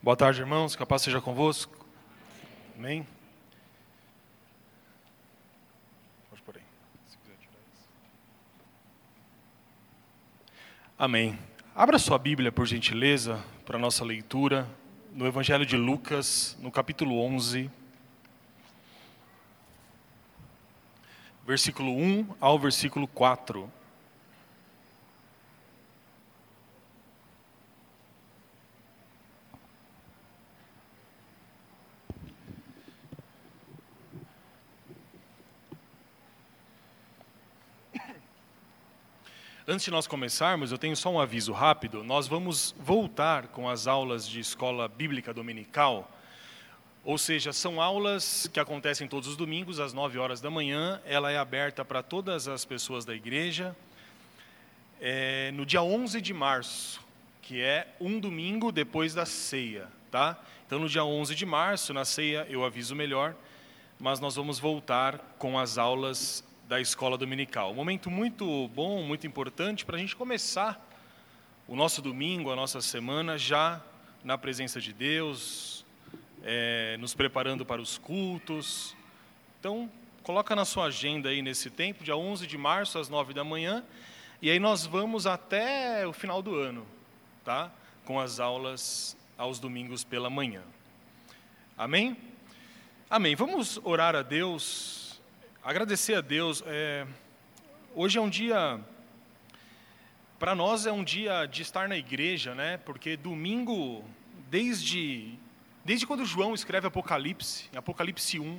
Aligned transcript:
Boa 0.00 0.16
tarde, 0.16 0.40
irmãos. 0.40 0.76
Que 0.76 0.82
a 0.82 0.86
paz 0.86 1.02
seja 1.02 1.20
convosco. 1.20 1.84
Amém. 2.76 3.04
Amém. 10.96 11.38
Abra 11.74 11.98
sua 11.98 12.18
Bíblia, 12.18 12.50
por 12.50 12.66
gentileza, 12.66 13.44
para 13.64 13.76
a 13.76 13.80
nossa 13.80 14.04
leitura 14.04 14.68
no 15.12 15.26
Evangelho 15.26 15.66
de 15.66 15.76
Lucas, 15.76 16.56
no 16.60 16.70
capítulo 16.70 17.20
11, 17.20 17.70
versículo 21.44 21.90
1 21.90 22.36
ao 22.40 22.58
versículo 22.58 23.06
4. 23.08 23.77
Antes 39.70 39.84
de 39.84 39.90
nós 39.90 40.06
começarmos, 40.06 40.72
eu 40.72 40.78
tenho 40.78 40.96
só 40.96 41.10
um 41.10 41.20
aviso 41.20 41.52
rápido. 41.52 42.02
Nós 42.02 42.26
vamos 42.26 42.74
voltar 42.78 43.48
com 43.48 43.68
as 43.68 43.86
aulas 43.86 44.26
de 44.26 44.40
escola 44.40 44.88
bíblica 44.88 45.34
dominical. 45.34 46.10
Ou 47.04 47.18
seja, 47.18 47.52
são 47.52 47.78
aulas 47.78 48.48
que 48.50 48.58
acontecem 48.58 49.06
todos 49.06 49.28
os 49.28 49.36
domingos, 49.36 49.78
às 49.78 49.92
9 49.92 50.18
horas 50.18 50.40
da 50.40 50.50
manhã. 50.50 51.02
Ela 51.04 51.30
é 51.30 51.36
aberta 51.36 51.84
para 51.84 52.02
todas 52.02 52.48
as 52.48 52.64
pessoas 52.64 53.04
da 53.04 53.14
igreja. 53.14 53.76
É, 55.02 55.50
no 55.50 55.66
dia 55.66 55.82
11 55.82 56.18
de 56.22 56.32
março, 56.32 56.98
que 57.42 57.60
é 57.60 57.88
um 58.00 58.18
domingo 58.18 58.72
depois 58.72 59.12
da 59.12 59.26
ceia. 59.26 59.86
Tá? 60.10 60.42
Então, 60.66 60.78
no 60.78 60.88
dia 60.88 61.04
11 61.04 61.34
de 61.34 61.44
março, 61.44 61.92
na 61.92 62.06
ceia, 62.06 62.46
eu 62.48 62.64
aviso 62.64 62.94
melhor. 62.94 63.34
Mas 64.00 64.18
nós 64.18 64.34
vamos 64.34 64.58
voltar 64.58 65.18
com 65.38 65.58
as 65.58 65.76
aulas 65.76 66.42
da 66.68 66.78
escola 66.78 67.16
dominical. 67.16 67.72
Um 67.72 67.74
momento 67.74 68.10
muito 68.10 68.68
bom, 68.68 69.02
muito 69.02 69.26
importante 69.26 69.86
para 69.86 69.96
a 69.96 69.98
gente 69.98 70.14
começar 70.14 70.78
o 71.66 71.74
nosso 71.74 72.02
domingo, 72.02 72.52
a 72.52 72.56
nossa 72.56 72.82
semana 72.82 73.38
já 73.38 73.82
na 74.22 74.36
presença 74.36 74.78
de 74.78 74.92
Deus, 74.92 75.82
é, 76.42 76.98
nos 76.98 77.14
preparando 77.14 77.64
para 77.64 77.80
os 77.80 77.96
cultos. 77.96 78.94
Então, 79.58 79.90
coloca 80.22 80.54
na 80.54 80.66
sua 80.66 80.84
agenda 80.84 81.30
aí 81.30 81.40
nesse 81.40 81.70
tempo, 81.70 82.04
dia 82.04 82.14
11 82.14 82.46
de 82.46 82.58
março, 82.58 82.98
às 82.98 83.08
9 83.08 83.32
da 83.32 83.42
manhã, 83.42 83.82
e 84.42 84.50
aí 84.50 84.58
nós 84.58 84.84
vamos 84.84 85.26
até 85.26 86.06
o 86.06 86.12
final 86.12 86.42
do 86.42 86.54
ano, 86.54 86.86
tá? 87.46 87.72
Com 88.04 88.20
as 88.20 88.40
aulas 88.40 89.16
aos 89.38 89.58
domingos 89.58 90.04
pela 90.04 90.28
manhã. 90.28 90.62
Amém? 91.78 92.14
Amém. 93.08 93.34
Vamos 93.34 93.80
orar 93.84 94.14
a 94.14 94.20
Deus 94.20 94.97
agradecer 95.68 96.14
a 96.14 96.22
Deus. 96.22 96.62
É, 96.64 97.06
hoje 97.94 98.16
é 98.16 98.22
um 98.22 98.30
dia, 98.30 98.80
para 100.38 100.54
nós 100.54 100.86
é 100.86 100.92
um 100.92 101.04
dia 101.04 101.44
de 101.44 101.60
estar 101.60 101.90
na 101.90 101.98
igreja, 101.98 102.54
né? 102.54 102.78
Porque 102.78 103.18
domingo, 103.18 104.02
desde, 104.50 105.34
desde 105.84 106.06
quando 106.06 106.24
João 106.24 106.54
escreve 106.54 106.86
Apocalipse, 106.86 107.68
Apocalipse 107.76 108.40
1, 108.40 108.58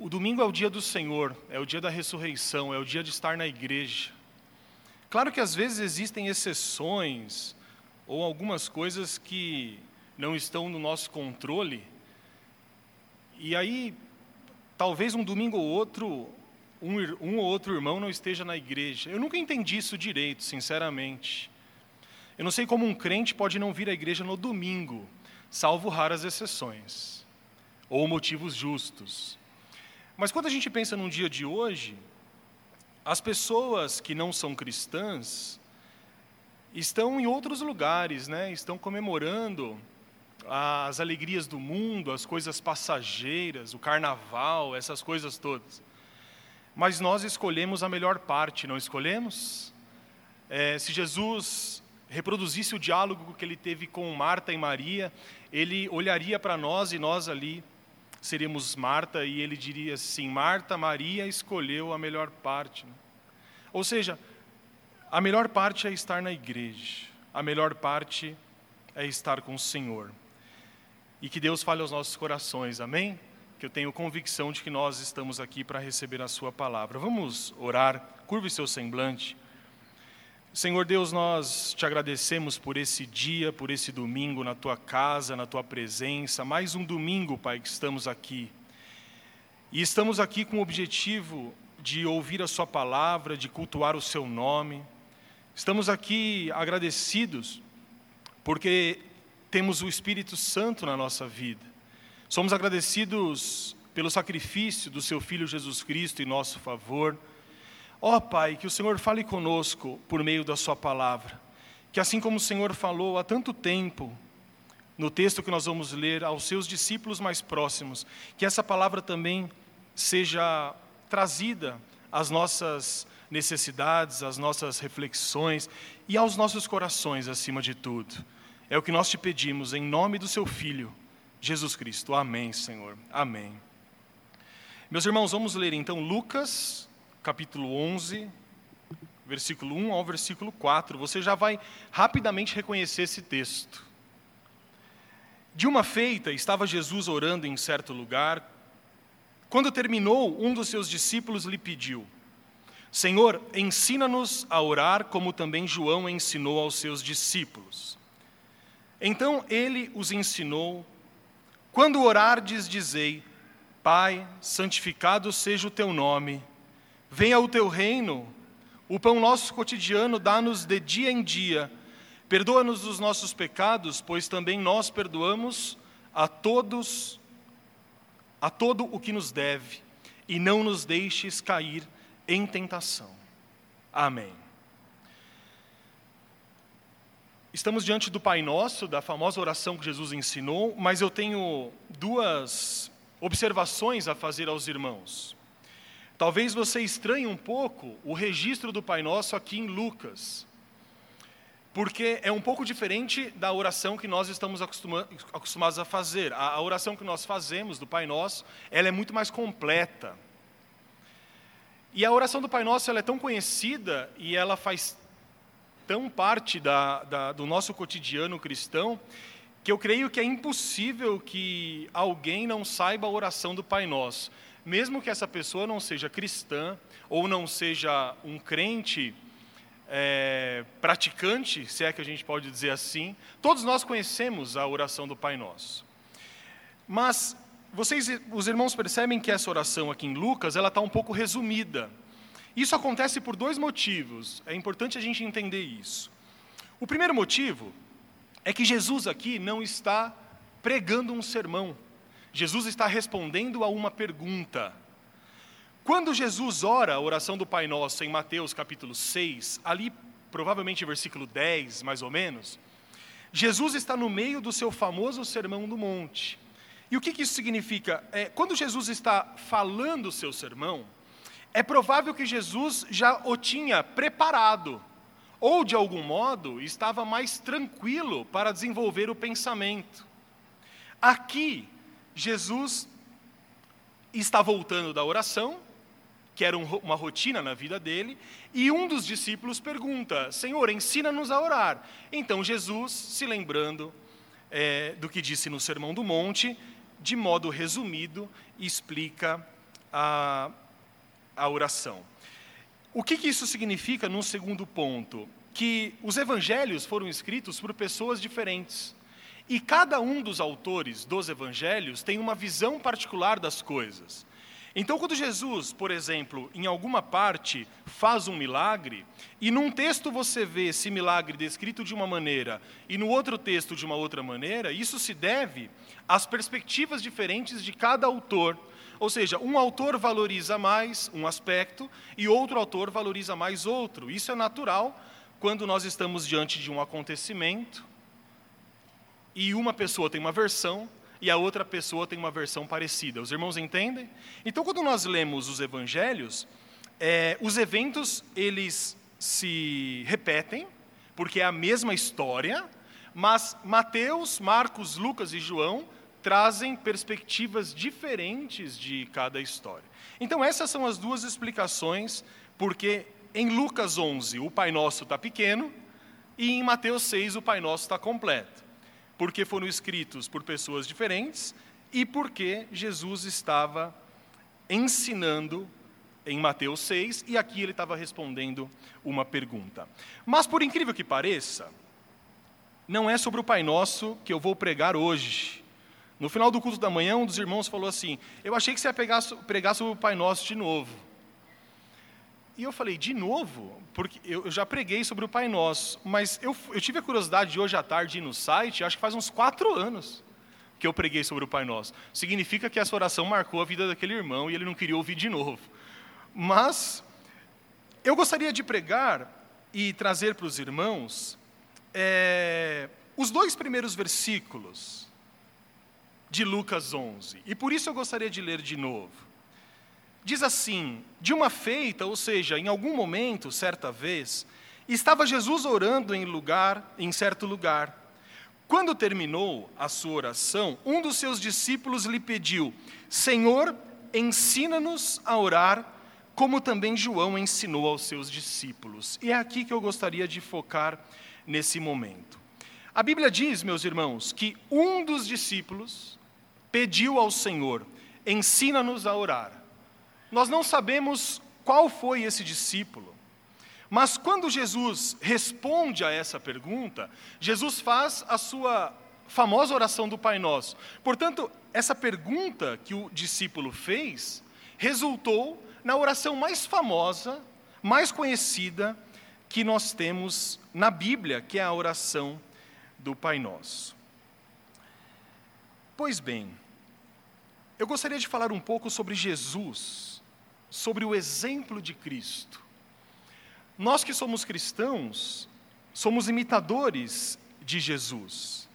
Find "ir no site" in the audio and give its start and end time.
398.16-398.82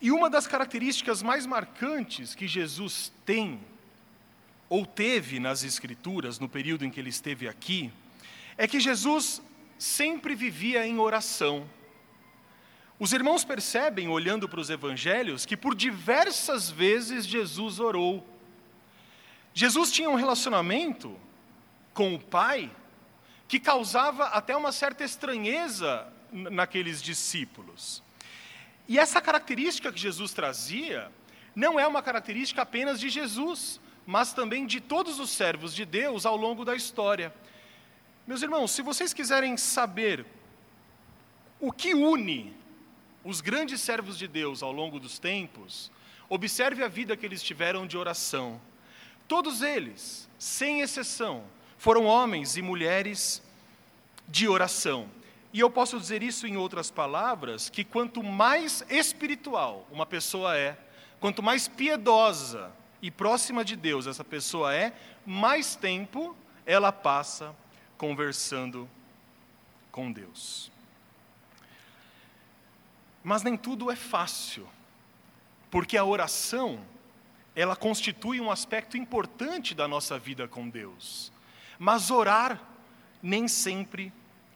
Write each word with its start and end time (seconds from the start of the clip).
E 0.00 0.10
uma 0.10 0.28
das 0.28 0.46
características 0.46 1.22
mais 1.22 1.46
marcantes 1.46 2.34
que 2.34 2.46
Jesus 2.46 3.12
tem, 3.24 3.60
ou 4.68 4.84
teve 4.84 5.38
nas 5.38 5.62
Escrituras, 5.62 6.38
no 6.38 6.48
período 6.48 6.84
em 6.84 6.90
que 6.90 7.00
ele 7.00 7.10
esteve 7.10 7.48
aqui, 7.48 7.92
é 8.58 8.66
que 8.66 8.80
Jesus 8.80 9.42
sempre 9.78 10.34
vivia 10.34 10.86
em 10.86 10.98
oração. 10.98 11.68
Os 12.98 13.12
irmãos 13.12 13.44
percebem, 13.44 14.08
olhando 14.08 14.48
para 14.48 14.60
os 14.60 14.70
evangelhos, 14.70 15.44
que 15.44 15.56
por 15.56 15.74
diversas 15.74 16.70
vezes 16.70 17.26
Jesus 17.26 17.78
orou. 17.78 18.26
Jesus 19.52 19.92
tinha 19.92 20.08
um 20.08 20.14
relacionamento 20.14 21.14
com 21.92 22.14
o 22.14 22.18
Pai 22.18 22.70
que 23.46 23.60
causava 23.60 24.24
até 24.28 24.56
uma 24.56 24.72
certa 24.72 25.04
estranheza 25.04 26.10
naqueles 26.32 27.02
discípulos. 27.02 28.02
E 28.88 28.98
essa 28.98 29.20
característica 29.20 29.92
que 29.92 30.00
Jesus 30.00 30.32
trazia 30.32 31.12
não 31.54 31.78
é 31.78 31.86
uma 31.86 32.02
característica 32.02 32.62
apenas 32.62 32.98
de 32.98 33.10
Jesus, 33.10 33.78
mas 34.06 34.32
também 34.32 34.66
de 34.66 34.80
todos 34.80 35.20
os 35.20 35.30
servos 35.30 35.74
de 35.74 35.84
Deus 35.84 36.24
ao 36.24 36.36
longo 36.36 36.64
da 36.64 36.74
história. 36.74 37.34
Meus 38.26 38.42
irmãos, 38.42 38.70
se 38.70 38.80
vocês 38.80 39.12
quiserem 39.12 39.56
saber 39.58 40.24
o 41.60 41.70
que 41.70 41.94
une 41.94 42.55
os 43.26 43.40
grandes 43.40 43.80
servos 43.80 44.16
de 44.16 44.28
Deus 44.28 44.62
ao 44.62 44.70
longo 44.70 45.00
dos 45.00 45.18
tempos, 45.18 45.90
observe 46.28 46.84
a 46.84 46.88
vida 46.88 47.16
que 47.16 47.26
eles 47.26 47.42
tiveram 47.42 47.84
de 47.84 47.98
oração. 47.98 48.60
Todos 49.26 49.62
eles, 49.62 50.28
sem 50.38 50.80
exceção, 50.80 51.42
foram 51.76 52.04
homens 52.04 52.56
e 52.56 52.62
mulheres 52.62 53.42
de 54.28 54.46
oração. 54.46 55.08
E 55.52 55.58
eu 55.58 55.68
posso 55.68 55.98
dizer 55.98 56.22
isso 56.22 56.46
em 56.46 56.56
outras 56.56 56.88
palavras, 56.88 57.68
que 57.68 57.82
quanto 57.82 58.22
mais 58.22 58.84
espiritual 58.88 59.84
uma 59.90 60.06
pessoa 60.06 60.56
é, 60.56 60.78
quanto 61.18 61.42
mais 61.42 61.66
piedosa 61.66 62.70
e 63.02 63.10
próxima 63.10 63.64
de 63.64 63.74
Deus 63.74 64.06
essa 64.06 64.22
pessoa 64.22 64.72
é, 64.72 64.92
mais 65.26 65.74
tempo 65.74 66.36
ela 66.64 66.92
passa 66.92 67.52
conversando 67.98 68.88
com 69.90 70.12
Deus. 70.12 70.70
Mas 73.26 73.42
nem 73.42 73.56
tudo 73.56 73.90
é 73.90 73.96
fácil, 73.96 74.68
porque 75.68 75.96
a 75.96 76.04
oração, 76.04 76.80
ela 77.56 77.74
constitui 77.74 78.40
um 78.40 78.52
aspecto 78.52 78.96
importante 78.96 79.74
da 79.74 79.88
nossa 79.88 80.16
vida 80.16 80.46
com 80.46 80.68
Deus. 80.68 81.32
Mas 81.76 82.12
orar 82.12 82.62
nem 83.20 83.48
sempre 83.48 84.12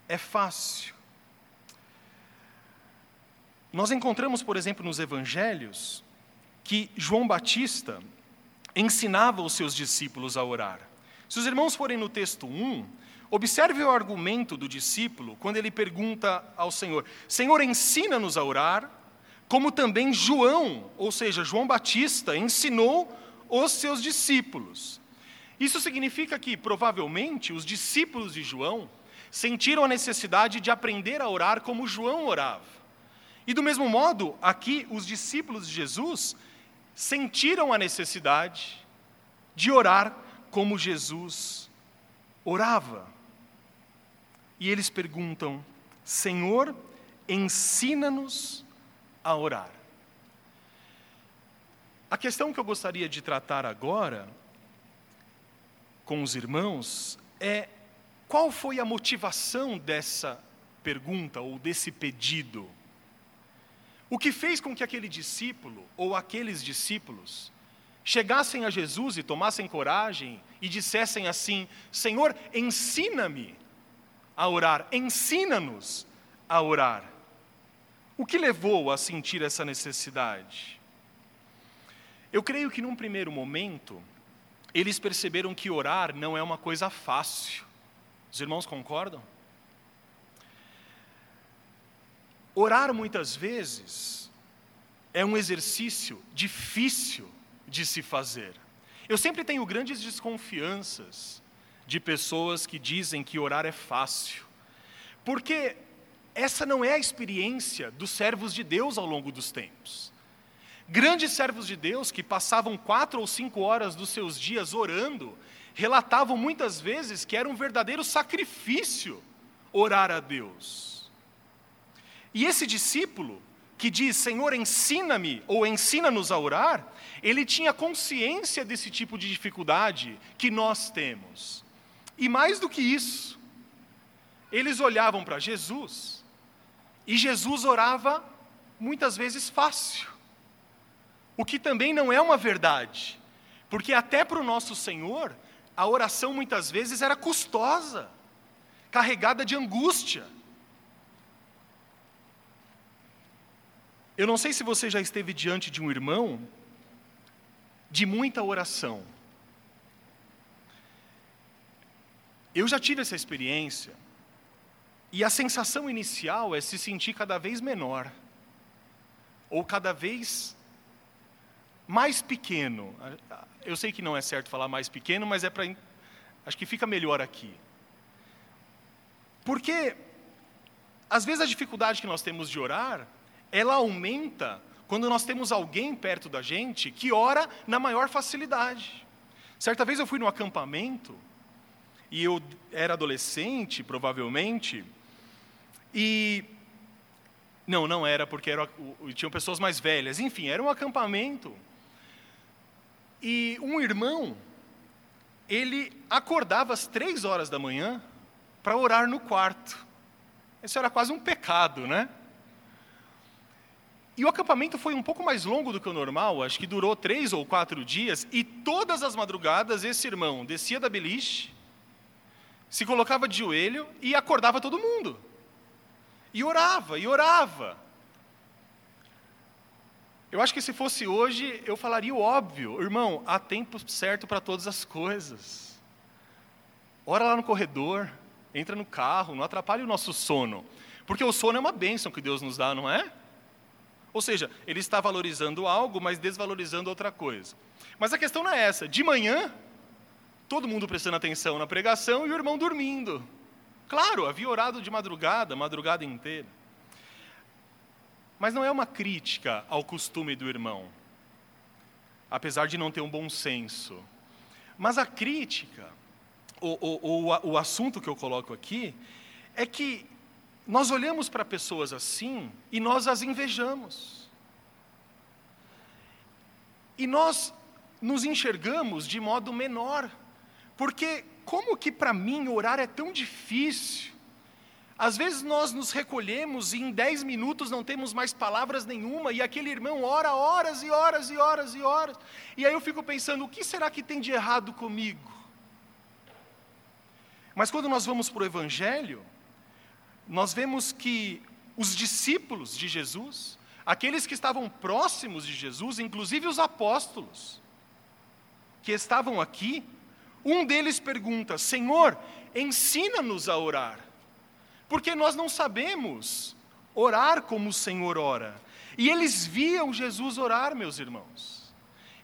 é 0.08 0.16
fácil. 0.16 0.94
Nós 3.72 3.90
encontramos, 3.90 4.40
por 4.40 4.56
exemplo, 4.56 4.84
nos 4.84 5.00
evangelhos, 5.00 6.04
que 6.62 6.92
João 6.96 7.26
Batista 7.26 8.00
ensinava 8.76 9.42
os 9.42 9.52
seus 9.52 9.74
discípulos 9.74 10.36
a 10.36 10.44
orar. 10.44 10.78
Se 11.28 11.40
os 11.40 11.46
irmãos 11.46 11.74
forem 11.74 11.98
no 11.98 12.08
texto 12.08 12.46
1, 12.46 12.86
Observe 13.30 13.82
o 13.84 13.90
argumento 13.90 14.56
do 14.56 14.68
discípulo 14.68 15.36
quando 15.36 15.56
ele 15.56 15.70
pergunta 15.70 16.42
ao 16.56 16.70
Senhor: 16.70 17.04
Senhor, 17.28 17.62
ensina-nos 17.62 18.36
a 18.36 18.42
orar, 18.42 18.90
como 19.48 19.70
também 19.70 20.12
João, 20.12 20.90
ou 20.96 21.12
seja, 21.12 21.44
João 21.44 21.66
Batista, 21.66 22.36
ensinou 22.36 23.08
os 23.48 23.72
seus 23.72 24.02
discípulos. 24.02 25.00
Isso 25.60 25.80
significa 25.80 26.38
que, 26.38 26.56
provavelmente, 26.56 27.52
os 27.52 27.64
discípulos 27.64 28.34
de 28.34 28.42
João 28.42 28.90
sentiram 29.30 29.84
a 29.84 29.88
necessidade 29.88 30.60
de 30.60 30.70
aprender 30.70 31.20
a 31.20 31.28
orar 31.28 31.60
como 31.60 31.86
João 31.86 32.26
orava. 32.26 32.80
E, 33.46 33.54
do 33.54 33.62
mesmo 33.62 33.88
modo, 33.88 34.36
aqui, 34.42 34.86
os 34.90 35.06
discípulos 35.06 35.68
de 35.68 35.74
Jesus 35.74 36.34
sentiram 36.94 37.72
a 37.72 37.78
necessidade 37.78 38.84
de 39.54 39.70
orar 39.70 40.16
como 40.50 40.78
Jesus 40.78 41.70
orava. 42.44 43.19
E 44.60 44.68
eles 44.68 44.90
perguntam: 44.90 45.64
Senhor, 46.04 46.76
ensina-nos 47.26 48.62
a 49.24 49.34
orar. 49.34 49.70
A 52.10 52.18
questão 52.18 52.52
que 52.52 52.60
eu 52.60 52.64
gostaria 52.64 53.08
de 53.08 53.22
tratar 53.22 53.64
agora 53.64 54.28
com 56.04 56.22
os 56.22 56.34
irmãos 56.34 57.18
é 57.38 57.68
qual 58.28 58.50
foi 58.50 58.78
a 58.78 58.84
motivação 58.84 59.78
dessa 59.78 60.42
pergunta 60.82 61.40
ou 61.40 61.58
desse 61.58 61.90
pedido? 61.90 62.68
O 64.10 64.18
que 64.18 64.32
fez 64.32 64.60
com 64.60 64.74
que 64.74 64.82
aquele 64.82 65.08
discípulo 65.08 65.86
ou 65.96 66.16
aqueles 66.16 66.62
discípulos 66.62 67.52
chegassem 68.02 68.64
a 68.64 68.70
Jesus 68.70 69.16
e 69.16 69.22
tomassem 69.22 69.68
coragem 69.68 70.42
e 70.60 70.68
dissessem 70.68 71.28
assim: 71.28 71.68
Senhor, 71.92 72.34
ensina-me 72.52 73.59
a 74.40 74.48
orar, 74.48 74.86
ensina-nos 74.90 76.06
a 76.48 76.62
orar. 76.62 77.04
O 78.16 78.24
que 78.24 78.38
levou 78.38 78.90
a 78.90 78.96
sentir 78.96 79.42
essa 79.42 79.66
necessidade? 79.66 80.80
Eu 82.32 82.42
creio 82.42 82.70
que 82.70 82.80
num 82.80 82.96
primeiro 82.96 83.30
momento, 83.30 84.02
eles 84.72 84.98
perceberam 84.98 85.54
que 85.54 85.70
orar 85.70 86.16
não 86.16 86.38
é 86.38 86.42
uma 86.42 86.56
coisa 86.56 86.88
fácil. 86.88 87.66
Os 88.32 88.40
irmãos 88.40 88.64
concordam? 88.64 89.22
Orar 92.54 92.94
muitas 92.94 93.36
vezes 93.36 94.30
é 95.12 95.22
um 95.22 95.36
exercício 95.36 96.18
difícil 96.32 97.30
de 97.68 97.84
se 97.84 98.00
fazer. 98.00 98.54
Eu 99.06 99.18
sempre 99.18 99.44
tenho 99.44 99.66
grandes 99.66 100.00
desconfianças 100.00 101.39
de 101.90 101.98
pessoas 101.98 102.66
que 102.66 102.78
dizem 102.78 103.24
que 103.24 103.36
orar 103.36 103.66
é 103.66 103.72
fácil. 103.72 104.44
Porque 105.24 105.76
essa 106.36 106.64
não 106.64 106.84
é 106.84 106.92
a 106.92 106.98
experiência 106.98 107.90
dos 107.90 108.10
servos 108.10 108.54
de 108.54 108.62
Deus 108.62 108.96
ao 108.96 109.04
longo 109.04 109.32
dos 109.32 109.50
tempos. 109.50 110.12
Grandes 110.88 111.32
servos 111.32 111.66
de 111.66 111.74
Deus 111.74 112.12
que 112.12 112.22
passavam 112.22 112.76
quatro 112.76 113.18
ou 113.18 113.26
cinco 113.26 113.62
horas 113.62 113.96
dos 113.96 114.08
seus 114.10 114.38
dias 114.38 114.72
orando, 114.72 115.36
relatavam 115.74 116.36
muitas 116.36 116.80
vezes 116.80 117.24
que 117.24 117.36
era 117.36 117.48
um 117.48 117.56
verdadeiro 117.56 118.04
sacrifício 118.04 119.20
orar 119.72 120.12
a 120.12 120.20
Deus. 120.20 121.10
E 122.32 122.46
esse 122.46 122.68
discípulo 122.68 123.42
que 123.76 123.90
diz, 123.90 124.16
Senhor, 124.16 124.54
ensina-me 124.54 125.42
ou 125.48 125.66
ensina-nos 125.66 126.30
a 126.30 126.38
orar, 126.38 126.86
ele 127.20 127.44
tinha 127.44 127.72
consciência 127.72 128.64
desse 128.64 128.92
tipo 128.92 129.18
de 129.18 129.28
dificuldade 129.28 130.16
que 130.38 130.52
nós 130.52 130.88
temos. 130.88 131.68
E 132.20 132.28
mais 132.28 132.60
do 132.60 132.68
que 132.68 132.82
isso, 132.82 133.40
eles 134.52 134.78
olhavam 134.78 135.24
para 135.24 135.38
Jesus 135.38 136.22
e 137.06 137.16
Jesus 137.16 137.64
orava 137.64 138.22
muitas 138.78 139.16
vezes 139.16 139.48
fácil. 139.48 140.06
O 141.34 141.46
que 141.46 141.58
também 141.58 141.94
não 141.94 142.12
é 142.12 142.20
uma 142.20 142.36
verdade, 142.36 143.18
porque 143.70 143.94
até 143.94 144.22
para 144.22 144.38
o 144.38 144.44
nosso 144.44 144.76
Senhor, 144.76 145.34
a 145.74 145.86
oração 145.86 146.34
muitas 146.34 146.70
vezes 146.70 147.00
era 147.00 147.16
custosa, 147.16 148.10
carregada 148.90 149.42
de 149.42 149.56
angústia. 149.56 150.26
Eu 154.14 154.26
não 154.26 154.36
sei 154.36 154.52
se 154.52 154.62
você 154.62 154.90
já 154.90 155.00
esteve 155.00 155.32
diante 155.32 155.70
de 155.70 155.80
um 155.80 155.90
irmão 155.90 156.38
de 157.90 158.04
muita 158.04 158.42
oração. 158.42 159.02
Eu 162.54 162.66
já 162.66 162.78
tive 162.78 163.02
essa 163.02 163.14
experiência, 163.14 163.92
e 165.12 165.24
a 165.24 165.30
sensação 165.30 165.90
inicial 165.90 166.54
é 166.54 166.60
se 166.60 166.78
sentir 166.78 167.14
cada 167.14 167.38
vez 167.38 167.60
menor, 167.60 168.10
ou 169.48 169.64
cada 169.64 169.92
vez 169.92 170.56
mais 171.86 172.22
pequeno. 172.22 172.94
Eu 173.64 173.76
sei 173.76 173.90
que 173.90 174.00
não 174.00 174.16
é 174.16 174.22
certo 174.22 174.48
falar 174.48 174.68
mais 174.68 174.88
pequeno, 174.88 175.26
mas 175.26 175.42
é 175.42 175.50
para. 175.50 175.64
Acho 176.46 176.56
que 176.56 176.64
fica 176.64 176.86
melhor 176.86 177.20
aqui. 177.20 177.52
Porque, 179.44 179.96
às 181.08 181.24
vezes, 181.24 181.40
a 181.40 181.46
dificuldade 181.46 182.00
que 182.00 182.06
nós 182.06 182.22
temos 182.22 182.48
de 182.48 182.58
orar, 182.58 183.06
ela 183.50 183.74
aumenta 183.74 184.62
quando 184.86 185.08
nós 185.08 185.24
temos 185.24 185.50
alguém 185.50 185.94
perto 185.94 186.28
da 186.28 186.42
gente 186.42 186.90
que 186.90 187.12
ora 187.12 187.48
na 187.66 187.78
maior 187.78 188.08
facilidade. 188.08 189.06
Certa 189.58 189.84
vez 189.84 189.98
eu 189.98 190.06
fui 190.06 190.18
no 190.18 190.26
acampamento, 190.26 191.16
e 192.10 192.24
eu 192.24 192.42
era 192.72 192.94
adolescente, 192.94 193.82
provavelmente, 193.82 194.84
e. 195.94 196.44
Não, 197.66 197.86
não 197.86 198.04
era, 198.04 198.26
porque 198.26 198.50
era, 198.50 198.68
tinham 199.14 199.30
pessoas 199.30 199.60
mais 199.60 199.78
velhas. 199.78 200.18
Enfim, 200.18 200.48
era 200.48 200.60
um 200.60 200.68
acampamento. 200.68 201.54
E 203.22 203.56
um 203.60 203.80
irmão, 203.80 204.36
ele 205.48 205.92
acordava 206.08 206.72
às 206.72 206.88
três 206.88 207.24
horas 207.24 207.48
da 207.48 207.60
manhã 207.60 208.02
para 208.62 208.76
orar 208.76 209.08
no 209.08 209.20
quarto. 209.20 209.86
Isso 210.62 210.78
era 210.78 210.90
quase 210.90 211.12
um 211.12 211.20
pecado, 211.20 211.86
né? 211.86 212.08
E 214.16 214.24
o 214.24 214.28
acampamento 214.28 214.76
foi 214.76 214.94
um 214.94 215.02
pouco 215.02 215.24
mais 215.24 215.44
longo 215.44 215.72
do 215.72 215.80
que 215.80 215.88
o 215.88 215.92
normal, 215.92 216.42
acho 216.42 216.58
que 216.58 216.66
durou 216.66 216.94
três 216.94 217.32
ou 217.32 217.46
quatro 217.46 217.84
dias, 217.84 218.26
e 218.30 218.44
todas 218.44 219.02
as 219.02 219.16
madrugadas 219.16 219.82
esse 219.84 220.06
irmão 220.06 220.44
descia 220.44 220.78
da 220.78 220.88
beliche, 220.88 221.50
se 222.70 222.86
colocava 222.86 223.26
de 223.26 223.36
joelho 223.36 223.86
e 224.00 224.14
acordava 224.14 224.60
todo 224.60 224.78
mundo. 224.78 225.18
E 226.32 226.44
orava, 226.44 226.98
e 226.98 227.06
orava. 227.06 227.76
Eu 230.30 230.40
acho 230.40 230.54
que 230.54 230.62
se 230.62 230.72
fosse 230.72 231.08
hoje, 231.08 231.60
eu 231.66 231.76
falaria 231.76 232.14
o 232.14 232.20
óbvio, 232.20 232.80
irmão, 232.80 233.24
há 233.26 233.40
tempo 233.40 233.76
certo 233.90 234.28
para 234.28 234.40
todas 234.40 234.68
as 234.68 234.84
coisas. 234.84 235.80
Ora 237.04 237.24
lá 237.24 237.36
no 237.36 237.42
corredor, 237.42 238.08
entra 238.54 238.76
no 238.76 238.84
carro, 238.84 239.34
não 239.34 239.42
atrapalhe 239.42 239.82
o 239.82 239.86
nosso 239.88 240.12
sono. 240.12 240.64
Porque 241.04 241.24
o 241.24 241.32
sono 241.32 241.58
é 241.58 241.60
uma 241.60 241.72
bênção 241.72 242.12
que 242.12 242.20
Deus 242.20 242.40
nos 242.40 242.56
dá, 242.56 242.72
não 242.72 242.88
é? 242.88 243.10
Ou 244.12 244.22
seja, 244.22 244.48
ele 244.64 244.78
está 244.78 245.00
valorizando 245.00 245.66
algo, 245.66 246.00
mas 246.00 246.18
desvalorizando 246.18 246.88
outra 246.88 247.10
coisa. 247.10 247.56
Mas 247.98 248.12
a 248.12 248.18
questão 248.18 248.44
não 248.44 248.52
é 248.52 248.62
essa. 248.62 248.86
De 248.86 249.02
manhã, 249.02 249.52
todo 250.50 250.66
mundo 250.66 250.88
prestando 250.88 251.16
atenção 251.16 251.60
na 251.60 251.66
pregação 251.66 252.26
e 252.26 252.30
o 252.32 252.34
irmão 252.34 252.58
dormindo. 252.58 253.24
Claro, 253.88 254.26
havia 254.26 254.48
orado 254.48 254.82
de 254.82 254.90
madrugada, 254.90 255.54
madrugada 255.54 256.04
inteira. 256.04 256.48
Mas 258.36 258.52
não 258.52 258.64
é 258.64 258.70
uma 258.70 258.84
crítica 258.84 259.64
ao 259.68 259.84
costume 259.84 260.34
do 260.34 260.48
irmão, 260.48 260.88
apesar 262.28 262.66
de 262.66 262.76
não 262.76 262.90
ter 262.90 263.00
um 263.00 263.08
bom 263.08 263.30
senso. 263.30 264.02
Mas 264.76 264.98
a 264.98 265.06
crítica, 265.06 265.88
ou, 266.60 266.76
ou, 266.80 267.00
ou 267.26 267.52
o 267.52 267.56
assunto 267.56 268.00
que 268.00 268.08
eu 268.08 268.16
coloco 268.16 268.52
aqui, 268.52 268.92
é 269.54 269.64
que 269.64 270.04
nós 270.66 270.90
olhamos 270.90 271.28
para 271.28 271.44
pessoas 271.44 271.92
assim 271.92 272.50
e 272.72 272.80
nós 272.80 273.06
as 273.06 273.22
invejamos. 273.22 274.28
E 276.98 277.06
nós 277.06 277.54
nos 278.02 278.24
enxergamos 278.24 279.06
de 279.06 279.20
modo 279.20 279.52
menor, 279.52 280.10
porque 280.80 281.26
como 281.44 281.76
que 281.76 281.92
para 281.92 282.14
mim 282.14 282.48
orar 282.48 282.80
é 282.80 282.86
tão 282.86 283.12
difícil? 283.12 284.12
Às 284.98 285.14
vezes 285.14 285.42
nós 285.42 285.74
nos 285.74 285.90
recolhemos 285.90 286.72
e 286.72 286.78
em 286.78 286.90
dez 286.90 287.22
minutos 287.22 287.70
não 287.70 287.84
temos 287.84 288.14
mais 288.14 288.32
palavras 288.32 288.86
nenhuma, 288.86 289.30
e 289.30 289.42
aquele 289.42 289.68
irmão 289.68 290.02
ora 290.02 290.32
horas 290.32 290.82
e 290.82 290.88
horas 290.88 291.28
e 291.28 291.36
horas 291.36 291.74
e 291.74 291.82
horas. 291.82 292.16
E 292.56 292.64
aí 292.64 292.72
eu 292.72 292.80
fico 292.80 293.02
pensando, 293.02 293.44
o 293.44 293.48
que 293.48 293.62
será 293.62 293.90
que 293.90 294.02
tem 294.02 294.22
de 294.22 294.32
errado 294.32 294.72
comigo? 294.72 295.30
Mas 297.54 297.70
quando 297.70 297.86
nós 297.86 298.06
vamos 298.06 298.30
para 298.30 298.42
o 298.42 298.46
Evangelho, 298.46 299.22
nós 300.26 300.54
vemos 300.54 300.92
que 300.92 301.42
os 301.76 301.94
discípulos 301.94 302.74
de 302.74 302.88
Jesus, 302.88 303.58
aqueles 303.84 304.26
que 304.26 304.32
estavam 304.32 304.66
próximos 304.66 305.46
de 305.46 305.52
Jesus, 305.52 305.98
inclusive 305.98 306.48
os 306.48 306.58
apóstolos, 306.58 307.60
que 308.82 308.92
estavam 308.92 309.42
aqui, 309.42 309.84
um 310.44 310.64
deles 310.64 311.00
pergunta: 311.00 311.58
Senhor, 311.58 312.16
ensina-nos 312.54 313.48
a 313.48 313.56
orar 313.56 314.10
porque 314.90 315.14
nós 315.14 315.36
não 315.36 315.48
sabemos 315.48 316.56
orar 316.96 317.42
como 317.42 317.70
o 317.70 317.72
Senhor 317.72 318.18
ora. 318.18 318.60
E 318.98 319.08
eles 319.08 319.46
viam 319.46 319.94
Jesus 319.94 320.36
orar, 320.36 320.74
meus 320.74 320.98
irmãos. 320.98 321.72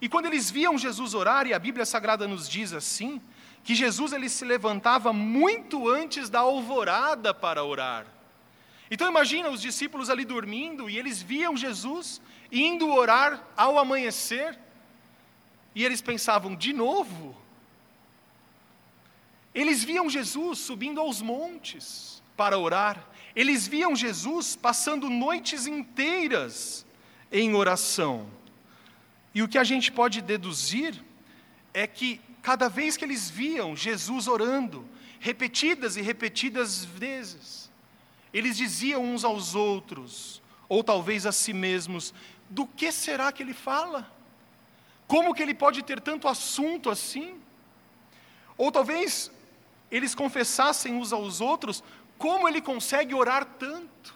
E 0.01 0.09
quando 0.09 0.27
eles 0.27 0.51
viam 0.51 0.77
Jesus 0.77 1.15
orar, 1.15 1.47
e 1.47 1.55
a 1.55 1.61
Bíblia 1.61 1.87
Sagrada 1.87 2.27
nos 2.27 2.49
diz 2.49 2.73
assim, 2.73 3.23
que 3.63 3.73
Jesus 3.73 4.13
ele 4.13 4.29
se 4.29 4.45
levantava 4.45 5.13
muito 5.13 5.89
antes 5.89 6.29
da 6.29 6.41
alvorada 6.41 7.33
para 7.33 7.63
orar. 7.63 8.05
Então 8.91 9.09
imagina 9.09 9.49
os 9.49 9.63
discípulos 9.63 10.11
ali 10.11 10.25
dormindo 10.25 10.91
e 10.91 10.99
eles 10.99 11.23
viam 11.23 11.57
Jesus 11.57 12.21
indo 12.51 12.93
orar 12.93 13.45
ao 13.57 13.79
amanhecer. 13.79 14.59
E 15.73 15.85
eles 15.85 16.03
pensavam, 16.03 16.57
de 16.57 16.73
novo? 16.73 17.37
Eles 19.57 19.83
viam 19.83 20.11
Jesus 20.11 20.59
subindo 20.59 21.01
aos 21.01 21.23
montes 21.23 22.23
para 22.37 22.59
orar. 22.59 23.09
Eles 23.35 23.67
viam 23.67 23.97
Jesus 23.97 24.55
passando 24.55 25.09
noites 25.09 25.67
inteiras 25.67 26.85
em 27.33 27.55
oração. 27.55 28.29
E 29.35 29.43
o 29.43 29.49
que 29.49 29.57
a 29.57 29.65
gente 29.65 29.91
pode 29.91 30.21
deduzir 30.21 31.03
é 31.73 31.87
que 31.87 32.21
cada 32.43 32.69
vez 32.69 32.99
que 32.99 33.05
eles 33.07 33.31
viam 33.31 33.75
Jesus 33.75 34.29
orando, 34.29 34.87
repetidas 35.19 35.97
e 35.97 36.03
repetidas 36.03 36.85
vezes, 36.85 37.71
eles 38.35 38.59
diziam 38.59 39.03
uns 39.03 39.25
aos 39.25 39.55
outros, 39.55 40.43
ou 40.69 40.85
talvez 40.85 41.25
a 41.25 41.33
si 41.33 41.55
mesmos: 41.55 42.13
do 42.51 42.67
que 42.67 42.93
será 42.93 43.33
que 43.33 43.43
ele 43.43 43.55
fala? 43.55 44.15
Como 45.07 45.35
que 45.35 45.43
ele 45.43 45.55
pode 45.55 45.83
ter 45.83 45.99
tanto 45.99 46.29
assunto 46.29 46.91
assim? 46.91 47.41
Ou 48.59 48.71
talvez 48.71 49.31
eles 49.91 50.15
confessassem 50.15 50.95
uns 50.95 51.13
aos 51.13 51.41
outros: 51.41 51.83
como 52.19 52.49
ele 52.49 52.61
consegue 52.61 53.15
orar 53.15 53.45
tanto? 53.45 54.15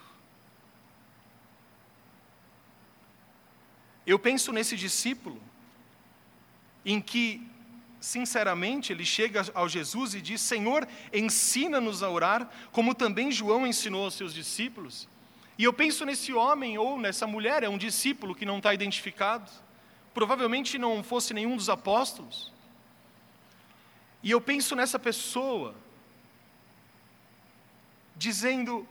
Eu 4.06 4.18
penso 4.18 4.52
nesse 4.52 4.76
discípulo, 4.76 5.40
em 6.84 7.00
que, 7.00 7.46
sinceramente, 8.00 8.92
ele 8.92 9.04
chega 9.04 9.44
ao 9.54 9.68
Jesus 9.68 10.14
e 10.14 10.20
diz: 10.20 10.40
Senhor, 10.40 10.88
ensina-nos 11.12 12.02
a 12.02 12.10
orar, 12.10 12.50
como 12.72 12.94
também 12.94 13.30
João 13.30 13.66
ensinou 13.66 14.04
aos 14.04 14.14
seus 14.14 14.34
discípulos. 14.34 15.08
E 15.56 15.64
eu 15.64 15.72
penso 15.72 16.06
nesse 16.06 16.32
homem 16.32 16.78
ou 16.78 16.98
nessa 16.98 17.26
mulher, 17.26 17.62
é 17.62 17.68
um 17.68 17.76
discípulo 17.76 18.34
que 18.34 18.46
não 18.46 18.56
está 18.56 18.72
identificado, 18.72 19.50
provavelmente 20.14 20.78
não 20.78 21.02
fosse 21.02 21.34
nenhum 21.34 21.54
dos 21.54 21.68
apóstolos. 21.68 22.50
E 24.22 24.30
eu 24.30 24.40
penso 24.40 24.76
nessa 24.76 24.98
pessoa, 24.98 25.74
dizendo: 28.16 28.86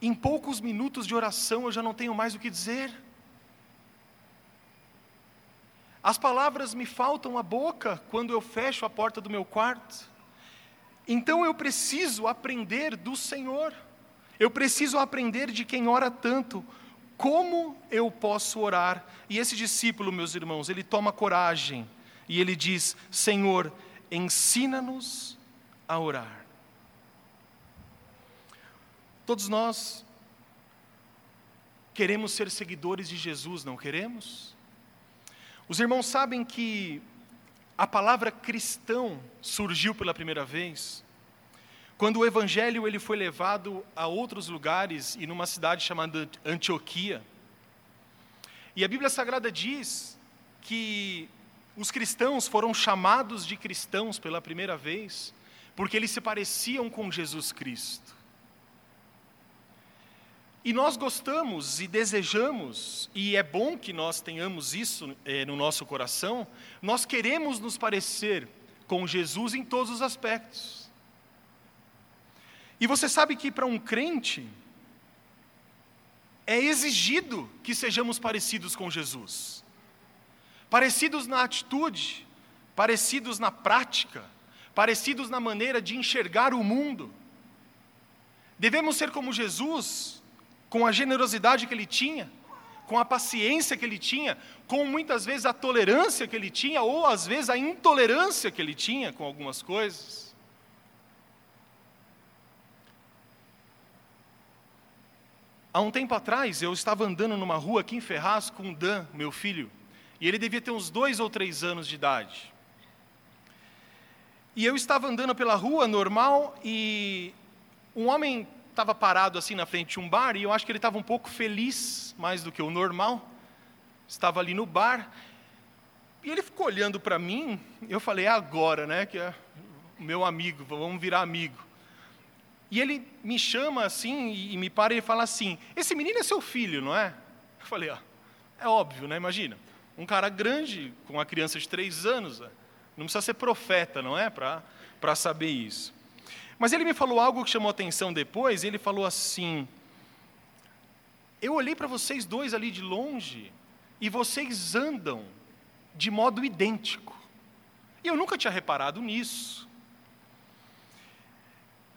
em 0.00 0.14
poucos 0.14 0.60
minutos 0.60 1.06
de 1.06 1.14
oração 1.14 1.64
eu 1.64 1.72
já 1.72 1.82
não 1.82 1.94
tenho 1.94 2.14
mais 2.14 2.34
o 2.34 2.38
que 2.38 2.50
dizer. 2.50 2.94
As 6.02 6.18
palavras 6.18 6.74
me 6.74 6.86
faltam 6.86 7.36
a 7.36 7.42
boca 7.42 8.00
quando 8.10 8.32
eu 8.32 8.40
fecho 8.40 8.84
a 8.84 8.90
porta 8.90 9.20
do 9.20 9.30
meu 9.30 9.44
quarto. 9.44 10.08
Então 11.08 11.44
eu 11.44 11.54
preciso 11.54 12.26
aprender 12.26 12.96
do 12.96 13.16
Senhor. 13.16 13.74
Eu 14.38 14.50
preciso 14.50 14.98
aprender 14.98 15.50
de 15.50 15.64
quem 15.64 15.88
ora 15.88 16.10
tanto. 16.10 16.64
Como 17.16 17.76
eu 17.90 18.10
posso 18.10 18.60
orar? 18.60 19.04
E 19.28 19.38
esse 19.38 19.56
discípulo, 19.56 20.12
meus 20.12 20.34
irmãos, 20.34 20.68
ele 20.68 20.84
toma 20.84 21.10
coragem 21.10 21.88
e 22.28 22.40
ele 22.40 22.54
diz: 22.54 22.96
Senhor, 23.10 23.72
ensina-nos 24.16 25.38
a 25.88 25.98
orar. 25.98 26.44
Todos 29.24 29.48
nós 29.48 30.04
queremos 31.92 32.32
ser 32.32 32.50
seguidores 32.50 33.08
de 33.08 33.16
Jesus, 33.16 33.64
não 33.64 33.76
queremos? 33.76 34.54
Os 35.68 35.80
irmãos 35.80 36.06
sabem 36.06 36.44
que 36.44 37.02
a 37.76 37.86
palavra 37.86 38.30
cristão 38.30 39.20
surgiu 39.40 39.94
pela 39.94 40.14
primeira 40.14 40.44
vez 40.44 41.04
quando 41.98 42.18
o 42.18 42.26
evangelho 42.26 42.86
ele 42.86 42.98
foi 42.98 43.16
levado 43.16 43.84
a 43.94 44.06
outros 44.06 44.48
lugares 44.48 45.16
e 45.18 45.26
numa 45.26 45.46
cidade 45.46 45.82
chamada 45.82 46.28
Antioquia. 46.44 47.22
E 48.74 48.84
a 48.84 48.88
Bíblia 48.88 49.08
Sagrada 49.08 49.50
diz 49.50 50.18
que 50.60 51.28
os 51.76 51.90
cristãos 51.90 52.48
foram 52.48 52.72
chamados 52.72 53.46
de 53.46 53.56
cristãos 53.56 54.18
pela 54.18 54.40
primeira 54.40 54.76
vez 54.76 55.34
porque 55.76 55.96
eles 55.96 56.10
se 56.10 56.20
pareciam 56.22 56.88
com 56.88 57.12
Jesus 57.12 57.52
Cristo. 57.52 58.16
E 60.64 60.72
nós 60.72 60.96
gostamos 60.96 61.80
e 61.80 61.86
desejamos, 61.86 63.08
e 63.14 63.36
é 63.36 63.42
bom 63.42 63.78
que 63.78 63.92
nós 63.92 64.20
tenhamos 64.20 64.74
isso 64.74 65.14
é, 65.24 65.44
no 65.44 65.54
nosso 65.54 65.86
coração, 65.86 66.44
nós 66.82 67.04
queremos 67.04 67.60
nos 67.60 67.78
parecer 67.78 68.48
com 68.88 69.06
Jesus 69.06 69.54
em 69.54 69.62
todos 69.62 69.92
os 69.92 70.02
aspectos. 70.02 70.90
E 72.80 72.86
você 72.86 73.08
sabe 73.08 73.36
que 73.36 73.52
para 73.52 73.64
um 73.64 73.78
crente, 73.78 74.48
é 76.46 76.58
exigido 76.58 77.48
que 77.62 77.74
sejamos 77.74 78.18
parecidos 78.18 78.74
com 78.74 78.90
Jesus. 78.90 79.55
Parecidos 80.68 81.26
na 81.26 81.42
atitude, 81.42 82.26
parecidos 82.74 83.38
na 83.38 83.50
prática, 83.50 84.24
parecidos 84.74 85.30
na 85.30 85.40
maneira 85.40 85.80
de 85.80 85.96
enxergar 85.96 86.52
o 86.52 86.62
mundo. 86.62 87.12
Devemos 88.58 88.96
ser 88.96 89.10
como 89.10 89.32
Jesus 89.32 90.22
com 90.68 90.86
a 90.86 90.92
generosidade 90.92 91.66
que 91.66 91.74
ele 91.74 91.86
tinha, 91.86 92.30
com 92.86 92.98
a 92.98 93.04
paciência 93.04 93.76
que 93.76 93.84
ele 93.84 93.98
tinha, 93.98 94.36
com 94.66 94.84
muitas 94.84 95.24
vezes 95.24 95.46
a 95.46 95.52
tolerância 95.52 96.26
que 96.26 96.36
ele 96.36 96.50
tinha, 96.50 96.82
ou 96.82 97.06
às 97.06 97.26
vezes 97.26 97.50
a 97.50 97.56
intolerância 97.56 98.50
que 98.50 98.60
ele 98.60 98.74
tinha 98.74 99.12
com 99.12 99.24
algumas 99.24 99.62
coisas. 99.62 100.34
Há 105.72 105.80
um 105.80 105.90
tempo 105.90 106.14
atrás, 106.14 106.62
eu 106.62 106.72
estava 106.72 107.04
andando 107.04 107.36
numa 107.36 107.56
rua 107.56 107.82
aqui 107.82 107.96
em 107.96 108.00
Ferraz 108.00 108.48
com 108.48 108.70
o 108.70 108.74
Dan, 108.74 109.06
meu 109.12 109.30
filho, 109.30 109.70
e 110.20 110.26
ele 110.26 110.38
devia 110.38 110.60
ter 110.60 110.70
uns 110.70 110.90
dois 110.90 111.20
ou 111.20 111.28
três 111.28 111.62
anos 111.62 111.86
de 111.86 111.94
idade. 111.94 112.52
E 114.54 114.64
eu 114.64 114.74
estava 114.74 115.06
andando 115.06 115.34
pela 115.34 115.54
rua 115.54 115.86
normal 115.86 116.58
e 116.64 117.34
um 117.94 118.06
homem 118.08 118.48
estava 118.70 118.94
parado 118.94 119.38
assim 119.38 119.54
na 119.54 119.66
frente 119.66 119.90
de 119.90 120.00
um 120.00 120.08
bar 120.08 120.36
e 120.36 120.42
eu 120.42 120.52
acho 120.52 120.64
que 120.64 120.72
ele 120.72 120.78
estava 120.78 120.96
um 120.96 121.02
pouco 121.02 121.28
feliz, 121.28 122.14
mais 122.18 122.42
do 122.42 122.50
que 122.50 122.62
o 122.62 122.70
normal. 122.70 123.28
Estava 124.08 124.40
ali 124.40 124.54
no 124.54 124.64
bar 124.64 125.10
e 126.24 126.30
ele 126.30 126.42
ficou 126.42 126.66
olhando 126.66 126.98
para 126.98 127.18
mim. 127.18 127.60
Eu 127.88 128.00
falei, 128.00 128.24
é 128.24 128.28
agora, 128.28 128.86
né? 128.86 129.04
Que 129.04 129.18
é 129.18 129.34
meu 129.98 130.24
amigo, 130.24 130.64
vamos 130.64 131.00
virar 131.00 131.20
amigo. 131.20 131.66
E 132.70 132.80
ele 132.80 133.06
me 133.22 133.38
chama 133.38 133.84
assim 133.84 134.32
e 134.32 134.56
me 134.56 134.68
para 134.68 134.92
e 134.94 135.00
fala 135.00 135.22
assim: 135.22 135.58
Esse 135.74 135.94
menino 135.94 136.18
é 136.18 136.22
seu 136.22 136.40
filho, 136.40 136.82
não 136.82 136.96
é? 136.96 137.14
Eu 137.60 137.66
falei: 137.66 137.90
ó, 137.90 137.98
É 138.58 138.66
óbvio, 138.66 139.06
né? 139.06 139.16
Imagina. 139.16 139.56
Um 139.96 140.04
cara 140.04 140.28
grande, 140.28 140.92
com 141.06 141.14
uma 141.14 141.24
criança 141.24 141.58
de 141.58 141.68
três 141.68 142.04
anos, 142.04 142.40
não 142.96 143.04
precisa 143.04 143.22
ser 143.22 143.34
profeta, 143.34 144.02
não 144.02 144.16
é? 144.16 144.28
Para 144.30 145.14
saber 145.14 145.48
isso. 145.48 145.94
Mas 146.58 146.72
ele 146.72 146.84
me 146.84 146.94
falou 146.94 147.20
algo 147.20 147.44
que 147.44 147.50
chamou 147.50 147.70
atenção 147.70 148.12
depois. 148.12 148.64
Ele 148.64 148.78
falou 148.78 149.04
assim: 149.04 149.68
Eu 151.40 151.54
olhei 151.54 151.74
para 151.74 151.86
vocês 151.86 152.24
dois 152.24 152.54
ali 152.54 152.70
de 152.70 152.82
longe 152.82 153.52
e 154.00 154.08
vocês 154.08 154.74
andam 154.74 155.24
de 155.94 156.10
modo 156.10 156.44
idêntico. 156.44 157.16
E 158.04 158.08
eu 158.08 158.16
nunca 158.16 158.38
tinha 158.38 158.50
reparado 158.50 159.00
nisso. 159.00 159.66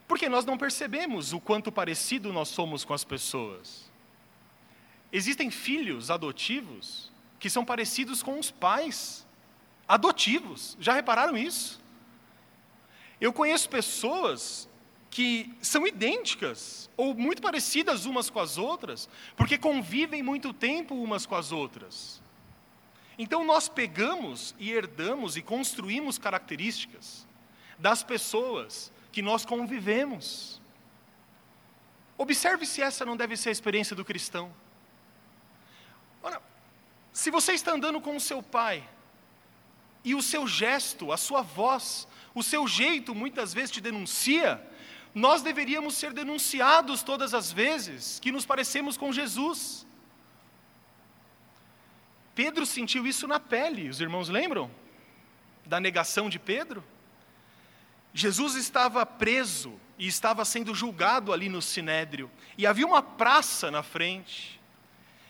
Porque 0.07 0.27
nós 0.27 0.43
não 0.43 0.57
percebemos 0.57 1.33
o 1.33 1.39
quanto 1.39 1.71
parecido 1.71 2.33
nós 2.33 2.47
somos 2.49 2.83
com 2.83 2.93
as 2.93 3.03
pessoas. 3.03 3.89
Existem 5.11 5.51
filhos 5.51 6.09
adotivos 6.09 7.08
que 7.39 7.49
são 7.49 7.63
parecidos 7.63 8.21
com 8.21 8.37
os 8.37 8.51
pais 8.51 9.25
adotivos. 9.87 10.77
Já 10.79 10.93
repararam 10.93 11.37
isso? 11.37 11.81
Eu 13.19 13.33
conheço 13.33 13.69
pessoas 13.69 14.69
que 15.09 15.51
são 15.61 15.87
idênticas 15.87 16.89
ou 16.95 17.15
muito 17.15 17.41
parecidas 17.41 18.05
umas 18.05 18.29
com 18.29 18.39
as 18.39 18.57
outras, 18.57 19.09
porque 19.35 19.57
convivem 19.57 20.21
muito 20.21 20.53
tempo 20.53 20.95
umas 20.95 21.25
com 21.25 21.35
as 21.35 21.51
outras. 21.51 22.21
Então 23.17 23.43
nós 23.43 23.67
pegamos 23.67 24.55
e 24.59 24.71
herdamos 24.71 25.35
e 25.35 25.41
construímos 25.41 26.17
características 26.17 27.27
das 27.77 28.03
pessoas 28.03 28.91
que 29.11 29.21
nós 29.21 29.45
convivemos. 29.45 30.61
Observe 32.17 32.65
se 32.65 32.81
essa 32.81 33.05
não 33.05 33.17
deve 33.17 33.35
ser 33.35 33.49
a 33.49 33.51
experiência 33.51 33.95
do 33.95 34.05
cristão. 34.05 34.53
Ora, 36.21 36.41
se 37.19 37.29
você 37.29 37.51
está 37.51 37.73
andando 37.73 37.99
com 37.99 38.15
o 38.15 38.19
seu 38.19 38.41
pai, 38.41 38.87
e 40.03 40.15
o 40.15 40.21
seu 40.21 40.47
gesto, 40.47 41.11
a 41.11 41.17
sua 41.17 41.41
voz, 41.41 42.07
o 42.33 42.41
seu 42.41 42.65
jeito 42.65 43.13
muitas 43.13 43.53
vezes 43.53 43.71
te 43.71 43.81
denuncia, 43.81 44.65
nós 45.13 45.41
deveríamos 45.41 45.95
ser 45.95 46.13
denunciados 46.13 47.03
todas 47.03 47.33
as 47.33 47.51
vezes 47.51 48.19
que 48.21 48.31
nos 48.31 48.45
parecemos 48.45 48.95
com 48.95 49.11
Jesus. 49.11 49.85
Pedro 52.33 52.65
sentiu 52.65 53.05
isso 53.05 53.27
na 53.27 53.39
pele, 53.39 53.89
os 53.89 53.99
irmãos 53.99 54.29
lembram? 54.29 54.71
Da 55.65 55.79
negação 55.79 56.29
de 56.29 56.39
Pedro? 56.39 56.81
Jesus 58.13 58.55
estava 58.55 59.05
preso 59.05 59.77
e 59.97 60.07
estava 60.07 60.45
sendo 60.45 60.73
julgado 60.73 61.33
ali 61.33 61.49
no 61.49 61.61
sinédrio, 61.61 62.31
e 62.57 62.65
havia 62.65 62.87
uma 62.87 63.03
praça 63.03 63.69
na 63.69 63.83
frente, 63.83 64.58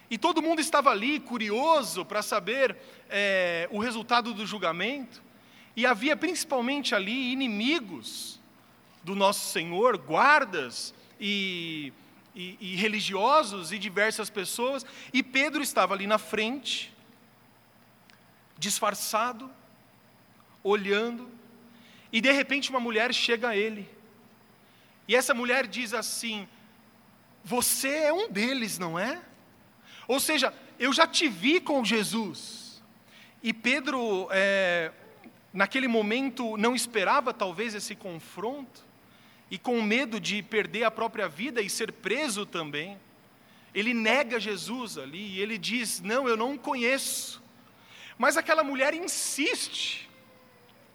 e 0.10 0.18
todo 0.18 0.42
mundo 0.42 0.60
estava 0.60 0.90
ali 0.90 1.20
curioso 1.20 2.04
para 2.04 2.22
saber 2.22 2.76
é, 3.10 3.68
o 3.72 3.80
resultado 3.80 4.34
do 4.34 4.46
julgamento, 4.46 5.22
e 5.76 5.86
havia 5.86 6.18
principalmente 6.18 6.96
ali 6.96 7.32
inimigos 7.32 8.40
do 9.04 9.16
nosso 9.16 9.52
Senhor, 9.52 9.98
guardas 9.98 10.94
e, 11.20 11.94
e, 12.36 12.58
e 12.60 12.76
religiosos 12.76 13.72
e 13.72 13.78
diversas 13.78 14.30
pessoas, 14.30 14.86
e 15.14 15.22
Pedro 15.22 15.62
estava 15.62 15.94
ali 15.94 16.08
na 16.08 16.18
frente, 16.18 16.94
disfarçado, 18.58 19.50
olhando, 20.64 21.30
e 22.12 22.20
de 22.20 22.32
repente 22.32 22.72
uma 22.72 22.80
mulher 22.80 23.14
chega 23.14 23.50
a 23.50 23.56
ele. 23.56 23.88
E 25.08 25.16
essa 25.16 25.34
mulher 25.34 25.68
diz 25.68 25.94
assim: 25.94 26.48
Você 27.44 27.90
é 27.90 28.14
um 28.14 28.30
deles, 28.30 28.78
não 28.78 28.98
é? 28.98 29.22
Ou 30.10 30.20
seja, 30.20 30.52
eu 30.80 30.92
já 30.92 31.06
te 31.06 31.28
vi 31.28 31.62
com 31.62 31.86
Jesus. 31.86 32.82
E 33.44 33.54
Pedro, 33.54 34.28
é, 34.32 34.92
naquele 35.54 35.88
momento, 35.88 36.58
não 36.58 36.74
esperava 36.74 37.32
talvez 37.32 37.76
esse 37.76 37.94
confronto, 37.94 38.84
e 39.52 39.60
com 39.60 39.80
medo 39.84 40.20
de 40.20 40.42
perder 40.42 40.84
a 40.84 40.90
própria 40.90 41.30
vida 41.30 41.62
e 41.62 41.70
ser 41.70 41.92
preso 41.92 42.44
também, 42.44 43.00
ele 43.72 43.94
nega 43.94 44.40
Jesus 44.40 44.98
ali 44.98 45.36
e 45.36 45.42
ele 45.42 45.60
diz: 45.60 46.02
Não, 46.02 46.28
eu 46.28 46.36
não 46.36 46.58
conheço. 46.58 47.40
Mas 48.18 48.36
aquela 48.36 48.64
mulher 48.64 48.96
insiste, 48.96 50.10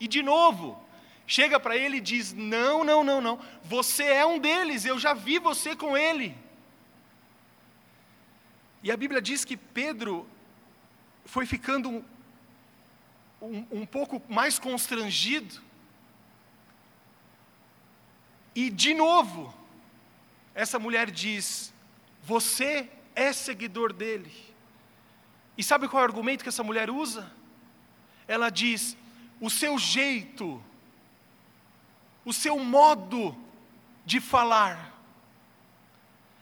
e 0.00 0.08
de 0.08 0.24
novo, 0.24 0.76
chega 1.24 1.60
para 1.60 1.76
ele 1.76 1.98
e 1.98 2.00
diz: 2.00 2.32
Não, 2.32 2.82
não, 2.82 3.04
não, 3.04 3.20
não, 3.20 3.38
você 3.62 4.02
é 4.02 4.26
um 4.26 4.40
deles, 4.40 4.84
eu 4.84 4.98
já 4.98 5.14
vi 5.14 5.38
você 5.38 5.76
com 5.76 5.96
ele. 5.96 6.42
E 8.84 8.92
a 8.92 8.96
Bíblia 8.96 9.20
diz 9.20 9.44
que 9.44 9.56
Pedro 9.56 10.28
foi 11.24 11.46
ficando 11.46 11.88
um, 11.88 12.04
um, 13.40 13.66
um 13.80 13.86
pouco 13.86 14.22
mais 14.28 14.58
constrangido. 14.58 15.60
E 18.54 18.70
de 18.70 18.94
novo, 18.94 19.52
essa 20.54 20.78
mulher 20.78 21.10
diz: 21.10 21.72
Você 22.22 22.88
é 23.16 23.32
seguidor 23.32 23.92
dele. 23.92 24.30
E 25.58 25.64
sabe 25.64 25.88
qual 25.88 26.02
é 26.02 26.06
o 26.06 26.08
argumento 26.08 26.42
que 26.42 26.50
essa 26.50 26.62
mulher 26.62 26.90
usa? 26.90 27.32
Ela 28.28 28.50
diz: 28.50 28.96
O 29.40 29.48
seu 29.50 29.78
jeito 29.78 30.62
o 32.24 32.32
seu 32.32 32.58
modo 32.58 33.36
de 34.04 34.20
falar. 34.20 34.92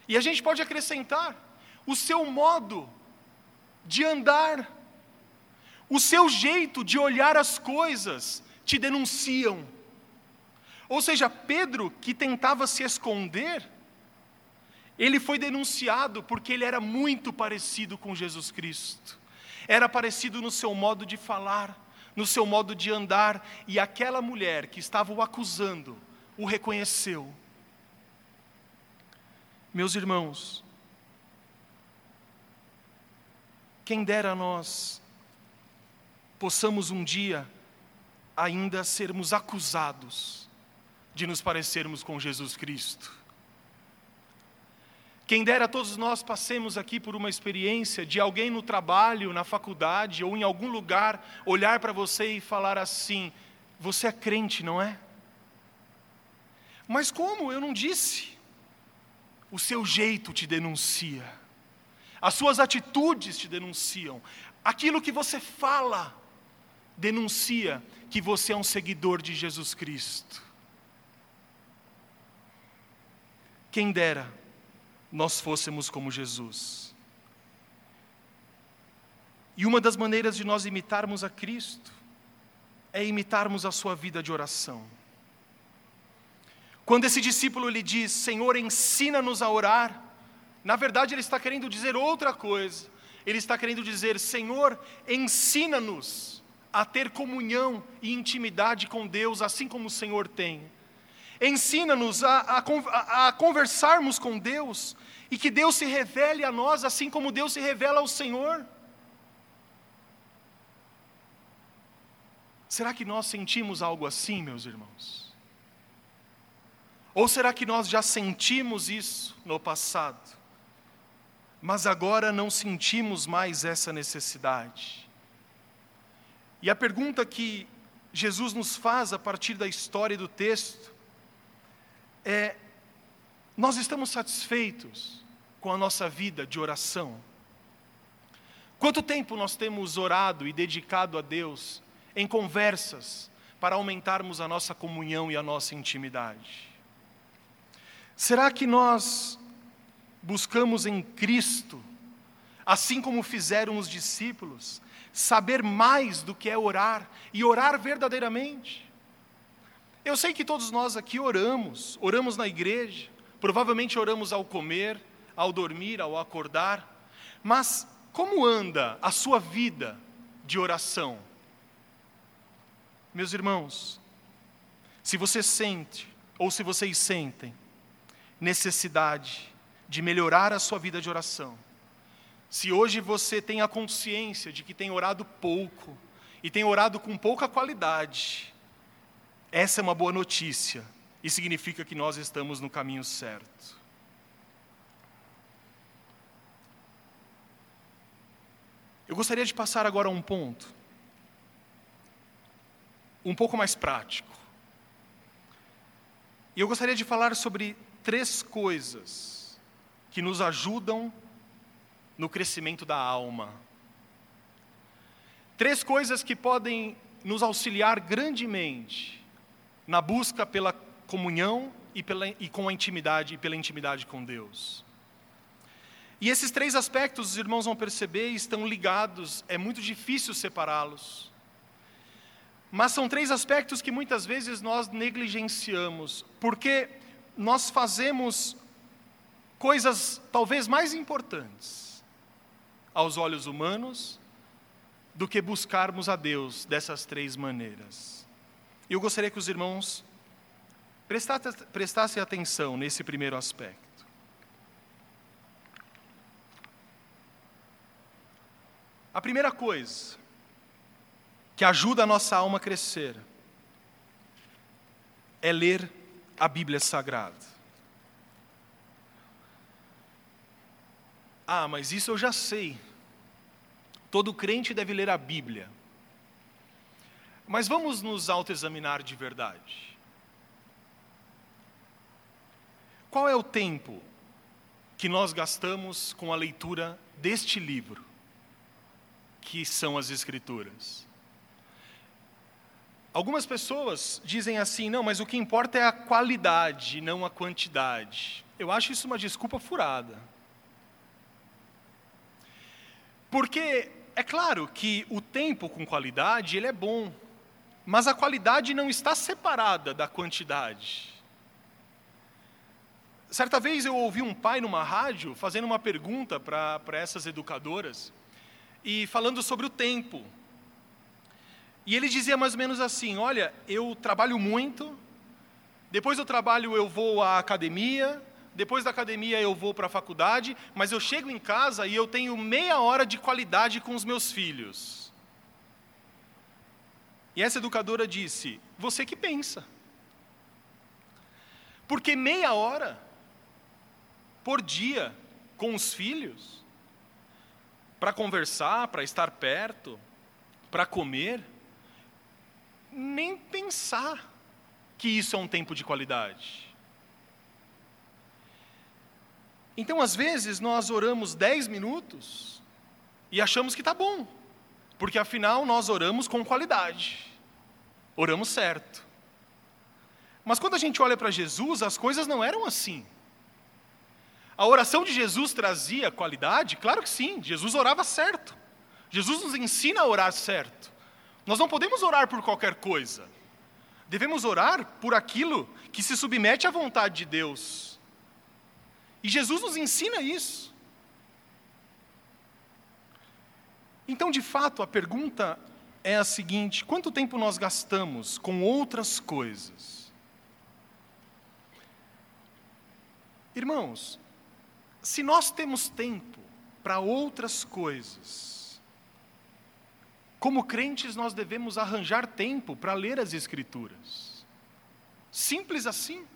E 0.06 0.16
a 0.16 0.20
gente 0.20 0.42
pode 0.42 0.62
acrescentar 0.62 1.36
o 1.86 1.96
seu 1.96 2.24
modo 2.24 2.88
de 3.84 4.04
andar, 4.04 4.70
o 5.88 5.98
seu 5.98 6.28
jeito 6.28 6.84
de 6.84 6.98
olhar 6.98 7.36
as 7.36 7.58
coisas 7.58 8.42
te 8.64 8.78
denunciam. 8.78 9.66
Ou 10.88 11.02
seja, 11.02 11.28
Pedro, 11.28 11.90
que 12.00 12.14
tentava 12.14 12.66
se 12.66 12.82
esconder, 12.82 13.68
ele 14.98 15.18
foi 15.18 15.38
denunciado 15.38 16.22
porque 16.22 16.52
ele 16.52 16.64
era 16.64 16.80
muito 16.80 17.32
parecido 17.32 17.98
com 17.98 18.14
Jesus 18.14 18.50
Cristo. 18.50 19.18
Era 19.66 19.88
parecido 19.88 20.40
no 20.40 20.50
seu 20.50 20.74
modo 20.74 21.06
de 21.06 21.16
falar, 21.16 21.76
no 22.14 22.26
seu 22.26 22.44
modo 22.44 22.74
de 22.74 22.90
andar, 22.90 23.46
e 23.66 23.78
aquela 23.78 24.20
mulher 24.20 24.66
que 24.66 24.80
estava 24.80 25.12
o 25.12 25.22
acusando 25.22 25.96
o 26.36 26.44
reconheceu. 26.44 27.32
Meus 29.72 29.94
irmãos, 29.94 30.62
quem 33.84 34.04
dera 34.04 34.34
nós 34.34 35.00
possamos 36.38 36.90
um 36.90 37.04
dia 37.04 37.48
ainda 38.36 38.82
sermos 38.84 39.32
acusados 39.32 40.48
de 41.14 41.26
nos 41.26 41.40
parecermos 41.40 42.02
com 42.02 42.18
Jesus 42.18 42.56
Cristo. 42.56 43.12
Quem 45.26 45.44
dera 45.44 45.68
todos 45.68 45.96
nós 45.96 46.22
passemos 46.22 46.76
aqui 46.76 46.98
por 46.98 47.16
uma 47.16 47.30
experiência 47.30 48.04
de 48.04 48.20
alguém 48.20 48.50
no 48.50 48.62
trabalho, 48.62 49.32
na 49.32 49.44
faculdade 49.44 50.24
ou 50.24 50.36
em 50.36 50.42
algum 50.42 50.68
lugar 50.68 51.24
olhar 51.46 51.80
para 51.80 51.92
você 51.92 52.36
e 52.36 52.40
falar 52.40 52.76
assim: 52.76 53.32
Você 53.78 54.08
é 54.08 54.12
crente, 54.12 54.62
não 54.62 54.80
é? 54.80 54.98
Mas 56.88 57.10
como? 57.10 57.52
Eu 57.52 57.60
não 57.60 57.72
disse. 57.72 58.36
O 59.50 59.58
seu 59.58 59.84
jeito 59.84 60.32
te 60.32 60.46
denuncia, 60.46 61.24
as 62.22 62.34
suas 62.34 62.60
atitudes 62.60 63.36
te 63.36 63.48
denunciam, 63.48 64.22
aquilo 64.64 65.02
que 65.02 65.10
você 65.10 65.40
fala 65.40 66.16
denuncia 66.96 67.82
que 68.08 68.20
você 68.20 68.52
é 68.52 68.56
um 68.56 68.62
seguidor 68.62 69.20
de 69.20 69.34
Jesus 69.34 69.74
Cristo. 69.74 70.40
Quem 73.72 73.90
dera 73.90 74.32
nós 75.10 75.40
fôssemos 75.40 75.90
como 75.90 76.12
Jesus. 76.12 76.94
E 79.56 79.66
uma 79.66 79.80
das 79.80 79.96
maneiras 79.96 80.36
de 80.36 80.44
nós 80.44 80.64
imitarmos 80.64 81.24
a 81.24 81.28
Cristo 81.28 81.92
é 82.92 83.04
imitarmos 83.04 83.66
a 83.66 83.72
sua 83.72 83.96
vida 83.96 84.22
de 84.22 84.30
oração. 84.30 84.86
Quando 86.86 87.04
esse 87.04 87.20
discípulo 87.20 87.68
lhe 87.68 87.82
diz: 87.82 88.12
Senhor, 88.12 88.56
ensina-nos 88.56 89.42
a 89.42 89.50
orar, 89.50 90.11
Na 90.64 90.76
verdade, 90.76 91.14
ele 91.14 91.20
está 91.20 91.40
querendo 91.40 91.68
dizer 91.68 91.96
outra 91.96 92.32
coisa. 92.32 92.88
Ele 93.26 93.38
está 93.38 93.56
querendo 93.58 93.82
dizer: 93.82 94.18
Senhor, 94.18 94.78
ensina-nos 95.08 96.42
a 96.72 96.84
ter 96.84 97.10
comunhão 97.10 97.82
e 98.00 98.12
intimidade 98.12 98.86
com 98.86 99.06
Deus, 99.06 99.42
assim 99.42 99.68
como 99.68 99.86
o 99.86 99.90
Senhor 99.90 100.26
tem. 100.26 100.70
Ensina-nos 101.40 102.22
a, 102.22 102.38
a, 102.38 103.28
a, 103.28 103.32
conversarmos 103.32 104.18
com 104.18 104.38
Deus 104.38 104.96
e 105.30 105.36
que 105.36 105.50
Deus 105.50 105.74
se 105.74 105.84
revele 105.84 106.44
a 106.44 106.52
nós, 106.52 106.84
assim 106.84 107.10
como 107.10 107.32
Deus 107.32 107.52
se 107.52 107.60
revela 107.60 108.00
ao 108.00 108.06
Senhor. 108.06 108.64
Será 112.68 112.94
que 112.94 113.04
nós 113.04 113.26
sentimos 113.26 113.82
algo 113.82 114.06
assim, 114.06 114.42
meus 114.42 114.64
irmãos? 114.64 115.34
Ou 117.14 117.28
será 117.28 117.52
que 117.52 117.66
nós 117.66 117.88
já 117.88 118.00
sentimos 118.00 118.88
isso 118.88 119.36
no 119.44 119.60
passado, 119.60 120.38
mas 121.62 121.86
agora 121.86 122.32
não 122.32 122.50
sentimos 122.50 123.24
mais 123.24 123.64
essa 123.64 123.92
necessidade? 123.92 125.08
E 126.60 126.68
a 126.68 126.74
pergunta 126.74 127.24
que 127.24 127.68
Jesus 128.12 128.52
nos 128.52 128.76
faz 128.76 129.12
a 129.12 129.18
partir 129.18 129.54
da 129.54 129.68
história 129.68 130.18
do 130.18 130.26
texto 130.26 130.92
é: 132.24 132.56
nós 133.56 133.76
estamos 133.76 134.10
satisfeitos 134.10 135.24
com 135.60 135.72
a 135.72 135.78
nossa 135.78 136.08
vida 136.08 136.44
de 136.44 136.58
oração? 136.58 137.18
Quanto 138.80 139.00
tempo 139.00 139.36
nós 139.36 139.54
temos 139.54 139.96
orado 139.96 140.48
e 140.48 140.52
dedicado 140.52 141.16
a 141.16 141.22
Deus 141.22 141.80
em 142.16 142.26
conversas 142.26 143.30
para 143.60 143.76
aumentarmos 143.76 144.40
a 144.40 144.48
nossa 144.48 144.74
comunhão 144.74 145.30
e 145.30 145.36
a 145.36 145.42
nossa 145.42 145.76
intimidade? 145.76 146.68
Será 148.16 148.50
que 148.50 148.66
nós 148.66 149.38
buscamos 150.22 150.86
em 150.86 151.02
Cristo, 151.02 151.82
assim 152.64 153.02
como 153.02 153.22
fizeram 153.22 153.76
os 153.76 153.88
discípulos, 153.88 154.80
saber 155.12 155.62
mais 155.62 156.22
do 156.22 156.34
que 156.34 156.48
é 156.48 156.56
orar 156.56 157.10
e 157.32 157.42
orar 157.42 157.78
verdadeiramente? 157.78 158.88
Eu 160.04 160.16
sei 160.16 160.32
que 160.32 160.44
todos 160.44 160.70
nós 160.70 160.96
aqui 160.96 161.18
oramos, 161.20 161.98
oramos 162.00 162.36
na 162.36 162.46
igreja, 162.46 163.08
provavelmente 163.40 163.98
oramos 163.98 164.32
ao 164.32 164.44
comer, 164.44 165.00
ao 165.36 165.52
dormir, 165.52 166.00
ao 166.00 166.18
acordar, 166.18 166.88
mas 167.42 167.86
como 168.12 168.44
anda 168.46 168.98
a 169.02 169.10
sua 169.10 169.38
vida 169.38 169.98
de 170.44 170.58
oração? 170.58 171.18
Meus 173.14 173.32
irmãos, 173.32 174.00
se 175.02 175.16
você 175.16 175.42
sente, 175.42 176.08
ou 176.38 176.50
se 176.50 176.62
vocês 176.62 176.96
sentem, 176.96 177.54
necessidade 178.40 179.51
de 179.92 180.00
melhorar 180.00 180.54
a 180.54 180.58
sua 180.58 180.78
vida 180.78 181.02
de 181.02 181.10
oração, 181.10 181.58
se 182.48 182.72
hoje 182.72 182.98
você 182.98 183.42
tem 183.42 183.60
a 183.60 183.68
consciência 183.68 184.50
de 184.50 184.62
que 184.64 184.72
tem 184.72 184.90
orado 184.90 185.22
pouco 185.22 185.96
e 186.42 186.50
tem 186.50 186.64
orado 186.64 186.98
com 186.98 187.14
pouca 187.18 187.46
qualidade, 187.46 188.54
essa 189.50 189.80
é 189.80 189.82
uma 189.82 189.94
boa 189.94 190.10
notícia 190.10 190.82
e 191.22 191.28
significa 191.28 191.84
que 191.84 191.94
nós 191.94 192.16
estamos 192.16 192.58
no 192.58 192.70
caminho 192.70 193.04
certo. 193.04 193.76
Eu 199.06 199.14
gostaria 199.14 199.44
de 199.44 199.52
passar 199.52 199.84
agora 199.84 200.08
a 200.08 200.10
um 200.10 200.22
ponto 200.22 200.66
um 203.22 203.34
pouco 203.34 203.58
mais 203.58 203.74
prático. 203.74 204.34
E 206.56 206.60
eu 206.62 206.66
gostaria 206.66 206.94
de 206.94 207.04
falar 207.04 207.36
sobre 207.36 207.76
três 208.02 208.42
coisas 208.42 209.31
que 210.12 210.22
nos 210.22 210.40
ajudam 210.40 211.12
no 212.16 212.28
crescimento 212.28 212.84
da 212.84 212.96
alma. 212.96 213.52
Três 215.56 215.82
coisas 215.82 216.22
que 216.22 216.36
podem 216.36 216.96
nos 217.24 217.42
auxiliar 217.42 217.98
grandemente 217.98 219.24
na 219.86 220.00
busca 220.00 220.44
pela 220.46 220.72
comunhão 221.06 221.72
e, 221.94 222.02
pela, 222.02 222.28
e 222.28 222.48
com 222.48 222.68
a 222.68 222.72
intimidade 222.72 223.34
e 223.34 223.38
pela 223.38 223.56
intimidade 223.56 224.06
com 224.06 224.24
Deus. 224.24 224.84
E 226.20 226.28
esses 226.28 226.50
três 226.50 226.74
aspectos, 226.74 227.32
os 227.32 227.36
irmãos 227.36 227.64
vão 227.64 227.74
perceber, 227.74 228.28
estão 228.28 228.66
ligados, 228.66 229.44
é 229.48 229.58
muito 229.58 229.80
difícil 229.80 230.34
separá-los. 230.34 231.32
Mas 232.70 232.92
são 232.92 233.08
três 233.08 233.30
aspectos 233.30 233.82
que 233.82 233.90
muitas 233.90 234.24
vezes 234.24 234.62
nós 234.62 234.88
negligenciamos, 234.88 236.24
porque 236.38 236.88
nós 237.36 237.70
fazemos 237.70 238.56
coisas 239.62 240.20
talvez 240.32 240.66
mais 240.66 240.92
importantes 240.92 242.02
aos 242.92 243.16
olhos 243.16 243.46
humanos 243.46 244.18
do 245.14 245.28
que 245.28 245.40
buscarmos 245.40 246.08
a 246.08 246.16
Deus 246.16 246.64
dessas 246.64 247.06
três 247.06 247.36
maneiras. 247.36 248.26
E 248.90 248.94
eu 248.94 249.00
gostaria 249.00 249.30
que 249.30 249.38
os 249.38 249.46
irmãos 249.46 250.04
prestassem 251.72 252.20
atenção 252.20 252.76
nesse 252.76 253.04
primeiro 253.04 253.36
aspecto. 253.36 254.04
A 259.14 259.20
primeira 259.20 259.52
coisa 259.52 260.16
que 261.54 261.64
ajuda 261.64 262.02
a 262.02 262.06
nossa 262.06 262.36
alma 262.36 262.56
a 262.56 262.60
crescer 262.60 263.16
é 265.40 265.52
ler 265.52 265.88
a 266.36 266.48
Bíblia 266.48 266.80
Sagrada. 266.80 267.51
Ah, 271.54 271.68
mas 271.68 271.92
isso 271.92 272.10
eu 272.10 272.16
já 272.16 272.32
sei. 272.32 272.80
Todo 274.10 274.32
crente 274.32 274.72
deve 274.72 274.94
ler 274.94 275.10
a 275.10 275.18
Bíblia. 275.18 275.68
Mas 277.46 277.68
vamos 277.68 278.00
nos 278.00 278.30
autoexaminar 278.30 279.02
de 279.02 279.14
verdade. 279.14 279.98
Qual 283.10 283.28
é 283.28 283.36
o 283.36 283.42
tempo 283.42 284.02
que 284.96 285.10
nós 285.10 285.34
gastamos 285.34 286.14
com 286.14 286.32
a 286.32 286.36
leitura 286.36 286.98
deste 287.18 287.60
livro, 287.60 288.02
que 289.42 289.66
são 289.66 289.98
as 289.98 290.08
Escrituras? 290.08 291.06
Algumas 293.12 293.44
pessoas 293.44 294.22
dizem 294.24 294.56
assim: 294.56 294.88
não, 294.88 295.02
mas 295.02 295.20
o 295.20 295.26
que 295.26 295.36
importa 295.36 295.76
é 295.76 295.86
a 295.86 295.92
qualidade, 295.92 297.02
não 297.02 297.26
a 297.26 297.28
quantidade. 297.28 298.42
Eu 298.58 298.72
acho 298.72 298.90
isso 298.90 299.06
uma 299.06 299.18
desculpa 299.18 299.58
furada. 299.58 300.32
Porque 303.32 303.90
é 304.14 304.22
claro 304.22 304.68
que 304.68 305.06
o 305.08 305.18
tempo 305.18 305.66
com 305.66 305.86
qualidade 305.86 306.58
ele 306.58 306.66
é 306.66 306.72
bom, 306.72 307.10
mas 307.86 308.06
a 308.06 308.12
qualidade 308.12 308.74
não 308.74 308.90
está 308.90 309.14
separada 309.14 309.94
da 309.94 310.06
quantidade. 310.06 311.08
Certa 313.30 313.58
vez 313.58 313.86
eu 313.86 313.96
ouvi 313.96 314.20
um 314.20 314.34
pai 314.34 314.60
numa 314.60 314.82
rádio 314.82 315.34
fazendo 315.34 315.64
uma 315.64 315.78
pergunta 315.78 316.38
para 316.38 316.98
essas 316.98 317.24
educadoras 317.24 318.12
e 318.84 319.06
falando 319.06 319.42
sobre 319.42 319.64
o 319.64 319.70
tempo. 319.70 320.22
E 321.86 321.96
ele 321.96 322.10
dizia 322.10 322.36
mais 322.36 322.52
ou 322.52 322.58
menos 322.58 322.80
assim: 322.80 323.16
Olha, 323.16 323.54
eu 323.66 323.96
trabalho 323.96 324.38
muito, 324.38 324.94
depois 325.90 326.18
do 326.18 326.26
trabalho 326.26 326.76
eu 326.76 326.86
vou 326.86 327.22
à 327.22 327.38
academia, 327.38 328.22
depois 328.54 328.84
da 328.84 328.90
academia 328.90 329.40
eu 329.40 329.54
vou 329.54 329.72
para 329.72 329.86
a 329.86 329.90
faculdade, 329.90 330.56
mas 330.74 330.92
eu 330.92 331.00
chego 331.00 331.30
em 331.30 331.38
casa 331.38 331.86
e 331.86 331.94
eu 331.94 332.06
tenho 332.06 332.36
meia 332.36 332.78
hora 332.78 333.06
de 333.06 333.18
qualidade 333.18 333.80
com 333.80 333.94
os 333.94 334.04
meus 334.04 334.30
filhos. 334.30 335.12
E 337.34 337.42
essa 337.42 337.58
educadora 337.58 338.06
disse: 338.06 338.60
Você 338.78 339.06
que 339.06 339.16
pensa. 339.16 339.66
Porque 341.88 342.14
meia 342.14 342.52
hora 342.52 343.00
por 344.44 344.60
dia 344.60 345.14
com 345.56 345.74
os 345.74 345.94
filhos, 345.94 346.64
para 348.00 348.12
conversar, 348.12 348.88
para 348.88 349.04
estar 349.04 349.30
perto, 349.30 349.98
para 350.70 350.84
comer, 350.84 351.44
nem 352.90 353.36
pensar 353.36 354.30
que 354.98 355.08
isso 355.08 355.36
é 355.36 355.38
um 355.38 355.48
tempo 355.48 355.74
de 355.74 355.84
qualidade. 355.84 356.71
Então, 359.76 360.00
às 360.00 360.14
vezes, 360.14 360.60
nós 360.60 360.90
oramos 360.90 361.34
10 361.34 361.68
minutos 361.68 362.62
e 363.30 363.40
achamos 363.40 363.74
que 363.74 363.80
está 363.80 363.94
bom, 363.94 364.26
porque 364.98 365.18
afinal 365.18 365.64
nós 365.64 365.88
oramos 365.88 366.28
com 366.28 366.44
qualidade, 366.44 367.32
oramos 368.14 368.48
certo. 368.48 369.02
Mas 370.44 370.58
quando 370.58 370.74
a 370.74 370.78
gente 370.78 371.00
olha 371.00 371.16
para 371.16 371.30
Jesus, 371.30 371.82
as 371.82 371.96
coisas 371.96 372.26
não 372.26 372.42
eram 372.42 372.66
assim. 372.66 373.06
A 374.56 374.66
oração 374.66 375.04
de 375.04 375.12
Jesus 375.12 375.52
trazia 375.52 376.10
qualidade? 376.10 376.76
Claro 376.76 377.02
que 377.02 377.08
sim, 377.08 377.42
Jesus 377.42 377.74
orava 377.74 378.04
certo. 378.04 378.54
Jesus 379.08 379.42
nos 379.42 379.54
ensina 379.54 380.02
a 380.02 380.06
orar 380.06 380.32
certo. 380.32 380.90
Nós 381.46 381.58
não 381.58 381.68
podemos 381.68 382.02
orar 382.02 382.28
por 382.28 382.42
qualquer 382.42 382.76
coisa. 382.76 383.28
Devemos 384.08 384.44
orar 384.44 384.84
por 385.00 385.14
aquilo 385.14 385.68
que 385.90 386.02
se 386.02 386.16
submete 386.16 386.66
à 386.66 386.70
vontade 386.70 387.16
de 387.16 387.24
Deus. 387.24 387.91
E 389.22 389.28
Jesus 389.28 389.60
nos 389.60 389.76
ensina 389.76 390.20
isso. 390.20 390.74
Então, 394.06 394.30
de 394.30 394.42
fato, 394.42 394.82
a 394.82 394.86
pergunta 394.86 395.58
é 396.02 396.16
a 396.16 396.24
seguinte: 396.24 396.84
quanto 396.84 397.10
tempo 397.10 397.38
nós 397.38 397.56
gastamos 397.56 398.36
com 398.36 398.62
outras 398.62 399.20
coisas? 399.20 400.12
Irmãos, 403.54 404.18
se 405.00 405.22
nós 405.22 405.50
temos 405.50 405.88
tempo 405.88 406.40
para 406.82 406.98
outras 406.98 407.64
coisas, 407.64 408.80
como 410.40 410.64
crentes 410.64 411.14
nós 411.14 411.32
devemos 411.32 411.78
arranjar 411.78 412.26
tempo 412.26 412.74
para 412.74 412.94
ler 412.94 413.20
as 413.20 413.32
Escrituras. 413.32 414.44
Simples 415.30 415.86
assim. 415.86 416.26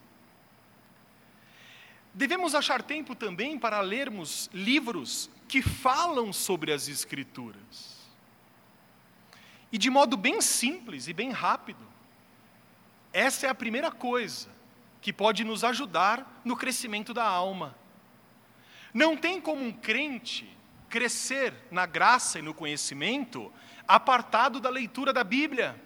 Devemos 2.16 2.55
achar 2.55 2.83
tempo 2.83 3.14
também 3.14 3.59
para 3.59 3.79
lermos 3.83 4.48
livros 4.50 5.29
que 5.46 5.61
falam 5.61 6.33
sobre 6.33 6.72
as 6.72 6.88
Escrituras. 6.88 7.94
E 9.70 9.76
de 9.76 9.90
modo 9.90 10.16
bem 10.16 10.40
simples 10.40 11.09
e 11.09 11.12
bem 11.12 11.31
rápido. 11.31 11.87
Essa 13.12 13.46
é 13.46 13.50
a 13.50 13.55
primeira 13.55 13.90
coisa 13.90 14.48
que 15.02 15.12
pode 15.12 15.44
nos 15.44 15.62
ajudar 15.62 16.40
no 16.42 16.57
crescimento 16.57 17.12
da 17.12 17.22
alma. 17.22 17.76
Não 18.94 19.14
tem 19.14 19.38
como 19.38 19.62
um 19.62 19.70
crente 19.70 20.48
crescer 20.88 21.52
na 21.70 21.85
graça 21.85 22.38
e 22.38 22.42
no 22.42 22.55
conhecimento 22.55 23.52
apartado 23.87 24.59
da 24.59 24.70
leitura 24.70 25.12
da 25.12 25.22
Bíblia. 25.22 25.79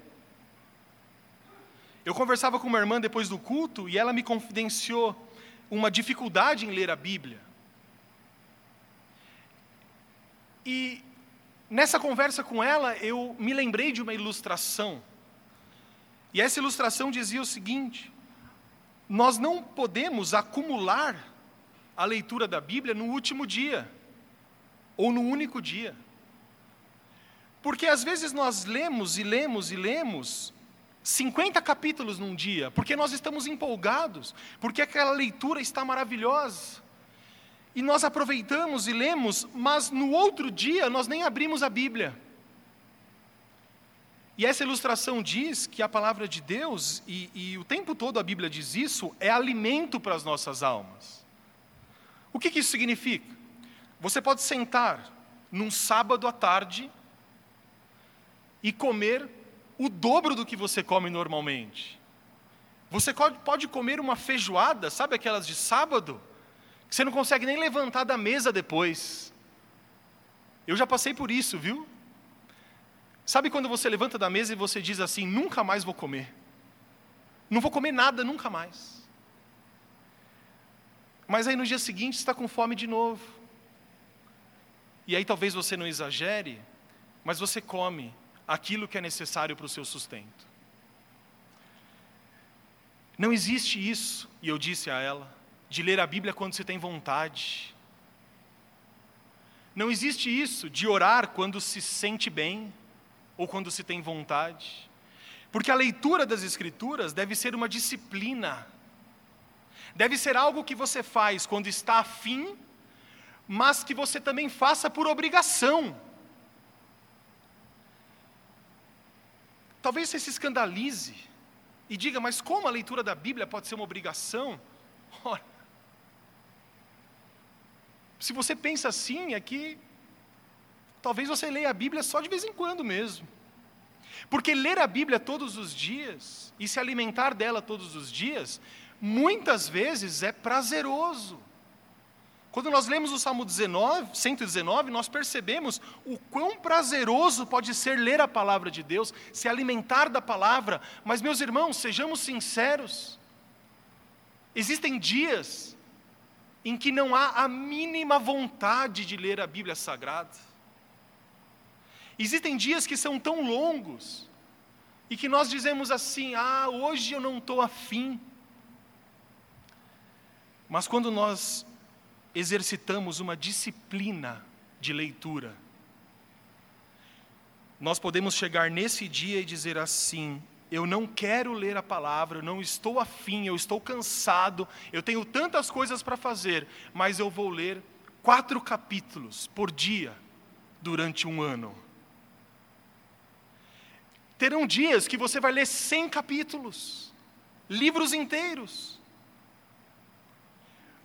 Eu 2.05 2.15
conversava 2.15 2.61
com 2.61 2.69
uma 2.69 2.79
irmã 2.79 3.01
depois 3.01 3.29
do 3.29 3.37
culto 3.37 3.89
e 3.89 3.99
ela 3.99 4.13
me 4.13 4.23
confidenciou 4.23 5.29
uma 5.71 5.91
dificuldade 5.91 6.67
em 6.67 6.71
ler 6.71 6.91
a 6.91 6.97
Bíblia. 6.97 7.41
E 10.67 11.03
nessa 11.71 12.01
conversa 12.01 12.43
com 12.43 12.63
ela, 12.63 12.97
eu 12.97 13.37
me 13.39 13.55
lembrei 13.55 13.93
de 13.93 14.03
uma 14.03 14.13
ilustração. 14.13 15.03
E 16.35 16.41
essa 16.41 16.59
ilustração 16.59 17.11
dizia 17.11 17.41
o 17.41 17.47
seguinte: 17.47 18.13
nós 19.09 19.39
não 19.39 19.63
podemos 19.63 20.35
acumular 20.35 21.17
a 21.97 22.05
leitura 22.05 22.49
da 22.49 22.61
Bíblia 22.61 22.95
no 22.95 23.05
último 23.07 23.47
dia, 23.47 23.91
ou 24.97 25.13
no 25.13 25.21
único 25.21 25.63
dia. 25.63 25.95
Porque 27.63 27.87
às 27.87 28.03
vezes 28.03 28.33
nós 28.33 28.65
lemos 28.65 29.19
e 29.19 29.23
lemos 29.23 29.71
e 29.71 29.77
lemos 29.77 30.53
50 31.03 31.61
capítulos 31.63 32.19
num 32.19 32.35
dia, 32.35 32.71
porque 32.71 32.95
nós 32.95 33.13
estamos 33.13 33.47
empolgados, 33.47 34.35
porque 34.61 34.83
aquela 34.83 35.13
leitura 35.13 35.61
está 35.61 35.85
maravilhosa. 35.85 36.83
E 37.75 37.83
nós 37.83 38.05
aproveitamos 38.05 38.87
e 38.89 38.93
lemos, 38.93 39.49
mas 39.55 39.91
no 39.91 40.11
outro 40.11 40.51
dia 40.51 40.91
nós 40.91 41.07
nem 41.07 41.23
abrimos 41.23 41.63
a 41.63 41.71
Bíblia. 41.71 42.15
E 44.37 44.45
essa 44.45 44.65
ilustração 44.65 45.23
diz 45.23 45.67
que 45.67 45.83
a 45.83 45.89
palavra 45.89 46.27
de 46.27 46.41
Deus, 46.41 47.03
e, 47.07 47.31
e 47.35 47.59
o 47.59 47.65
tempo 47.65 47.95
todo 47.95 48.19
a 48.19 48.23
Bíblia 48.23 48.49
diz 48.49 48.75
isso, 48.75 49.15
é 49.21 49.31
alimento 49.31 50.01
para 50.01 50.15
as 50.15 50.25
nossas 50.25 50.63
almas. 50.63 51.25
O 52.33 52.39
que, 52.39 52.51
que 52.51 52.61
isso 52.61 52.71
significa? 52.71 53.37
Você 54.01 54.21
pode 54.21 54.41
sentar 54.43 55.13
num 55.53 55.71
sábado 55.71 56.27
à 56.27 56.33
tarde 56.33 56.91
e 58.63 58.73
comer 58.73 59.29
o 59.83 59.89
dobro 59.89 60.35
do 60.35 60.45
que 60.45 60.57
você 60.57 60.83
come 60.83 61.09
normalmente. 61.09 61.99
Você 62.91 63.15
pode 63.45 63.67
comer 63.67 63.99
uma 63.99 64.15
feijoada, 64.15 64.91
sabe 64.91 65.15
aquelas 65.15 65.47
de 65.47 65.55
sábado? 65.55 66.21
que 66.91 66.97
você 66.97 67.05
não 67.05 67.13
consegue 67.13 67.47
nem 67.47 67.57
levantar 67.57 68.03
da 68.03 68.19
mesa 68.19 68.53
depois. 68.53 69.33
Eu 70.67 70.77
já 70.77 70.85
passei 70.85 71.15
por 71.15 71.31
isso, 71.31 71.57
viu? 71.57 71.89
Sabe 73.25 73.49
quando 73.49 73.69
você 73.69 73.89
levanta 73.89 74.19
da 74.19 74.29
mesa 74.29 74.53
e 74.53 74.57
você 74.57 74.83
diz 74.83 74.99
assim: 74.99 75.25
nunca 75.25 75.63
mais 75.63 75.85
vou 75.85 75.95
comer. 75.95 76.35
Não 77.49 77.61
vou 77.61 77.71
comer 77.71 77.93
nada 77.93 78.25
nunca 78.25 78.51
mais. 78.51 79.09
Mas 81.29 81.47
aí 81.47 81.55
no 81.55 81.65
dia 81.65 81.79
seguinte 81.79 82.15
está 82.15 82.35
com 82.35 82.49
fome 82.49 82.75
de 82.75 82.89
novo. 82.89 83.25
E 85.07 85.15
aí 85.15 85.25
talvez 85.25 85.55
você 85.55 85.77
não 85.77 85.87
exagere, 85.87 86.61
mas 87.23 87.39
você 87.39 87.61
come 87.61 88.13
aquilo 88.51 88.89
que 88.89 88.99
é 88.99 89.01
necessário 89.01 89.55
para 89.55 89.65
o 89.65 89.69
seu 89.69 89.85
sustento. 89.85 90.45
Não 93.17 93.33
existe 93.33 93.79
isso, 93.79 94.29
e 94.43 94.49
eu 94.49 94.59
disse 94.59 94.91
a 94.91 94.99
ela 94.99 95.33
de 95.69 95.85
ler 95.85 96.01
a 96.01 96.07
Bíblia 96.07 96.35
quando 96.35 96.55
você 96.55 96.65
tem 96.65 96.77
vontade. 96.77 97.73
Não 99.73 99.89
existe 99.89 100.29
isso 100.29 100.69
de 100.69 100.89
orar 100.89 101.29
quando 101.29 101.61
se 101.61 101.81
sente 101.81 102.29
bem 102.29 102.75
ou 103.37 103.47
quando 103.47 103.71
se 103.71 103.85
tem 103.85 104.03
vontade. 104.03 104.91
Porque 105.53 105.71
a 105.71 105.77
leitura 105.77 106.27
das 106.27 106.43
Escrituras 106.43 107.13
deve 107.13 107.37
ser 107.37 107.55
uma 107.55 107.69
disciplina. 107.69 108.67
Deve 109.95 110.19
ser 110.19 110.37
algo 110.37 110.65
que 110.65 110.75
você 110.75 111.05
faz 111.05 111.47
quando 111.47 111.69
está 111.69 112.01
afim, 112.01 112.59
mas 113.47 113.85
que 113.85 113.95
você 113.95 114.21
também 114.21 114.49
faça 114.49 114.91
por 114.91 115.07
obrigação. 115.07 115.97
Talvez 119.83 120.09
você 120.09 120.19
se 120.19 120.31
escandalize 120.31 121.15
e 121.89 121.97
diga, 121.97 122.21
mas 122.21 122.41
como 122.41 122.69
a 122.69 122.71
leitura 122.71 123.03
da 123.03 123.15
Bíblia 123.15 123.47
pode 123.47 123.67
ser 123.67 123.75
uma 123.75 123.85
obrigação? 123.85 124.61
Ora, 125.25 125.43
se 128.19 128.33
você 128.33 128.55
pensa 128.55 128.89
assim, 128.89 129.35
é 129.35 129.41
que 129.41 129.79
talvez 131.01 131.29
você 131.29 131.51
leia 131.51 131.71
a 131.71 131.73
Bíblia 131.73 132.03
só 132.03 132.21
de 132.21 132.29
vez 132.29 132.45
em 132.45 132.53
quando 132.53 132.85
mesmo. 132.85 133.27
Porque 134.29 134.55
ler 134.55 134.79
a 134.79 134.87
Bíblia 134.87 135.19
todos 135.19 135.57
os 135.57 135.75
dias 135.75 136.53
e 136.59 136.69
se 136.69 136.79
alimentar 136.79 137.33
dela 137.33 137.63
todos 137.63 137.97
os 137.97 138.13
dias, 138.13 138.61
muitas 139.01 139.69
vezes 139.69 140.23
é 140.23 140.31
prazeroso. 140.31 141.41
Quando 142.53 142.69
nós 142.69 142.89
lemos 142.89 143.13
o 143.13 143.19
Salmo 143.19 143.45
19, 143.45 144.17
119, 144.17 144.91
nós 144.91 145.09
percebemos 145.09 145.81
o 146.05 146.19
quão 146.19 146.57
prazeroso 146.57 147.47
pode 147.47 147.73
ser 147.75 147.97
ler 147.97 148.21
a 148.21 148.27
palavra 148.27 148.71
de 148.71 148.83
Deus, 148.83 149.15
se 149.33 149.49
alimentar 149.49 150.09
da 150.09 150.21
palavra. 150.21 150.81
Mas, 151.05 151.23
meus 151.23 151.41
irmãos, 151.41 151.77
sejamos 151.77 152.19
sinceros. 152.19 153.19
Existem 154.55 154.99
dias 154.99 155.77
em 156.65 156.77
que 156.77 156.91
não 156.91 157.15
há 157.15 157.45
a 157.45 157.49
mínima 157.49 158.19
vontade 158.19 159.07
de 159.07 159.17
ler 159.17 159.41
a 159.41 159.47
Bíblia 159.47 159.77
Sagrada. 159.77 160.37
Existem 162.19 162.57
dias 162.57 162.85
que 162.85 162.97
são 162.97 163.19
tão 163.19 163.49
longos 163.49 164.29
e 165.09 165.17
que 165.17 165.29
nós 165.29 165.49
dizemos 165.49 165.93
assim: 165.93 166.35
ah, 166.35 166.69
hoje 166.69 167.13
eu 167.13 167.21
não 167.21 167.39
estou 167.39 167.63
afim. 167.63 168.21
Mas 170.69 170.89
quando 170.89 171.11
nós 171.11 171.65
exercitamos 172.35 173.21
uma 173.21 173.37
disciplina 173.37 174.45
de 174.81 174.93
leitura, 174.93 175.57
nós 177.81 177.99
podemos 177.99 178.35
chegar 178.35 178.71
nesse 178.71 179.09
dia 179.09 179.41
e 179.41 179.45
dizer 179.45 179.79
assim: 179.79 180.43
eu 180.71 180.87
não 180.87 181.07
quero 181.07 181.53
ler 181.53 181.77
a 181.77 181.83
palavra, 181.83 182.39
eu 182.39 182.43
não 182.43 182.61
estou 182.61 183.01
afim, 183.01 183.47
eu 183.47 183.57
estou 183.57 183.81
cansado, 183.81 184.69
eu 184.93 185.03
tenho 185.03 185.25
tantas 185.25 185.71
coisas 185.71 186.03
para 186.03 186.17
fazer, 186.17 186.67
mas 186.95 187.19
eu 187.19 187.29
vou 187.29 187.49
ler 187.49 187.83
quatro 188.23 188.61
capítulos 188.61 189.47
por 189.49 189.73
dia 189.73 190.15
durante 190.81 191.27
um 191.27 191.43
ano. 191.43 191.75
Terão 194.39 194.67
dias 194.67 195.09
que 195.09 195.17
você 195.17 195.41
vai 195.41 195.51
ler 195.51 195.67
cem 195.67 196.09
capítulos, 196.09 197.13
livros 197.69 198.13
inteiros. 198.13 199.00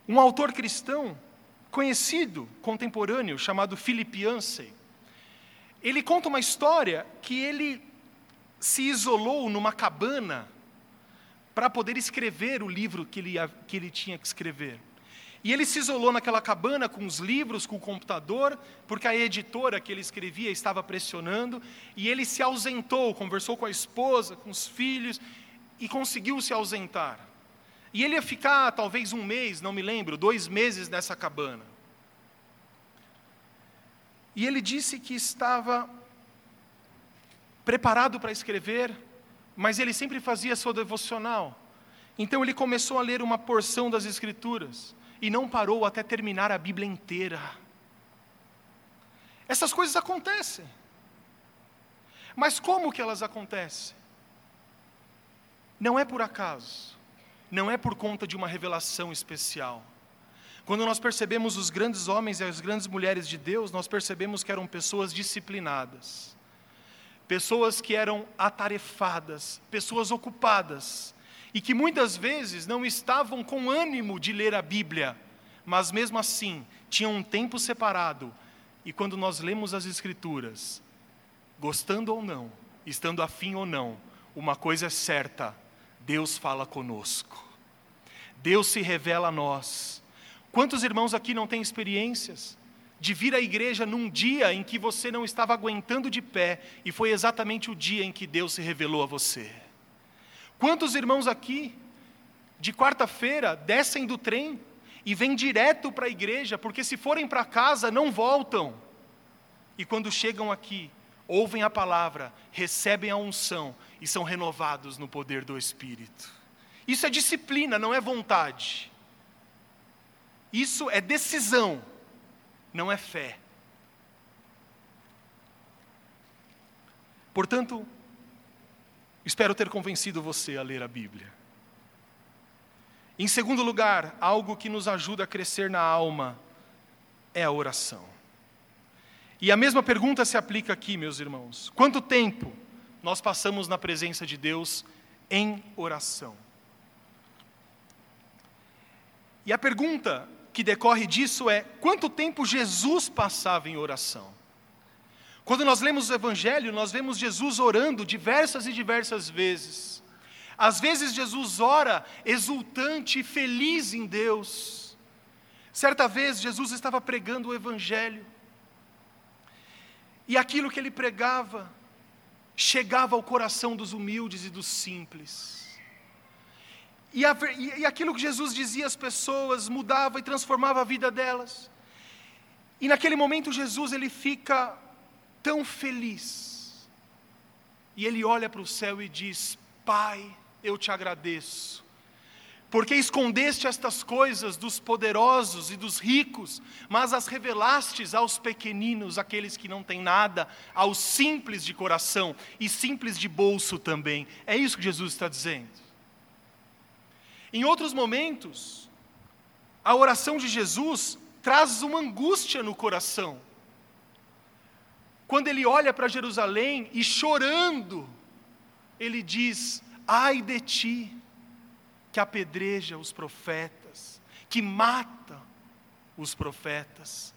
Um 0.07 0.19
autor 0.19 0.53
cristão 0.53 1.17
conhecido, 1.71 2.47
contemporâneo, 2.61 3.37
chamado 3.37 3.75
Philip 3.75 4.21
Yancey, 4.21 4.71
ele 5.81 6.01
conta 6.01 6.29
uma 6.29 6.39
história 6.39 7.05
que 7.21 7.39
ele 7.39 7.81
se 8.59 8.83
isolou 8.83 9.49
numa 9.49 9.71
cabana 9.71 10.47
para 11.53 11.69
poder 11.69 11.97
escrever 11.97 12.63
o 12.63 12.67
livro 12.67 13.05
que 13.05 13.19
ele, 13.19 13.35
que 13.67 13.77
ele 13.77 13.89
tinha 13.89 14.17
que 14.17 14.25
escrever. 14.25 14.79
E 15.43 15.53
ele 15.53 15.63
se 15.65 15.77
isolou 15.77 16.11
naquela 16.11 16.41
cabana 16.41 16.89
com 16.89 17.05
os 17.05 17.19
livros, 17.19 17.67
com 17.67 17.75
o 17.75 17.79
computador, 17.79 18.57
porque 18.87 19.07
a 19.07 19.15
editora 19.15 19.79
que 19.79 19.91
ele 19.91 20.01
escrevia 20.01 20.49
estava 20.49 20.81
pressionando, 20.81 21.61
e 21.95 22.09
ele 22.09 22.25
se 22.25 22.41
ausentou, 22.41 23.13
conversou 23.13 23.55
com 23.55 23.65
a 23.65 23.69
esposa, 23.69 24.35
com 24.35 24.49
os 24.49 24.67
filhos, 24.67 25.21
e 25.79 25.87
conseguiu 25.87 26.41
se 26.41 26.51
ausentar. 26.51 27.19
E 27.95 28.03
ele 28.03 28.15
ia 28.15 28.21
ficar 28.21 28.73
talvez 28.73 29.13
um 29.13 29.23
mês, 29.23 29.61
não 29.61 29.71
me 29.71 29.81
lembro, 29.81 30.17
dois 30.17 30.49
meses 30.49 30.89
nessa 30.89 31.15
cabana. 31.15 31.63
E 34.35 34.45
ele 34.45 34.59
disse 34.59 34.99
que 34.99 35.13
estava 35.13 35.89
preparado 37.63 38.19
para 38.19 38.33
escrever, 38.33 38.93
mas 39.55 39.79
ele 39.79 39.93
sempre 39.93 40.19
fazia 40.19 40.57
sua 40.57 40.73
devocional. 40.73 41.57
Então 42.17 42.43
ele 42.43 42.53
começou 42.53 42.99
a 42.99 43.01
ler 43.01 43.21
uma 43.21 43.37
porção 43.37 43.89
das 43.89 44.03
Escrituras. 44.03 44.93
e 45.21 45.29
não 45.29 45.47
parou 45.47 45.85
até 45.85 46.03
terminar 46.03 46.51
a 46.51 46.57
Bíblia 46.57 46.85
inteira. 46.85 47.39
Essas 49.47 49.71
coisas 49.71 49.95
acontecem. 49.95 50.65
Mas 52.35 52.59
como 52.59 52.91
que 52.91 53.01
elas 53.01 53.23
acontecem? 53.23 53.95
Não 55.79 55.97
é 55.97 56.03
por 56.03 56.21
acaso, 56.21 56.94
não 57.49 57.69
é 57.69 57.77
por 57.77 57.95
conta 57.95 58.27
de 58.27 58.35
uma 58.35 58.47
revelação 58.47 59.11
especial. 59.11 59.83
Quando 60.65 60.85
nós 60.85 60.99
percebemos 60.99 61.57
os 61.57 61.69
grandes 61.69 62.07
homens 62.07 62.39
e 62.39 62.43
as 62.43 62.59
grandes 62.59 62.87
mulheres 62.87 63.27
de 63.27 63.37
Deus, 63.37 63.71
nós 63.71 63.87
percebemos 63.87 64.43
que 64.43 64.51
eram 64.51 64.65
pessoas 64.65 65.13
disciplinadas, 65.13 66.35
pessoas 67.27 67.79
que 67.79 67.95
eram 67.95 68.25
atarefadas, 68.37 69.61
pessoas 69.69 70.09
ocupadas, 70.09 71.13
e 71.53 71.61
que 71.61 71.73
muitas 71.73 72.17
vezes 72.17 72.67
não 72.67 72.85
estavam 72.85 73.43
com 73.43 73.69
ânimo 73.69 74.19
de 74.19 74.33
ler 74.33 74.53
a 74.53 74.61
Bíblia, 74.61 75.15
mas 75.65 75.91
mesmo 75.91 76.17
assim 76.19 76.65
tinham 76.89 77.15
um 77.15 77.23
tempo 77.23 77.57
separado. 77.57 78.33
E 78.83 78.91
quando 78.91 79.15
nós 79.15 79.39
lemos 79.39 79.73
as 79.73 79.85
Escrituras, 79.85 80.81
gostando 81.59 82.13
ou 82.13 82.21
não, 82.21 82.51
estando 82.85 83.21
afim 83.21 83.55
ou 83.55 83.65
não, 83.65 83.97
uma 84.35 84.55
coisa 84.55 84.87
é 84.87 84.89
certa: 84.89 85.55
Deus 86.05 86.37
fala 86.37 86.65
conosco, 86.65 87.43
Deus 88.37 88.67
se 88.67 88.81
revela 88.81 89.29
a 89.29 89.31
nós. 89.31 90.03
Quantos 90.51 90.83
irmãos 90.83 91.13
aqui 91.13 91.33
não 91.33 91.47
têm 91.47 91.61
experiências 91.61 92.57
de 92.99 93.13
vir 93.13 93.33
à 93.33 93.39
igreja 93.39 93.85
num 93.85 94.09
dia 94.09 94.53
em 94.53 94.63
que 94.63 94.77
você 94.77 95.11
não 95.11 95.25
estava 95.25 95.53
aguentando 95.53 96.09
de 96.09 96.21
pé 96.21 96.61
e 96.85 96.91
foi 96.91 97.09
exatamente 97.09 97.71
o 97.71 97.75
dia 97.75 98.05
em 98.05 98.11
que 98.11 98.27
Deus 98.27 98.53
se 98.53 98.61
revelou 98.61 99.01
a 99.01 99.07
você? 99.07 99.51
Quantos 100.59 100.93
irmãos 100.93 101.27
aqui, 101.27 101.73
de 102.59 102.71
quarta-feira, 102.71 103.55
descem 103.55 104.05
do 104.05 104.17
trem 104.17 104.59
e 105.05 105.15
vêm 105.15 105.35
direto 105.35 105.91
para 105.91 106.05
a 106.05 106.09
igreja, 106.09 106.57
porque 106.57 106.83
se 106.83 106.95
forem 106.95 107.27
para 107.27 107.43
casa 107.43 107.89
não 107.89 108.11
voltam, 108.11 108.73
e 109.77 109.83
quando 109.83 110.11
chegam 110.11 110.51
aqui, 110.51 110.89
ouvem 111.27 111.63
a 111.63 111.69
palavra, 111.69 112.31
recebem 112.51 113.09
a 113.09 113.17
unção 113.17 113.75
e 114.05 114.07
são 114.07 114.21
renovados 114.21 114.99
no 114.99 115.07
poder 115.07 115.43
do 115.43 115.57
Espírito. 115.57 116.31
Isso 116.87 117.07
é 117.07 117.09
disciplina, 117.09 117.79
não 117.79 117.91
é 117.91 117.99
vontade. 117.99 118.91
Isso 120.53 120.91
é 120.91 121.01
decisão, 121.01 121.83
não 122.71 122.91
é 122.91 122.97
fé. 122.97 123.39
Portanto, 127.33 127.83
espero 129.25 129.55
ter 129.55 129.69
convencido 129.69 130.21
você 130.21 130.55
a 130.55 130.61
ler 130.61 130.83
a 130.83 130.87
Bíblia. 130.87 131.33
Em 133.17 133.27
segundo 133.27 133.63
lugar, 133.63 134.15
algo 134.21 134.55
que 134.55 134.69
nos 134.69 134.87
ajuda 134.87 135.23
a 135.23 135.27
crescer 135.27 135.67
na 135.67 135.81
alma 135.81 136.39
é 137.33 137.43
a 137.43 137.49
oração. 137.49 138.05
E 139.41 139.51
a 139.51 139.57
mesma 139.57 139.81
pergunta 139.81 140.23
se 140.23 140.37
aplica 140.37 140.73
aqui, 140.73 140.95
meus 140.95 141.19
irmãos. 141.19 141.71
Quanto 141.73 141.99
tempo 141.99 142.53
nós 143.05 143.21
passamos 143.21 143.67
na 143.67 143.77
presença 143.77 144.25
de 144.25 144.35
Deus 144.35 144.83
em 145.29 145.63
oração? 145.75 146.35
E 149.45 149.53
a 149.53 149.59
pergunta 149.59 150.27
que 150.51 150.63
decorre 150.63 151.05
disso 151.05 151.47
é: 151.47 151.61
quanto 151.79 152.09
tempo 152.09 152.43
Jesus 152.47 153.07
passava 153.07 153.69
em 153.69 153.77
oração? 153.77 154.33
Quando 155.43 155.63
nós 155.63 155.81
lemos 155.81 156.09
o 156.09 156.15
Evangelho, 156.15 156.73
nós 156.73 156.91
vemos 156.91 157.19
Jesus 157.19 157.59
orando 157.59 158.03
diversas 158.03 158.65
e 158.65 158.73
diversas 158.73 159.29
vezes. 159.29 160.01
Às 160.57 160.79
vezes, 160.79 161.13
Jesus 161.13 161.59
ora 161.59 162.03
exultante 162.25 163.19
e 163.19 163.23
feliz 163.23 163.93
em 163.93 164.07
Deus. 164.07 164.97
Certa 165.71 166.07
vez, 166.07 166.41
Jesus 166.41 166.71
estava 166.71 166.99
pregando 166.99 167.49
o 167.49 167.53
Evangelho. 167.53 168.25
E 170.27 170.35
aquilo 170.35 170.71
que 170.71 170.79
ele 170.79 170.89
pregava 170.89 171.71
chegava 172.55 173.15
ao 173.15 173.23
coração 173.23 173.75
dos 173.75 173.93
humildes 173.93 174.45
e 174.45 174.49
dos 174.49 174.65
simples. 174.65 175.79
E, 177.13 177.23
a, 177.25 177.37
e, 177.57 177.85
aquilo 177.85 178.13
que 178.13 178.19
Jesus 178.19 178.53
dizia 178.53 178.85
às 178.85 178.95
pessoas 178.95 179.69
mudava 179.69 180.19
e 180.19 180.23
transformava 180.23 180.81
a 180.81 180.83
vida 180.83 181.09
delas. 181.09 181.71
E 182.81 182.87
naquele 182.87 183.15
momento 183.15 183.51
Jesus 183.51 183.93
ele 183.93 184.09
fica 184.09 184.77
tão 185.41 185.63
feliz. 185.63 186.89
E 187.95 188.05
ele 188.05 188.25
olha 188.25 188.49
para 188.49 188.61
o 188.61 188.67
céu 188.67 189.01
e 189.01 189.07
diz: 189.07 189.57
Pai, 189.85 190.35
eu 190.61 190.77
te 190.77 190.91
agradeço 190.91 191.84
porque 192.69 192.95
escondeste 192.95 193.67
estas 193.67 194.03
coisas 194.03 194.57
dos 194.57 194.79
poderosos 194.79 195.71
e 195.71 195.77
dos 195.77 195.99
ricos, 195.99 196.61
mas 196.89 197.13
as 197.13 197.27
revelastes 197.27 198.13
aos 198.13 198.37
pequeninos, 198.37 199.17
aqueles 199.17 199.55
que 199.55 199.67
não 199.67 199.83
têm 199.83 200.01
nada, 200.01 200.47
aos 200.73 200.97
simples 200.97 201.63
de 201.63 201.73
coração 201.73 202.35
e 202.59 202.67
simples 202.67 203.17
de 203.17 203.27
bolso 203.27 203.77
também. 203.77 204.27
É 204.45 204.57
isso 204.57 204.77
que 204.77 204.83
Jesus 204.83 205.13
está 205.13 205.29
dizendo. 205.29 205.69
Em 207.53 207.63
outros 207.63 207.93
momentos, 207.93 208.89
a 209.83 209.95
oração 209.95 210.37
de 210.37 210.47
Jesus 210.47 211.17
traz 211.41 211.83
uma 211.83 211.99
angústia 211.99 212.61
no 212.61 212.75
coração. 212.75 213.39
Quando 215.27 215.47
ele 215.47 215.65
olha 215.65 215.93
para 215.93 216.07
Jerusalém 216.07 216.89
e 216.91 217.03
chorando, 217.03 218.09
ele 218.99 219.21
diz: 219.21 219.83
Ai 220.07 220.41
de 220.41 220.59
ti, 220.59 221.17
que 222.15 222.19
apedreja 222.21 222.97
os 222.97 223.11
profetas, 223.11 224.21
que 224.47 224.61
mata 224.61 225.37
os 226.15 226.33
profetas. 226.33 227.35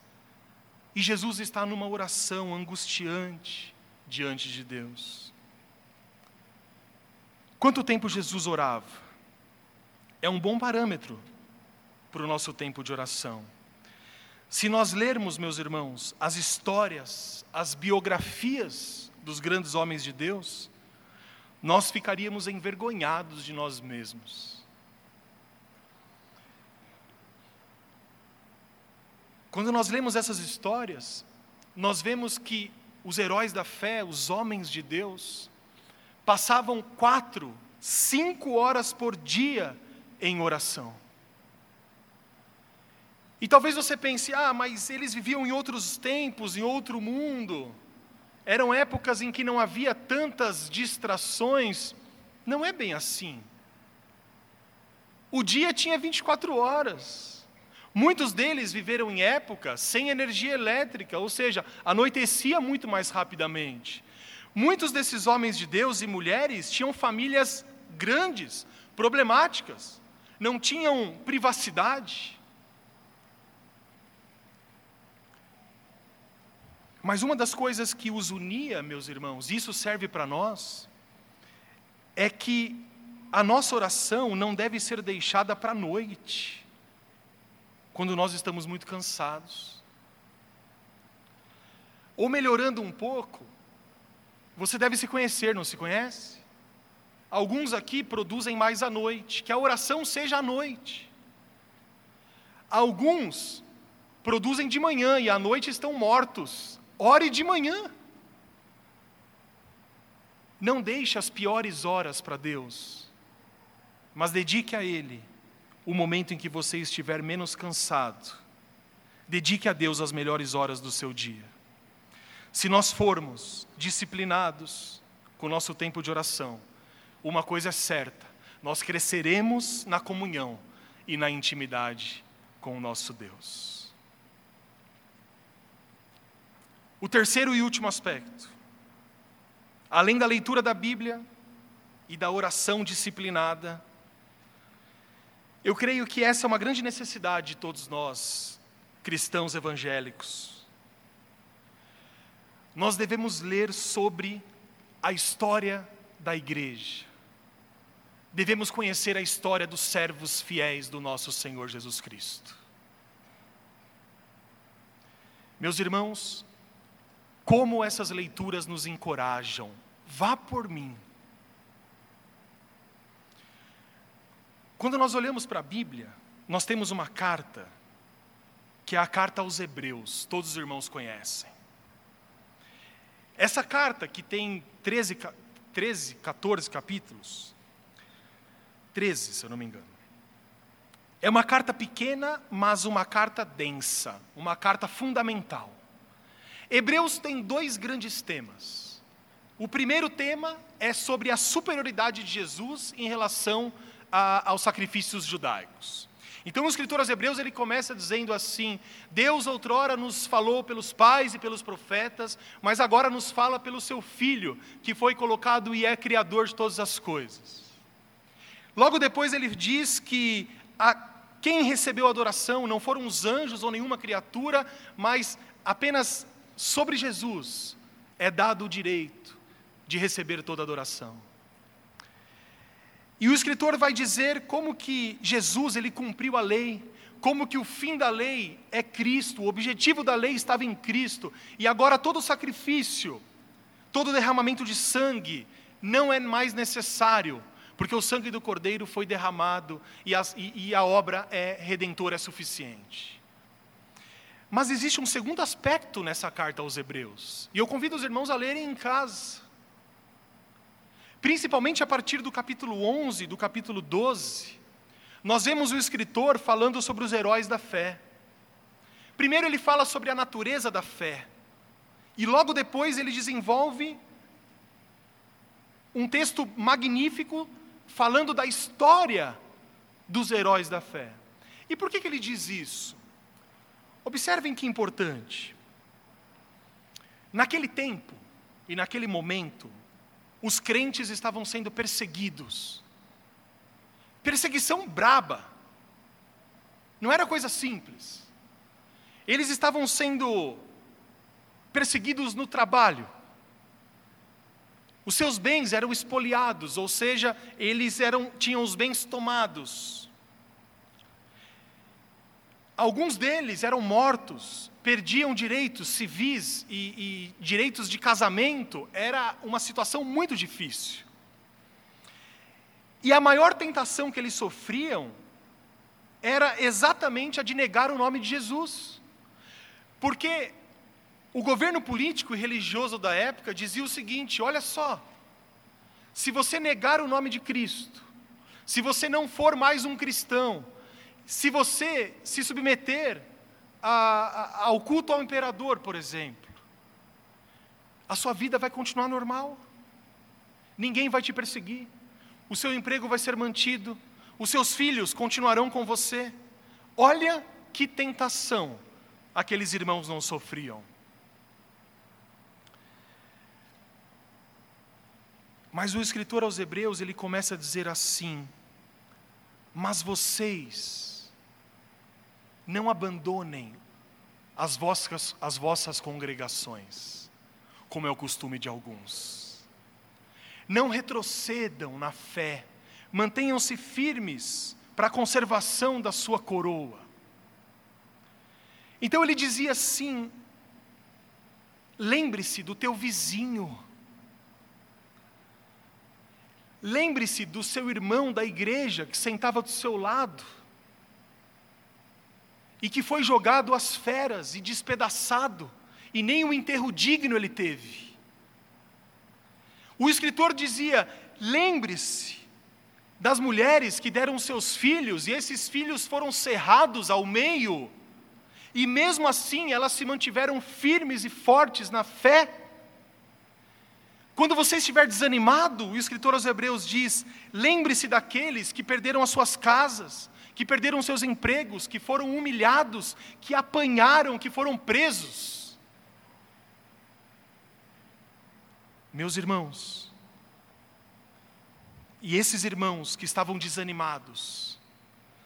E 0.95 1.01
Jesus 1.01 1.41
está 1.41 1.65
numa 1.65 1.85
oração 1.85 2.55
angustiante 2.55 3.75
diante 4.07 4.47
de 4.47 4.63
Deus. 4.63 5.33
Quanto 7.59 7.83
tempo 7.83 8.07
Jesus 8.07 8.47
orava? 8.47 8.87
É 10.21 10.29
um 10.29 10.39
bom 10.39 10.57
parâmetro 10.57 11.19
para 12.09 12.23
o 12.23 12.27
nosso 12.27 12.53
tempo 12.53 12.81
de 12.81 12.93
oração. 12.93 13.43
Se 14.47 14.69
nós 14.69 14.93
lermos, 14.93 15.37
meus 15.37 15.57
irmãos, 15.57 16.15
as 16.17 16.37
histórias, 16.37 17.45
as 17.51 17.75
biografias 17.75 19.11
dos 19.23 19.41
grandes 19.41 19.75
homens 19.75 20.05
de 20.05 20.13
Deus, 20.13 20.69
nós 21.61 21.91
ficaríamos 21.91 22.47
envergonhados 22.47 23.43
de 23.43 23.51
nós 23.51 23.81
mesmos. 23.81 24.58
Quando 29.51 29.71
nós 29.71 29.89
lemos 29.89 30.15
essas 30.15 30.39
histórias, 30.39 31.25
nós 31.75 32.01
vemos 32.01 32.37
que 32.37 32.71
os 33.03 33.17
heróis 33.17 33.51
da 33.51 33.63
fé, 33.63 34.03
os 34.03 34.29
homens 34.29 34.69
de 34.69 34.81
Deus, 34.81 35.49
passavam 36.25 36.81
quatro, 36.81 37.55
cinco 37.79 38.53
horas 38.53 38.93
por 38.93 39.15
dia 39.15 39.75
em 40.21 40.41
oração. 40.41 40.93
E 43.41 43.47
talvez 43.47 43.75
você 43.75 43.95
pense, 43.95 44.33
ah, 44.33 44.53
mas 44.53 44.89
eles 44.89 45.13
viviam 45.13 45.47
em 45.47 45.51
outros 45.51 45.97
tempos, 45.97 46.57
em 46.57 46.61
outro 46.61 46.99
mundo. 46.99 47.73
Eram 48.45 48.73
épocas 48.73 49.21
em 49.21 49.31
que 49.31 49.43
não 49.43 49.59
havia 49.59 49.95
tantas 49.95 50.69
distrações. 50.69 51.95
Não 52.45 52.65
é 52.65 52.73
bem 52.73 52.93
assim. 52.93 53.41
O 55.31 55.41
dia 55.41 55.73
tinha 55.73 55.97
24 55.97 56.55
horas. 56.57 57.38
Muitos 57.99 58.31
deles 58.31 58.71
viveram 58.71 59.11
em 59.11 59.21
época 59.21 59.75
sem 59.75 60.07
energia 60.07 60.53
elétrica, 60.53 61.19
ou 61.19 61.27
seja, 61.27 61.65
anoitecia 61.83 62.61
muito 62.61 62.87
mais 62.87 63.09
rapidamente. 63.09 64.01
Muitos 64.55 64.93
desses 64.93 65.27
homens 65.27 65.57
de 65.57 65.67
Deus 65.67 66.01
e 66.01 66.07
mulheres 66.07 66.71
tinham 66.71 66.93
famílias 66.93 67.65
grandes, 67.97 68.65
problemáticas, 68.95 70.01
não 70.39 70.57
tinham 70.57 71.13
privacidade. 71.25 72.39
Mas 77.03 77.21
uma 77.21 77.35
das 77.35 77.53
coisas 77.53 77.93
que 77.93 78.09
os 78.09 78.31
unia, 78.31 78.81
meus 78.81 79.09
irmãos, 79.09 79.51
isso 79.51 79.73
serve 79.73 80.07
para 80.07 80.25
nós, 80.25 80.87
é 82.15 82.29
que 82.29 82.81
a 83.29 83.43
nossa 83.43 83.75
oração 83.75 84.37
não 84.37 84.55
deve 84.55 84.79
ser 84.79 85.01
deixada 85.01 85.53
para 85.53 85.71
a 85.71 85.75
noite 85.75 86.68
quando 87.99 88.15
nós 88.15 88.31
estamos 88.31 88.65
muito 88.65 88.87
cansados. 88.87 89.83
Ou 92.15 92.29
melhorando 92.29 92.81
um 92.81 92.93
pouco, 92.93 93.45
você 94.55 94.77
deve 94.77 94.95
se 94.95 95.05
conhecer, 95.05 95.53
não 95.53 95.65
se 95.65 95.75
conhece? 95.75 96.37
Alguns 97.29 97.73
aqui 97.73 98.01
produzem 98.01 98.55
mais 98.55 98.81
à 98.81 98.89
noite, 98.89 99.43
que 99.43 99.51
a 99.51 99.57
oração 99.57 100.05
seja 100.05 100.37
à 100.37 100.41
noite. 100.41 101.11
Alguns 102.69 103.61
produzem 104.23 104.69
de 104.69 104.79
manhã 104.79 105.19
e 105.19 105.29
à 105.29 105.37
noite 105.37 105.69
estão 105.69 105.91
mortos. 105.91 106.79
Ore 106.97 107.29
de 107.29 107.43
manhã. 107.43 107.91
Não 110.57 110.81
deixe 110.81 111.19
as 111.19 111.29
piores 111.29 111.83
horas 111.83 112.21
para 112.21 112.37
Deus, 112.37 113.11
mas 114.15 114.31
dedique 114.31 114.73
a 114.73 114.81
Ele 114.81 115.21
o 115.89 115.93
momento 115.95 116.35
em 116.35 116.37
que 116.37 116.47
você 116.47 116.77
estiver 116.77 117.23
menos 117.23 117.55
cansado, 117.55 118.37
dedique 119.27 119.67
a 119.67 119.73
Deus 119.73 119.99
as 119.99 120.11
melhores 120.11 120.53
horas 120.53 120.79
do 120.79 120.91
seu 120.91 121.11
dia. 121.11 121.43
Se 122.53 122.69
nós 122.69 122.91
formos 122.91 123.67
disciplinados 123.75 125.01
com 125.39 125.47
o 125.47 125.49
nosso 125.49 125.73
tempo 125.73 126.03
de 126.03 126.11
oração, 126.11 126.61
uma 127.23 127.41
coisa 127.41 127.69
é 127.69 127.71
certa: 127.71 128.27
nós 128.61 128.83
cresceremos 128.83 129.83
na 129.85 129.99
comunhão 129.99 130.59
e 131.07 131.17
na 131.17 131.27
intimidade 131.27 132.23
com 132.61 132.77
o 132.77 132.79
nosso 132.79 133.11
Deus. 133.11 133.91
O 137.01 137.09
terceiro 137.09 137.55
e 137.55 137.63
último 137.63 137.87
aspecto, 137.87 138.47
além 139.89 140.19
da 140.19 140.27
leitura 140.27 140.61
da 140.61 140.75
Bíblia 140.75 141.19
e 142.07 142.15
da 142.15 142.29
oração 142.29 142.83
disciplinada, 142.83 143.88
eu 145.63 145.75
creio 145.75 146.05
que 146.05 146.23
essa 146.23 146.45
é 146.45 146.47
uma 146.47 146.57
grande 146.57 146.81
necessidade 146.81 147.47
de 147.47 147.57
todos 147.57 147.87
nós, 147.87 148.59
cristãos 149.03 149.55
evangélicos. 149.55 150.65
Nós 152.75 152.95
devemos 152.95 153.41
ler 153.41 153.73
sobre 153.73 154.41
a 155.01 155.11
história 155.11 155.87
da 156.19 156.35
igreja. 156.35 157.05
Devemos 158.31 158.69
conhecer 158.69 159.17
a 159.17 159.21
história 159.21 159.65
dos 159.65 159.81
servos 159.81 160.39
fiéis 160.39 160.87
do 160.87 161.01
nosso 161.01 161.31
Senhor 161.31 161.67
Jesus 161.67 161.99
Cristo. 161.99 162.55
Meus 165.59 165.79
irmãos, 165.79 166.45
como 167.43 167.83
essas 167.83 168.11
leituras 168.11 168.65
nos 168.65 168.85
encorajam, 168.85 169.71
vá 170.05 170.37
por 170.37 170.69
mim 170.69 170.95
Quando 174.79 174.97
nós 174.97 175.13
olhamos 175.13 175.45
para 175.45 175.59
a 175.59 175.61
Bíblia, 175.61 176.07
nós 176.47 176.63
temos 176.63 176.89
uma 176.89 177.05
carta, 177.05 177.67
que 178.85 178.95
é 178.95 178.99
a 178.99 179.05
carta 179.05 179.41
aos 179.41 179.59
Hebreus, 179.59 180.23
todos 180.23 180.51
os 180.51 180.57
irmãos 180.57 180.87
conhecem. 180.87 181.49
Essa 183.37 183.61
carta, 183.61 184.07
que 184.07 184.23
tem 184.23 184.63
13, 184.81 185.17
13 185.73 186.15
14 186.15 186.69
capítulos, 186.69 187.53
13, 188.93 189.33
se 189.33 189.45
eu 189.45 189.49
não 189.49 189.57
me 189.57 189.65
engano, 189.65 189.83
é 191.21 191.29
uma 191.29 191.43
carta 191.43 191.73
pequena, 191.73 192.41
mas 192.49 192.85
uma 192.85 193.03
carta 193.03 193.43
densa, 193.43 194.21
uma 194.33 194.55
carta 194.55 194.87
fundamental. 194.87 195.69
Hebreus 196.71 197.17
tem 197.17 197.41
dois 197.41 197.75
grandes 197.75 198.21
temas. 198.21 199.03
O 199.57 199.67
primeiro 199.67 200.09
tema 200.09 200.57
é 200.79 200.93
sobre 200.93 201.29
a 201.31 201.35
superioridade 201.35 202.23
de 202.23 202.31
Jesus 202.31 202.93
em 202.97 203.09
relação 203.09 203.73
a, 203.73 203.88
aos 204.11 204.61
sacrifícios 204.61 205.25
judaicos. 205.25 206.09
Então, 206.45 206.65
o 206.65 206.69
escritor 206.69 206.99
aos 206.99 207.09
Hebreus 207.09 207.37
ele 207.37 207.51
começa 207.51 207.93
dizendo 207.93 208.33
assim: 208.33 208.79
Deus 209.11 209.45
outrora 209.45 209.97
nos 209.97 210.25
falou 210.25 210.63
pelos 210.63 210.93
pais 210.93 211.33
e 211.33 211.39
pelos 211.39 211.61
profetas, 211.61 212.39
mas 212.61 212.79
agora 212.79 213.09
nos 213.09 213.29
fala 213.29 213.59
pelo 213.59 213.81
seu 213.81 214.01
Filho, 214.01 214.57
que 214.81 214.95
foi 214.95 215.13
colocado 215.13 215.75
e 215.75 215.85
é 215.85 215.95
criador 215.95 216.47
de 216.47 216.55
todas 216.55 216.79
as 216.79 216.97
coisas. 216.97 217.63
Logo 218.75 218.97
depois 218.97 219.33
ele 219.33 219.53
diz 219.53 219.99
que 219.99 220.49
a, 220.77 220.95
quem 221.41 221.63
recebeu 221.63 222.07
a 222.07 222.09
adoração 222.09 222.65
não 222.65 222.79
foram 222.79 223.05
os 223.05 223.25
anjos 223.25 223.61
ou 223.61 223.71
nenhuma 223.71 223.97
criatura, 223.97 224.65
mas 224.95 225.37
apenas 225.63 226.25
sobre 226.55 226.95
Jesus 226.95 227.77
é 228.17 228.31
dado 228.31 228.65
o 228.65 228.69
direito 228.69 229.37
de 229.87 229.97
receber 229.97 230.41
toda 230.43 230.61
a 230.61 230.63
adoração. 230.63 231.28
E 233.19 233.27
o 233.27 233.33
escritor 233.33 233.77
vai 233.77 233.91
dizer 233.91 234.41
como 234.41 234.73
que 234.73 235.19
Jesus 235.21 235.75
ele 235.75 235.91
cumpriu 235.91 236.37
a 236.37 236.41
lei, 236.41 236.81
como 237.19 237.47
que 237.47 237.57
o 237.57 237.65
fim 237.65 237.97
da 237.97 238.09
lei 238.09 238.57
é 238.71 238.81
Cristo, 238.81 239.41
o 239.41 239.47
objetivo 239.47 240.03
da 240.03 240.15
lei 240.15 240.31
estava 240.31 240.63
em 240.63 240.73
Cristo, 240.73 241.33
e 241.57 241.67
agora 241.67 241.97
todo 241.97 242.21
sacrifício, 242.21 243.21
todo 243.91 244.13
derramamento 244.13 244.63
de 244.63 244.73
sangue 244.73 245.45
não 245.81 246.13
é 246.13 246.19
mais 246.19 246.53
necessário, 246.53 247.43
porque 247.75 247.93
o 247.93 248.01
sangue 248.01 248.31
do 248.31 248.39
Cordeiro 248.39 248.85
foi 248.85 249.05
derramado 249.05 249.81
e 250.05 250.15
a, 250.15 250.21
e, 250.37 250.69
e 250.69 250.75
a 250.75 250.83
obra 250.83 251.27
é 251.29 251.57
redentora, 251.59 252.15
é 252.15 252.17
suficiente. 252.17 253.21
Mas 254.49 254.69
existe 254.69 254.99
um 254.99 255.05
segundo 255.05 255.41
aspecto 255.41 256.01
nessa 256.01 256.31
carta 256.31 256.61
aos 256.61 256.77
Hebreus, 256.77 257.49
e 257.53 257.57
eu 257.57 257.67
convido 257.67 257.97
os 257.97 258.03
irmãos 258.03 258.29
a 258.29 258.35
lerem 258.35 258.63
em 258.63 258.75
casa 258.75 259.48
principalmente 261.21 261.83
a 261.83 261.87
partir 261.87 262.21
do 262.21 262.31
capítulo 262.31 262.83
11, 262.83 263.27
do 263.27 263.37
capítulo 263.37 263.81
12, 263.81 264.59
nós 265.23 265.45
vemos 265.45 265.71
o 265.71 265.77
escritor 265.77 266.39
falando 266.39 266.81
sobre 266.81 267.03
os 267.03 267.11
heróis 267.11 267.47
da 267.47 267.57
fé. 267.57 267.99
Primeiro 269.17 269.45
ele 269.45 269.57
fala 269.57 269.83
sobre 269.83 270.09
a 270.09 270.15
natureza 270.15 270.71
da 270.71 270.81
fé, 270.81 271.27
e 272.17 272.25
logo 272.25 272.53
depois 272.53 272.97
ele 272.97 273.11
desenvolve 273.11 273.97
um 275.93 276.07
texto 276.07 276.45
magnífico 276.55 277.49
falando 277.87 278.33
da 278.33 278.45
história 278.45 279.37
dos 280.07 280.31
heróis 280.31 280.69
da 280.69 280.79
fé. 280.79 281.11
E 281.69 281.75
por 281.75 281.89
que, 281.89 281.99
que 281.99 282.07
ele 282.07 282.19
diz 282.19 282.49
isso? 282.49 282.95
Observem 284.03 284.55
que 284.55 284.65
importante. 284.65 285.55
Naquele 287.31 287.67
tempo 287.67 288.13
e 288.67 288.75
naquele 288.75 289.07
momento, 289.07 289.69
os 290.41 290.59
crentes 290.59 291.09
estavam 291.09 291.43
sendo 291.43 291.69
perseguidos. 291.69 292.83
Perseguição 294.23 294.87
braba. 294.87 295.43
Não 296.99 297.11
era 297.11 297.25
coisa 297.25 297.49
simples. 297.49 298.27
Eles 299.27 299.49
estavam 299.49 299.85
sendo 299.87 300.57
perseguidos 301.71 302.33
no 302.33 302.47
trabalho. 302.47 303.07
Os 305.05 305.15
seus 305.15 305.37
bens 305.37 305.73
eram 305.73 305.91
espoliados, 305.91 306.77
ou 306.77 306.87
seja, 306.87 307.35
eles 307.57 307.99
eram, 307.99 308.31
tinham 308.37 308.61
os 308.61 308.75
bens 308.75 309.05
tomados. 309.05 310.09
Alguns 312.77 313.17
deles 313.17 313.63
eram 313.63 313.81
mortos, 313.81 314.71
perdiam 314.89 315.35
direitos 315.35 315.87
civis 315.87 316.65
e, 316.67 316.81
e 316.97 317.35
direitos 317.39 317.87
de 317.87 317.99
casamento, 317.99 318.89
era 318.91 319.35
uma 319.43 319.59
situação 319.59 320.03
muito 320.03 320.35
difícil. 320.35 321.05
E 323.03 323.13
a 323.13 323.21
maior 323.21 323.53
tentação 323.53 324.09
que 324.09 324.19
eles 324.19 324.33
sofriam 324.33 325.11
era 326.23 326.59
exatamente 326.59 327.39
a 327.39 327.43
de 327.43 327.53
negar 327.53 327.91
o 327.91 327.99
nome 327.99 328.19
de 328.19 328.27
Jesus. 328.27 328.99
Porque 329.99 330.53
o 331.31 331.43
governo 331.43 331.79
político 331.79 332.33
e 332.33 332.39
religioso 332.39 332.97
da 332.97 333.13
época 333.13 333.53
dizia 333.53 333.83
o 333.83 333.87
seguinte: 333.87 334.41
olha 334.41 334.59
só, 334.59 334.99
se 336.15 336.31
você 336.31 336.59
negar 336.59 336.99
o 336.99 337.07
nome 337.07 337.29
de 337.29 337.39
Cristo, 337.39 338.03
se 338.65 338.81
você 338.81 339.07
não 339.07 339.27
for 339.27 339.55
mais 339.55 339.85
um 339.85 339.95
cristão, 339.95 340.65
se 341.27 341.51
você 341.51 342.15
se 342.23 342.43
submeter 342.43 343.28
a, 343.81 343.89
a, 343.89 344.65
ao 344.65 344.81
culto 344.81 345.13
ao 345.13 345.23
imperador, 345.23 345.79
por 345.79 345.95
exemplo, 345.95 346.49
a 348.07 348.15
sua 348.15 348.33
vida 348.33 348.57
vai 348.57 348.69
continuar 348.69 349.07
normal. 349.07 349.57
Ninguém 350.77 351.09
vai 351.09 351.21
te 351.21 351.31
perseguir. 351.31 351.87
O 352.49 352.55
seu 352.55 352.73
emprego 352.73 353.07
vai 353.07 353.19
ser 353.19 353.35
mantido. 353.35 353.97
Os 354.37 354.49
seus 354.49 354.73
filhos 354.73 355.13
continuarão 355.13 355.69
com 355.69 355.85
você. 355.85 356.33
Olha 356.97 357.45
que 357.71 357.87
tentação 357.87 358.79
aqueles 359.33 359.73
irmãos 359.73 360.07
não 360.07 360.19
sofriam. 360.19 360.83
Mas 365.71 365.93
o 365.93 366.01
escritor 366.01 366.43
aos 366.43 366.57
Hebreus, 366.57 366.99
ele 366.99 367.13
começa 367.13 367.53
a 367.53 367.57
dizer 367.57 367.87
assim: 367.87 368.47
Mas 369.73 370.01
vocês 370.01 371.08
não 372.69 372.87
abandonem 372.87 373.75
as 374.55 374.77
vossas, 374.77 375.35
as 375.41 375.57
vossas 375.57 375.99
congregações, 375.99 377.27
como 377.89 378.05
é 378.05 378.11
o 378.11 378.15
costume 378.15 378.59
de 378.59 378.69
alguns. 378.69 379.65
Não 380.67 380.87
retrocedam 380.87 381.97
na 381.97 382.11
fé, 382.11 382.63
mantenham-se 383.11 383.75
firmes 383.75 384.77
para 384.95 385.07
a 385.07 385.09
conservação 385.09 385.99
da 385.99 386.11
sua 386.11 386.37
coroa. 386.37 386.99
Então 389.01 389.23
ele 389.23 389.33
dizia 389.33 389.71
assim: 389.71 390.31
lembre-se 391.97 392.61
do 392.61 392.75
teu 392.75 392.93
vizinho, 392.93 393.79
lembre-se 396.83 397.47
do 397.47 397.63
seu 397.63 397.89
irmão 397.89 398.31
da 398.31 398.45
igreja 398.45 399.07
que 399.07 399.17
sentava 399.17 399.59
do 399.59 399.69
seu 399.69 399.97
lado 399.97 400.58
e 402.81 402.89
que 402.89 403.03
foi 403.03 403.23
jogado 403.23 403.73
às 403.73 403.95
feras 403.95 404.55
e 404.55 404.61
despedaçado, 404.61 405.69
e 406.13 406.23
nem 406.23 406.43
um 406.45 406.53
enterro 406.53 406.91
digno 406.91 407.35
ele 407.35 407.49
teve. 407.49 408.15
O 409.97 410.09
escritor 410.09 410.53
dizia: 410.53 411.07
lembre-se 411.39 412.37
das 413.19 413.39
mulheres 413.39 413.99
que 413.99 414.09
deram 414.09 414.39
seus 414.39 414.75
filhos 414.75 415.27
e 415.27 415.31
esses 415.31 415.67
filhos 415.67 416.07
foram 416.07 416.31
cerrados 416.31 417.11
ao 417.11 417.25
meio, 417.25 417.91
e 418.73 418.87
mesmo 418.87 419.27
assim 419.27 419.73
elas 419.73 419.91
se 419.91 420.05
mantiveram 420.05 420.61
firmes 420.61 421.25
e 421.25 421.29
fortes 421.29 421.89
na 421.89 422.03
fé. 422.03 422.49
Quando 424.35 424.55
você 424.55 424.77
estiver 424.77 425.05
desanimado, 425.05 425.85
o 425.85 425.97
escritor 425.97 426.33
aos 426.33 426.45
Hebreus 426.45 426.87
diz: 426.87 427.25
lembre-se 427.51 428.07
daqueles 428.07 428.71
que 428.71 428.81
perderam 428.81 429.21
as 429.21 429.29
suas 429.29 429.57
casas, 429.57 430.29
que 430.59 430.65
perderam 430.65 431.01
seus 431.01 431.23
empregos, 431.23 431.87
que 431.87 431.99
foram 431.99 432.35
humilhados, 432.35 433.15
que 433.39 433.55
apanharam, 433.55 434.37
que 434.37 434.49
foram 434.49 434.77
presos. 434.77 435.79
Meus 439.13 439.37
irmãos, 439.37 440.11
e 442.21 442.35
esses 442.35 442.65
irmãos 442.65 443.15
que 443.15 443.23
estavam 443.23 443.57
desanimados, 443.57 444.77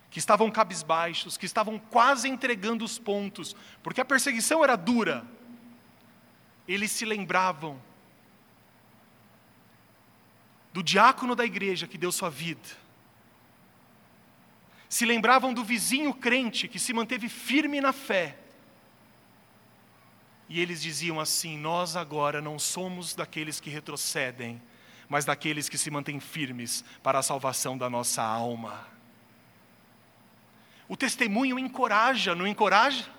que 0.10 0.18
estavam 0.18 0.50
cabisbaixos, 0.50 1.38
que 1.38 1.46
estavam 1.46 1.78
quase 1.78 2.28
entregando 2.28 2.84
os 2.84 2.98
pontos, 2.98 3.56
porque 3.84 4.02
a 4.02 4.06
perseguição 4.06 4.64
era 4.64 4.76
dura, 4.76 5.24
eles 6.68 6.90
se 6.90 7.06
lembravam 7.06 7.80
do 10.74 10.82
diácono 10.82 11.36
da 11.36 11.46
igreja 11.46 11.88
que 11.88 12.00
deu 12.00 12.12
sua 12.12 12.32
vida, 12.32 12.83
se 14.94 15.08
lembravam 15.08 15.56
do 15.56 15.64
vizinho 15.64 16.14
crente 16.14 16.68
que 16.68 16.78
se 16.78 16.94
manteve 16.94 17.28
firme 17.28 17.82
na 17.82 17.92
fé, 17.92 18.38
e 20.48 20.60
eles 20.60 20.84
diziam 20.84 21.20
assim: 21.20 21.58
Nós 21.58 21.96
agora 21.96 22.40
não 22.40 22.60
somos 22.60 23.16
daqueles 23.16 23.60
que 23.60 23.72
retrocedem, 23.72 24.62
mas 25.10 25.26
daqueles 25.26 25.68
que 25.68 25.80
se 25.80 25.90
mantêm 25.90 26.20
firmes 26.20 26.86
para 27.02 27.18
a 27.18 27.24
salvação 27.24 27.76
da 27.76 27.90
nossa 27.90 28.22
alma. 28.22 28.88
O 30.88 30.96
testemunho 30.96 31.58
encoraja, 31.58 32.36
não 32.36 32.46
encoraja? 32.46 33.10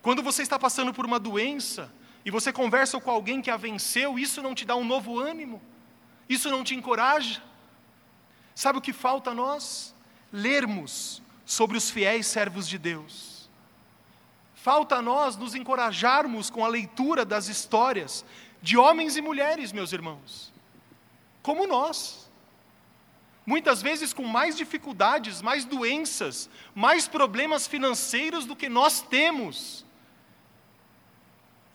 Quando 0.00 0.22
você 0.22 0.40
está 0.40 0.58
passando 0.58 0.94
por 0.94 1.04
uma 1.04 1.18
doença 1.18 1.92
e 2.24 2.30
você 2.30 2.50
conversa 2.50 2.98
com 2.98 3.10
alguém 3.10 3.42
que 3.42 3.50
a 3.50 3.58
venceu, 3.58 4.18
isso 4.18 4.40
não 4.40 4.54
te 4.54 4.64
dá 4.64 4.74
um 4.74 4.86
novo 4.86 5.18
ânimo? 5.18 5.60
Isso 6.26 6.48
não 6.48 6.64
te 6.64 6.74
encoraja? 6.74 7.42
Sabe 8.54 8.78
o 8.78 8.80
que 8.80 8.94
falta 8.94 9.32
a 9.32 9.34
nós? 9.34 9.97
Lermos 10.32 11.22
sobre 11.44 11.76
os 11.76 11.90
fiéis 11.90 12.26
servos 12.26 12.68
de 12.68 12.78
Deus. 12.78 13.48
Falta 14.54 14.96
a 14.96 15.02
nós 15.02 15.36
nos 15.36 15.54
encorajarmos 15.54 16.50
com 16.50 16.64
a 16.64 16.68
leitura 16.68 17.24
das 17.24 17.48
histórias 17.48 18.24
de 18.60 18.76
homens 18.76 19.16
e 19.16 19.22
mulheres, 19.22 19.72
meus 19.72 19.92
irmãos, 19.92 20.52
como 21.42 21.66
nós. 21.66 22.28
Muitas 23.46 23.80
vezes 23.80 24.12
com 24.12 24.24
mais 24.24 24.56
dificuldades, 24.56 25.40
mais 25.40 25.64
doenças, 25.64 26.50
mais 26.74 27.08
problemas 27.08 27.66
financeiros 27.66 28.44
do 28.44 28.54
que 28.54 28.68
nós 28.68 29.00
temos. 29.00 29.86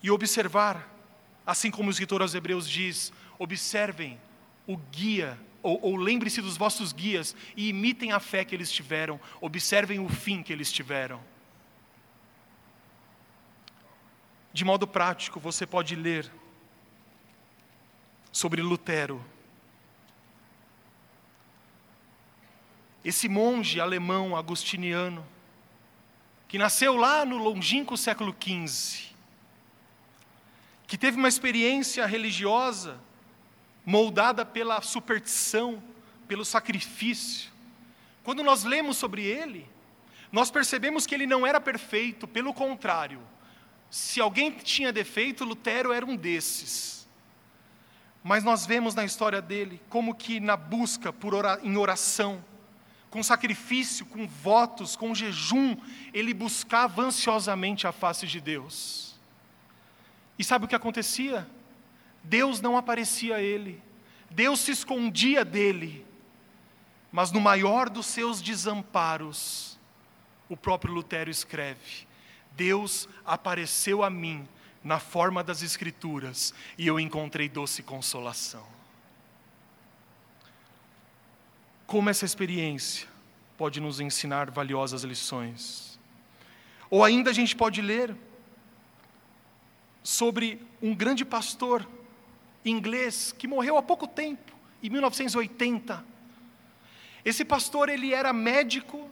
E 0.00 0.08
observar, 0.10 0.88
assim 1.44 1.72
como 1.72 1.88
o 1.88 1.90
escritor 1.90 2.22
aos 2.22 2.34
Hebreus 2.34 2.68
diz: 2.68 3.12
observem 3.38 4.20
o 4.68 4.76
guia, 4.76 5.36
ou, 5.64 5.80
ou 5.82 5.96
lembre-se 5.96 6.42
dos 6.42 6.58
vossos 6.58 6.92
guias 6.92 7.34
e 7.56 7.70
imitem 7.70 8.12
a 8.12 8.20
fé 8.20 8.44
que 8.44 8.54
eles 8.54 8.70
tiveram, 8.70 9.18
observem 9.40 9.98
o 9.98 10.08
fim 10.10 10.42
que 10.42 10.52
eles 10.52 10.70
tiveram. 10.70 11.20
De 14.52 14.62
modo 14.62 14.86
prático, 14.86 15.40
você 15.40 15.66
pode 15.66 15.96
ler 15.96 16.30
sobre 18.30 18.60
Lutero. 18.60 19.24
Esse 23.02 23.26
monge 23.26 23.80
alemão 23.80 24.36
agustiniano, 24.36 25.26
que 26.46 26.58
nasceu 26.58 26.94
lá 26.94 27.24
no 27.24 27.38
longínquo 27.38 27.96
século 27.96 28.36
XV, 28.38 29.14
que 30.86 30.98
teve 30.98 31.16
uma 31.16 31.28
experiência 31.28 32.04
religiosa 32.04 33.00
moldada 33.84 34.44
pela 34.44 34.80
superstição, 34.80 35.82
pelo 36.26 36.44
sacrifício. 36.44 37.50
Quando 38.22 38.42
nós 38.42 38.64
lemos 38.64 38.96
sobre 38.96 39.22
ele, 39.22 39.68
nós 40.32 40.50
percebemos 40.50 41.06
que 41.06 41.14
ele 41.14 41.26
não 41.26 41.46
era 41.46 41.60
perfeito, 41.60 42.26
pelo 42.26 42.52
contrário. 42.54 43.20
Se 43.90 44.20
alguém 44.20 44.50
tinha 44.50 44.92
defeito, 44.92 45.44
Lutero 45.44 45.92
era 45.92 46.04
um 46.04 46.16
desses. 46.16 47.06
Mas 48.22 48.42
nós 48.42 48.64
vemos 48.64 48.94
na 48.94 49.04
história 49.04 49.42
dele 49.42 49.80
como 49.88 50.14
que 50.14 50.40
na 50.40 50.56
busca 50.56 51.12
por 51.12 51.34
ora, 51.34 51.60
em 51.62 51.76
oração, 51.76 52.42
com 53.10 53.22
sacrifício, 53.22 54.06
com 54.06 54.26
votos, 54.26 54.96
com 54.96 55.14
jejum, 55.14 55.76
ele 56.12 56.34
buscava 56.34 57.02
ansiosamente 57.02 57.86
a 57.86 57.92
face 57.92 58.26
de 58.26 58.40
Deus. 58.40 59.14
E 60.36 60.42
sabe 60.42 60.64
o 60.64 60.68
que 60.68 60.74
acontecia? 60.74 61.46
Deus 62.24 62.60
não 62.60 62.76
aparecia 62.76 63.36
a 63.36 63.42
ele, 63.42 63.80
Deus 64.30 64.60
se 64.60 64.72
escondia 64.72 65.44
dele, 65.44 66.04
mas 67.12 67.30
no 67.30 67.40
maior 67.40 67.88
dos 67.88 68.06
seus 68.06 68.40
desamparos, 68.40 69.78
o 70.48 70.56
próprio 70.56 70.92
Lutero 70.92 71.30
escreve: 71.30 72.08
Deus 72.52 73.08
apareceu 73.24 74.02
a 74.02 74.10
mim 74.10 74.48
na 74.82 74.98
forma 74.98 75.44
das 75.44 75.62
Escrituras 75.62 76.52
e 76.76 76.86
eu 76.86 76.98
encontrei 76.98 77.48
doce 77.48 77.82
consolação. 77.82 78.66
Como 81.86 82.08
essa 82.10 82.24
experiência 82.24 83.06
pode 83.56 83.80
nos 83.80 84.00
ensinar 84.00 84.50
valiosas 84.50 85.04
lições? 85.04 85.98
Ou 86.90 87.04
ainda 87.04 87.30
a 87.30 87.34
gente 87.34 87.54
pode 87.54 87.80
ler 87.80 88.16
sobre 90.02 90.60
um 90.82 90.94
grande 90.94 91.24
pastor 91.24 91.86
inglês 92.64 93.34
que 93.36 93.46
morreu 93.46 93.76
há 93.76 93.82
pouco 93.82 94.06
tempo, 94.06 94.52
em 94.82 94.88
1980. 94.88 96.04
Esse 97.24 97.44
pastor 97.44 97.88
ele 97.88 98.12
era 98.12 98.32
médico 98.32 99.10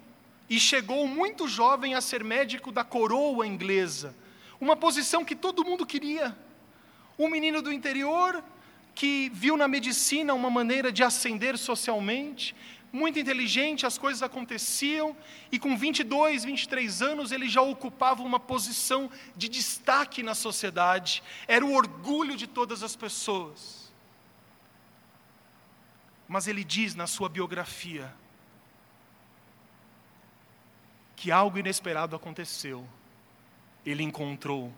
e 0.48 0.61
chegou 0.61 1.07
muito 1.07 1.48
jovem 1.48 1.94
a 1.94 2.00
ser 2.00 2.22
médico 2.22 2.70
da 2.70 2.84
coroa 2.84 3.46
inglesa 3.46 4.14
uma 4.62 4.76
posição 4.76 5.24
que 5.24 5.34
todo 5.34 5.64
mundo 5.64 5.84
queria. 5.84 6.38
Um 7.18 7.28
menino 7.28 7.61
do 7.61 7.72
interior 7.72 8.44
que 8.94 9.28
viu 9.34 9.57
na 9.57 9.66
medicina 9.66 10.34
uma 10.34 10.48
maneira 10.48 10.92
de 10.92 11.03
ascender 11.03 11.59
socialmente, 11.59 12.55
muito 12.93 13.18
inteligente, 13.18 13.86
as 13.86 13.97
coisas 13.97 14.22
aconteciam, 14.22 15.16
e 15.51 15.59
com 15.59 15.76
22, 15.76 16.45
23 16.45 17.03
anos 17.03 17.32
ele 17.32 17.49
já 17.49 17.62
ocupava 17.62 18.22
uma 18.22 18.38
posição 18.38 19.11
de 19.34 19.49
destaque 19.49 20.22
na 20.22 20.34
sociedade, 20.34 21.22
era 21.49 21.64
o 21.64 21.72
orgulho 21.72 22.36
de 22.36 22.47
todas 22.47 22.82
as 22.82 22.95
pessoas. 22.95 23.90
Mas 26.28 26.47
ele 26.47 26.62
diz 26.62 26.95
na 26.95 27.07
sua 27.07 27.28
biografia 27.28 28.14
que 31.16 31.30
algo 31.30 31.59
inesperado 31.59 32.14
aconteceu 32.14 32.86
ele 33.84 34.03
encontrou 34.03 34.72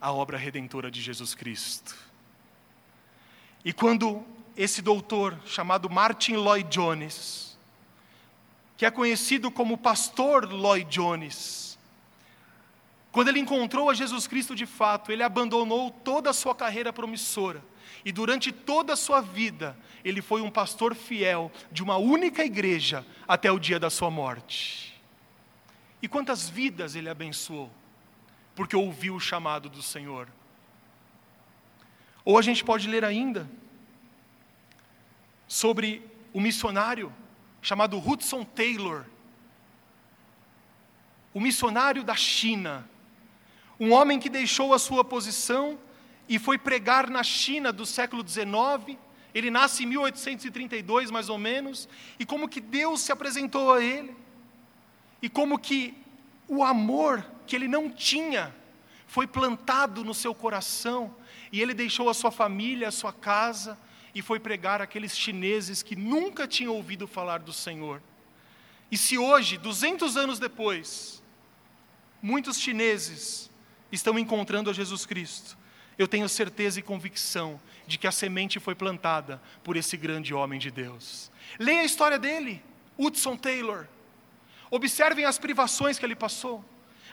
a 0.00 0.12
obra 0.12 0.38
redentora 0.38 0.90
de 0.90 1.00
Jesus 1.00 1.34
Cristo. 1.34 1.96
E 3.64 3.72
quando 3.72 4.24
esse 4.56 4.80
doutor, 4.80 5.38
chamado 5.44 5.90
Martin 5.90 6.34
Lloyd 6.34 6.68
Jones, 6.70 7.45
que 8.76 8.84
é 8.84 8.90
conhecido 8.90 9.50
como 9.50 9.78
Pastor 9.78 10.52
Lloyd 10.52 10.90
Jones, 10.90 11.78
quando 13.10 13.28
ele 13.28 13.40
encontrou 13.40 13.88
a 13.88 13.94
Jesus 13.94 14.26
Cristo 14.26 14.54
de 14.54 14.66
fato, 14.66 15.10
ele 15.10 15.22
abandonou 15.22 15.90
toda 15.90 16.30
a 16.30 16.34
sua 16.34 16.54
carreira 16.54 16.92
promissora. 16.92 17.64
E 18.04 18.12
durante 18.12 18.52
toda 18.52 18.92
a 18.92 18.96
sua 18.96 19.20
vida, 19.22 19.76
ele 20.04 20.20
foi 20.20 20.42
um 20.42 20.50
pastor 20.50 20.94
fiel 20.94 21.50
de 21.72 21.82
uma 21.82 21.96
única 21.96 22.44
igreja 22.44 23.06
até 23.26 23.50
o 23.50 23.58
dia 23.58 23.80
da 23.80 23.88
sua 23.88 24.10
morte. 24.10 25.00
E 26.02 26.06
quantas 26.06 26.48
vidas 26.48 26.94
ele 26.94 27.08
abençoou? 27.08 27.70
porque 28.56 28.74
ouviu 28.74 29.14
o 29.14 29.20
chamado 29.20 29.68
do 29.68 29.82
Senhor. 29.82 30.26
Ou 32.24 32.38
a 32.38 32.42
gente 32.42 32.64
pode 32.64 32.88
ler 32.88 33.04
ainda 33.04 33.48
sobre 35.46 36.02
o 36.32 36.40
missionário 36.40 37.12
chamado 37.66 37.98
Hudson 37.98 38.44
Taylor, 38.44 39.04
o 41.34 41.40
missionário 41.40 42.04
da 42.04 42.14
China, 42.14 42.88
um 43.80 43.92
homem 43.92 44.20
que 44.20 44.28
deixou 44.28 44.72
a 44.72 44.78
sua 44.78 45.02
posição 45.02 45.76
e 46.28 46.38
foi 46.38 46.58
pregar 46.58 47.10
na 47.10 47.24
China 47.24 47.72
do 47.72 47.84
século 47.84 48.24
XIX. 48.24 48.96
Ele 49.34 49.50
nasce 49.50 49.82
em 49.82 49.86
1832, 49.86 51.10
mais 51.10 51.28
ou 51.28 51.38
menos, 51.38 51.88
e 52.20 52.24
como 52.24 52.48
que 52.48 52.60
Deus 52.60 53.00
se 53.00 53.10
apresentou 53.10 53.72
a 53.72 53.82
ele, 53.82 54.14
e 55.20 55.28
como 55.28 55.58
que 55.58 55.92
o 56.46 56.62
amor 56.62 57.26
que 57.48 57.56
ele 57.56 57.66
não 57.66 57.90
tinha 57.90 58.54
foi 59.08 59.26
plantado 59.26 60.04
no 60.04 60.14
seu 60.14 60.32
coração, 60.32 61.12
e 61.50 61.60
ele 61.60 61.74
deixou 61.74 62.08
a 62.08 62.14
sua 62.14 62.30
família, 62.30 62.86
a 62.86 62.92
sua 62.92 63.12
casa, 63.12 63.76
e 64.16 64.22
foi 64.22 64.40
pregar 64.40 64.80
aqueles 64.80 65.14
chineses 65.14 65.82
que 65.82 65.94
nunca 65.94 66.48
tinham 66.48 66.74
ouvido 66.74 67.06
falar 67.06 67.40
do 67.40 67.52
Senhor. 67.52 68.00
E 68.90 68.96
se 68.96 69.18
hoje, 69.18 69.58
200 69.58 70.16
anos 70.16 70.38
depois, 70.38 71.22
muitos 72.22 72.58
chineses 72.58 73.50
estão 73.92 74.18
encontrando 74.18 74.70
a 74.70 74.72
Jesus 74.72 75.04
Cristo, 75.04 75.58
eu 75.98 76.08
tenho 76.08 76.26
certeza 76.30 76.80
e 76.80 76.82
convicção 76.82 77.60
de 77.86 77.98
que 77.98 78.06
a 78.06 78.10
semente 78.10 78.58
foi 78.58 78.74
plantada 78.74 79.38
por 79.62 79.76
esse 79.76 79.98
grande 79.98 80.32
homem 80.32 80.58
de 80.58 80.70
Deus. 80.70 81.30
Leia 81.58 81.82
a 81.82 81.84
história 81.84 82.18
dele, 82.18 82.64
Hudson 82.96 83.36
Taylor. 83.36 83.86
Observem 84.70 85.26
as 85.26 85.38
privações 85.38 85.98
que 85.98 86.06
ele 86.06 86.16
passou, 86.16 86.64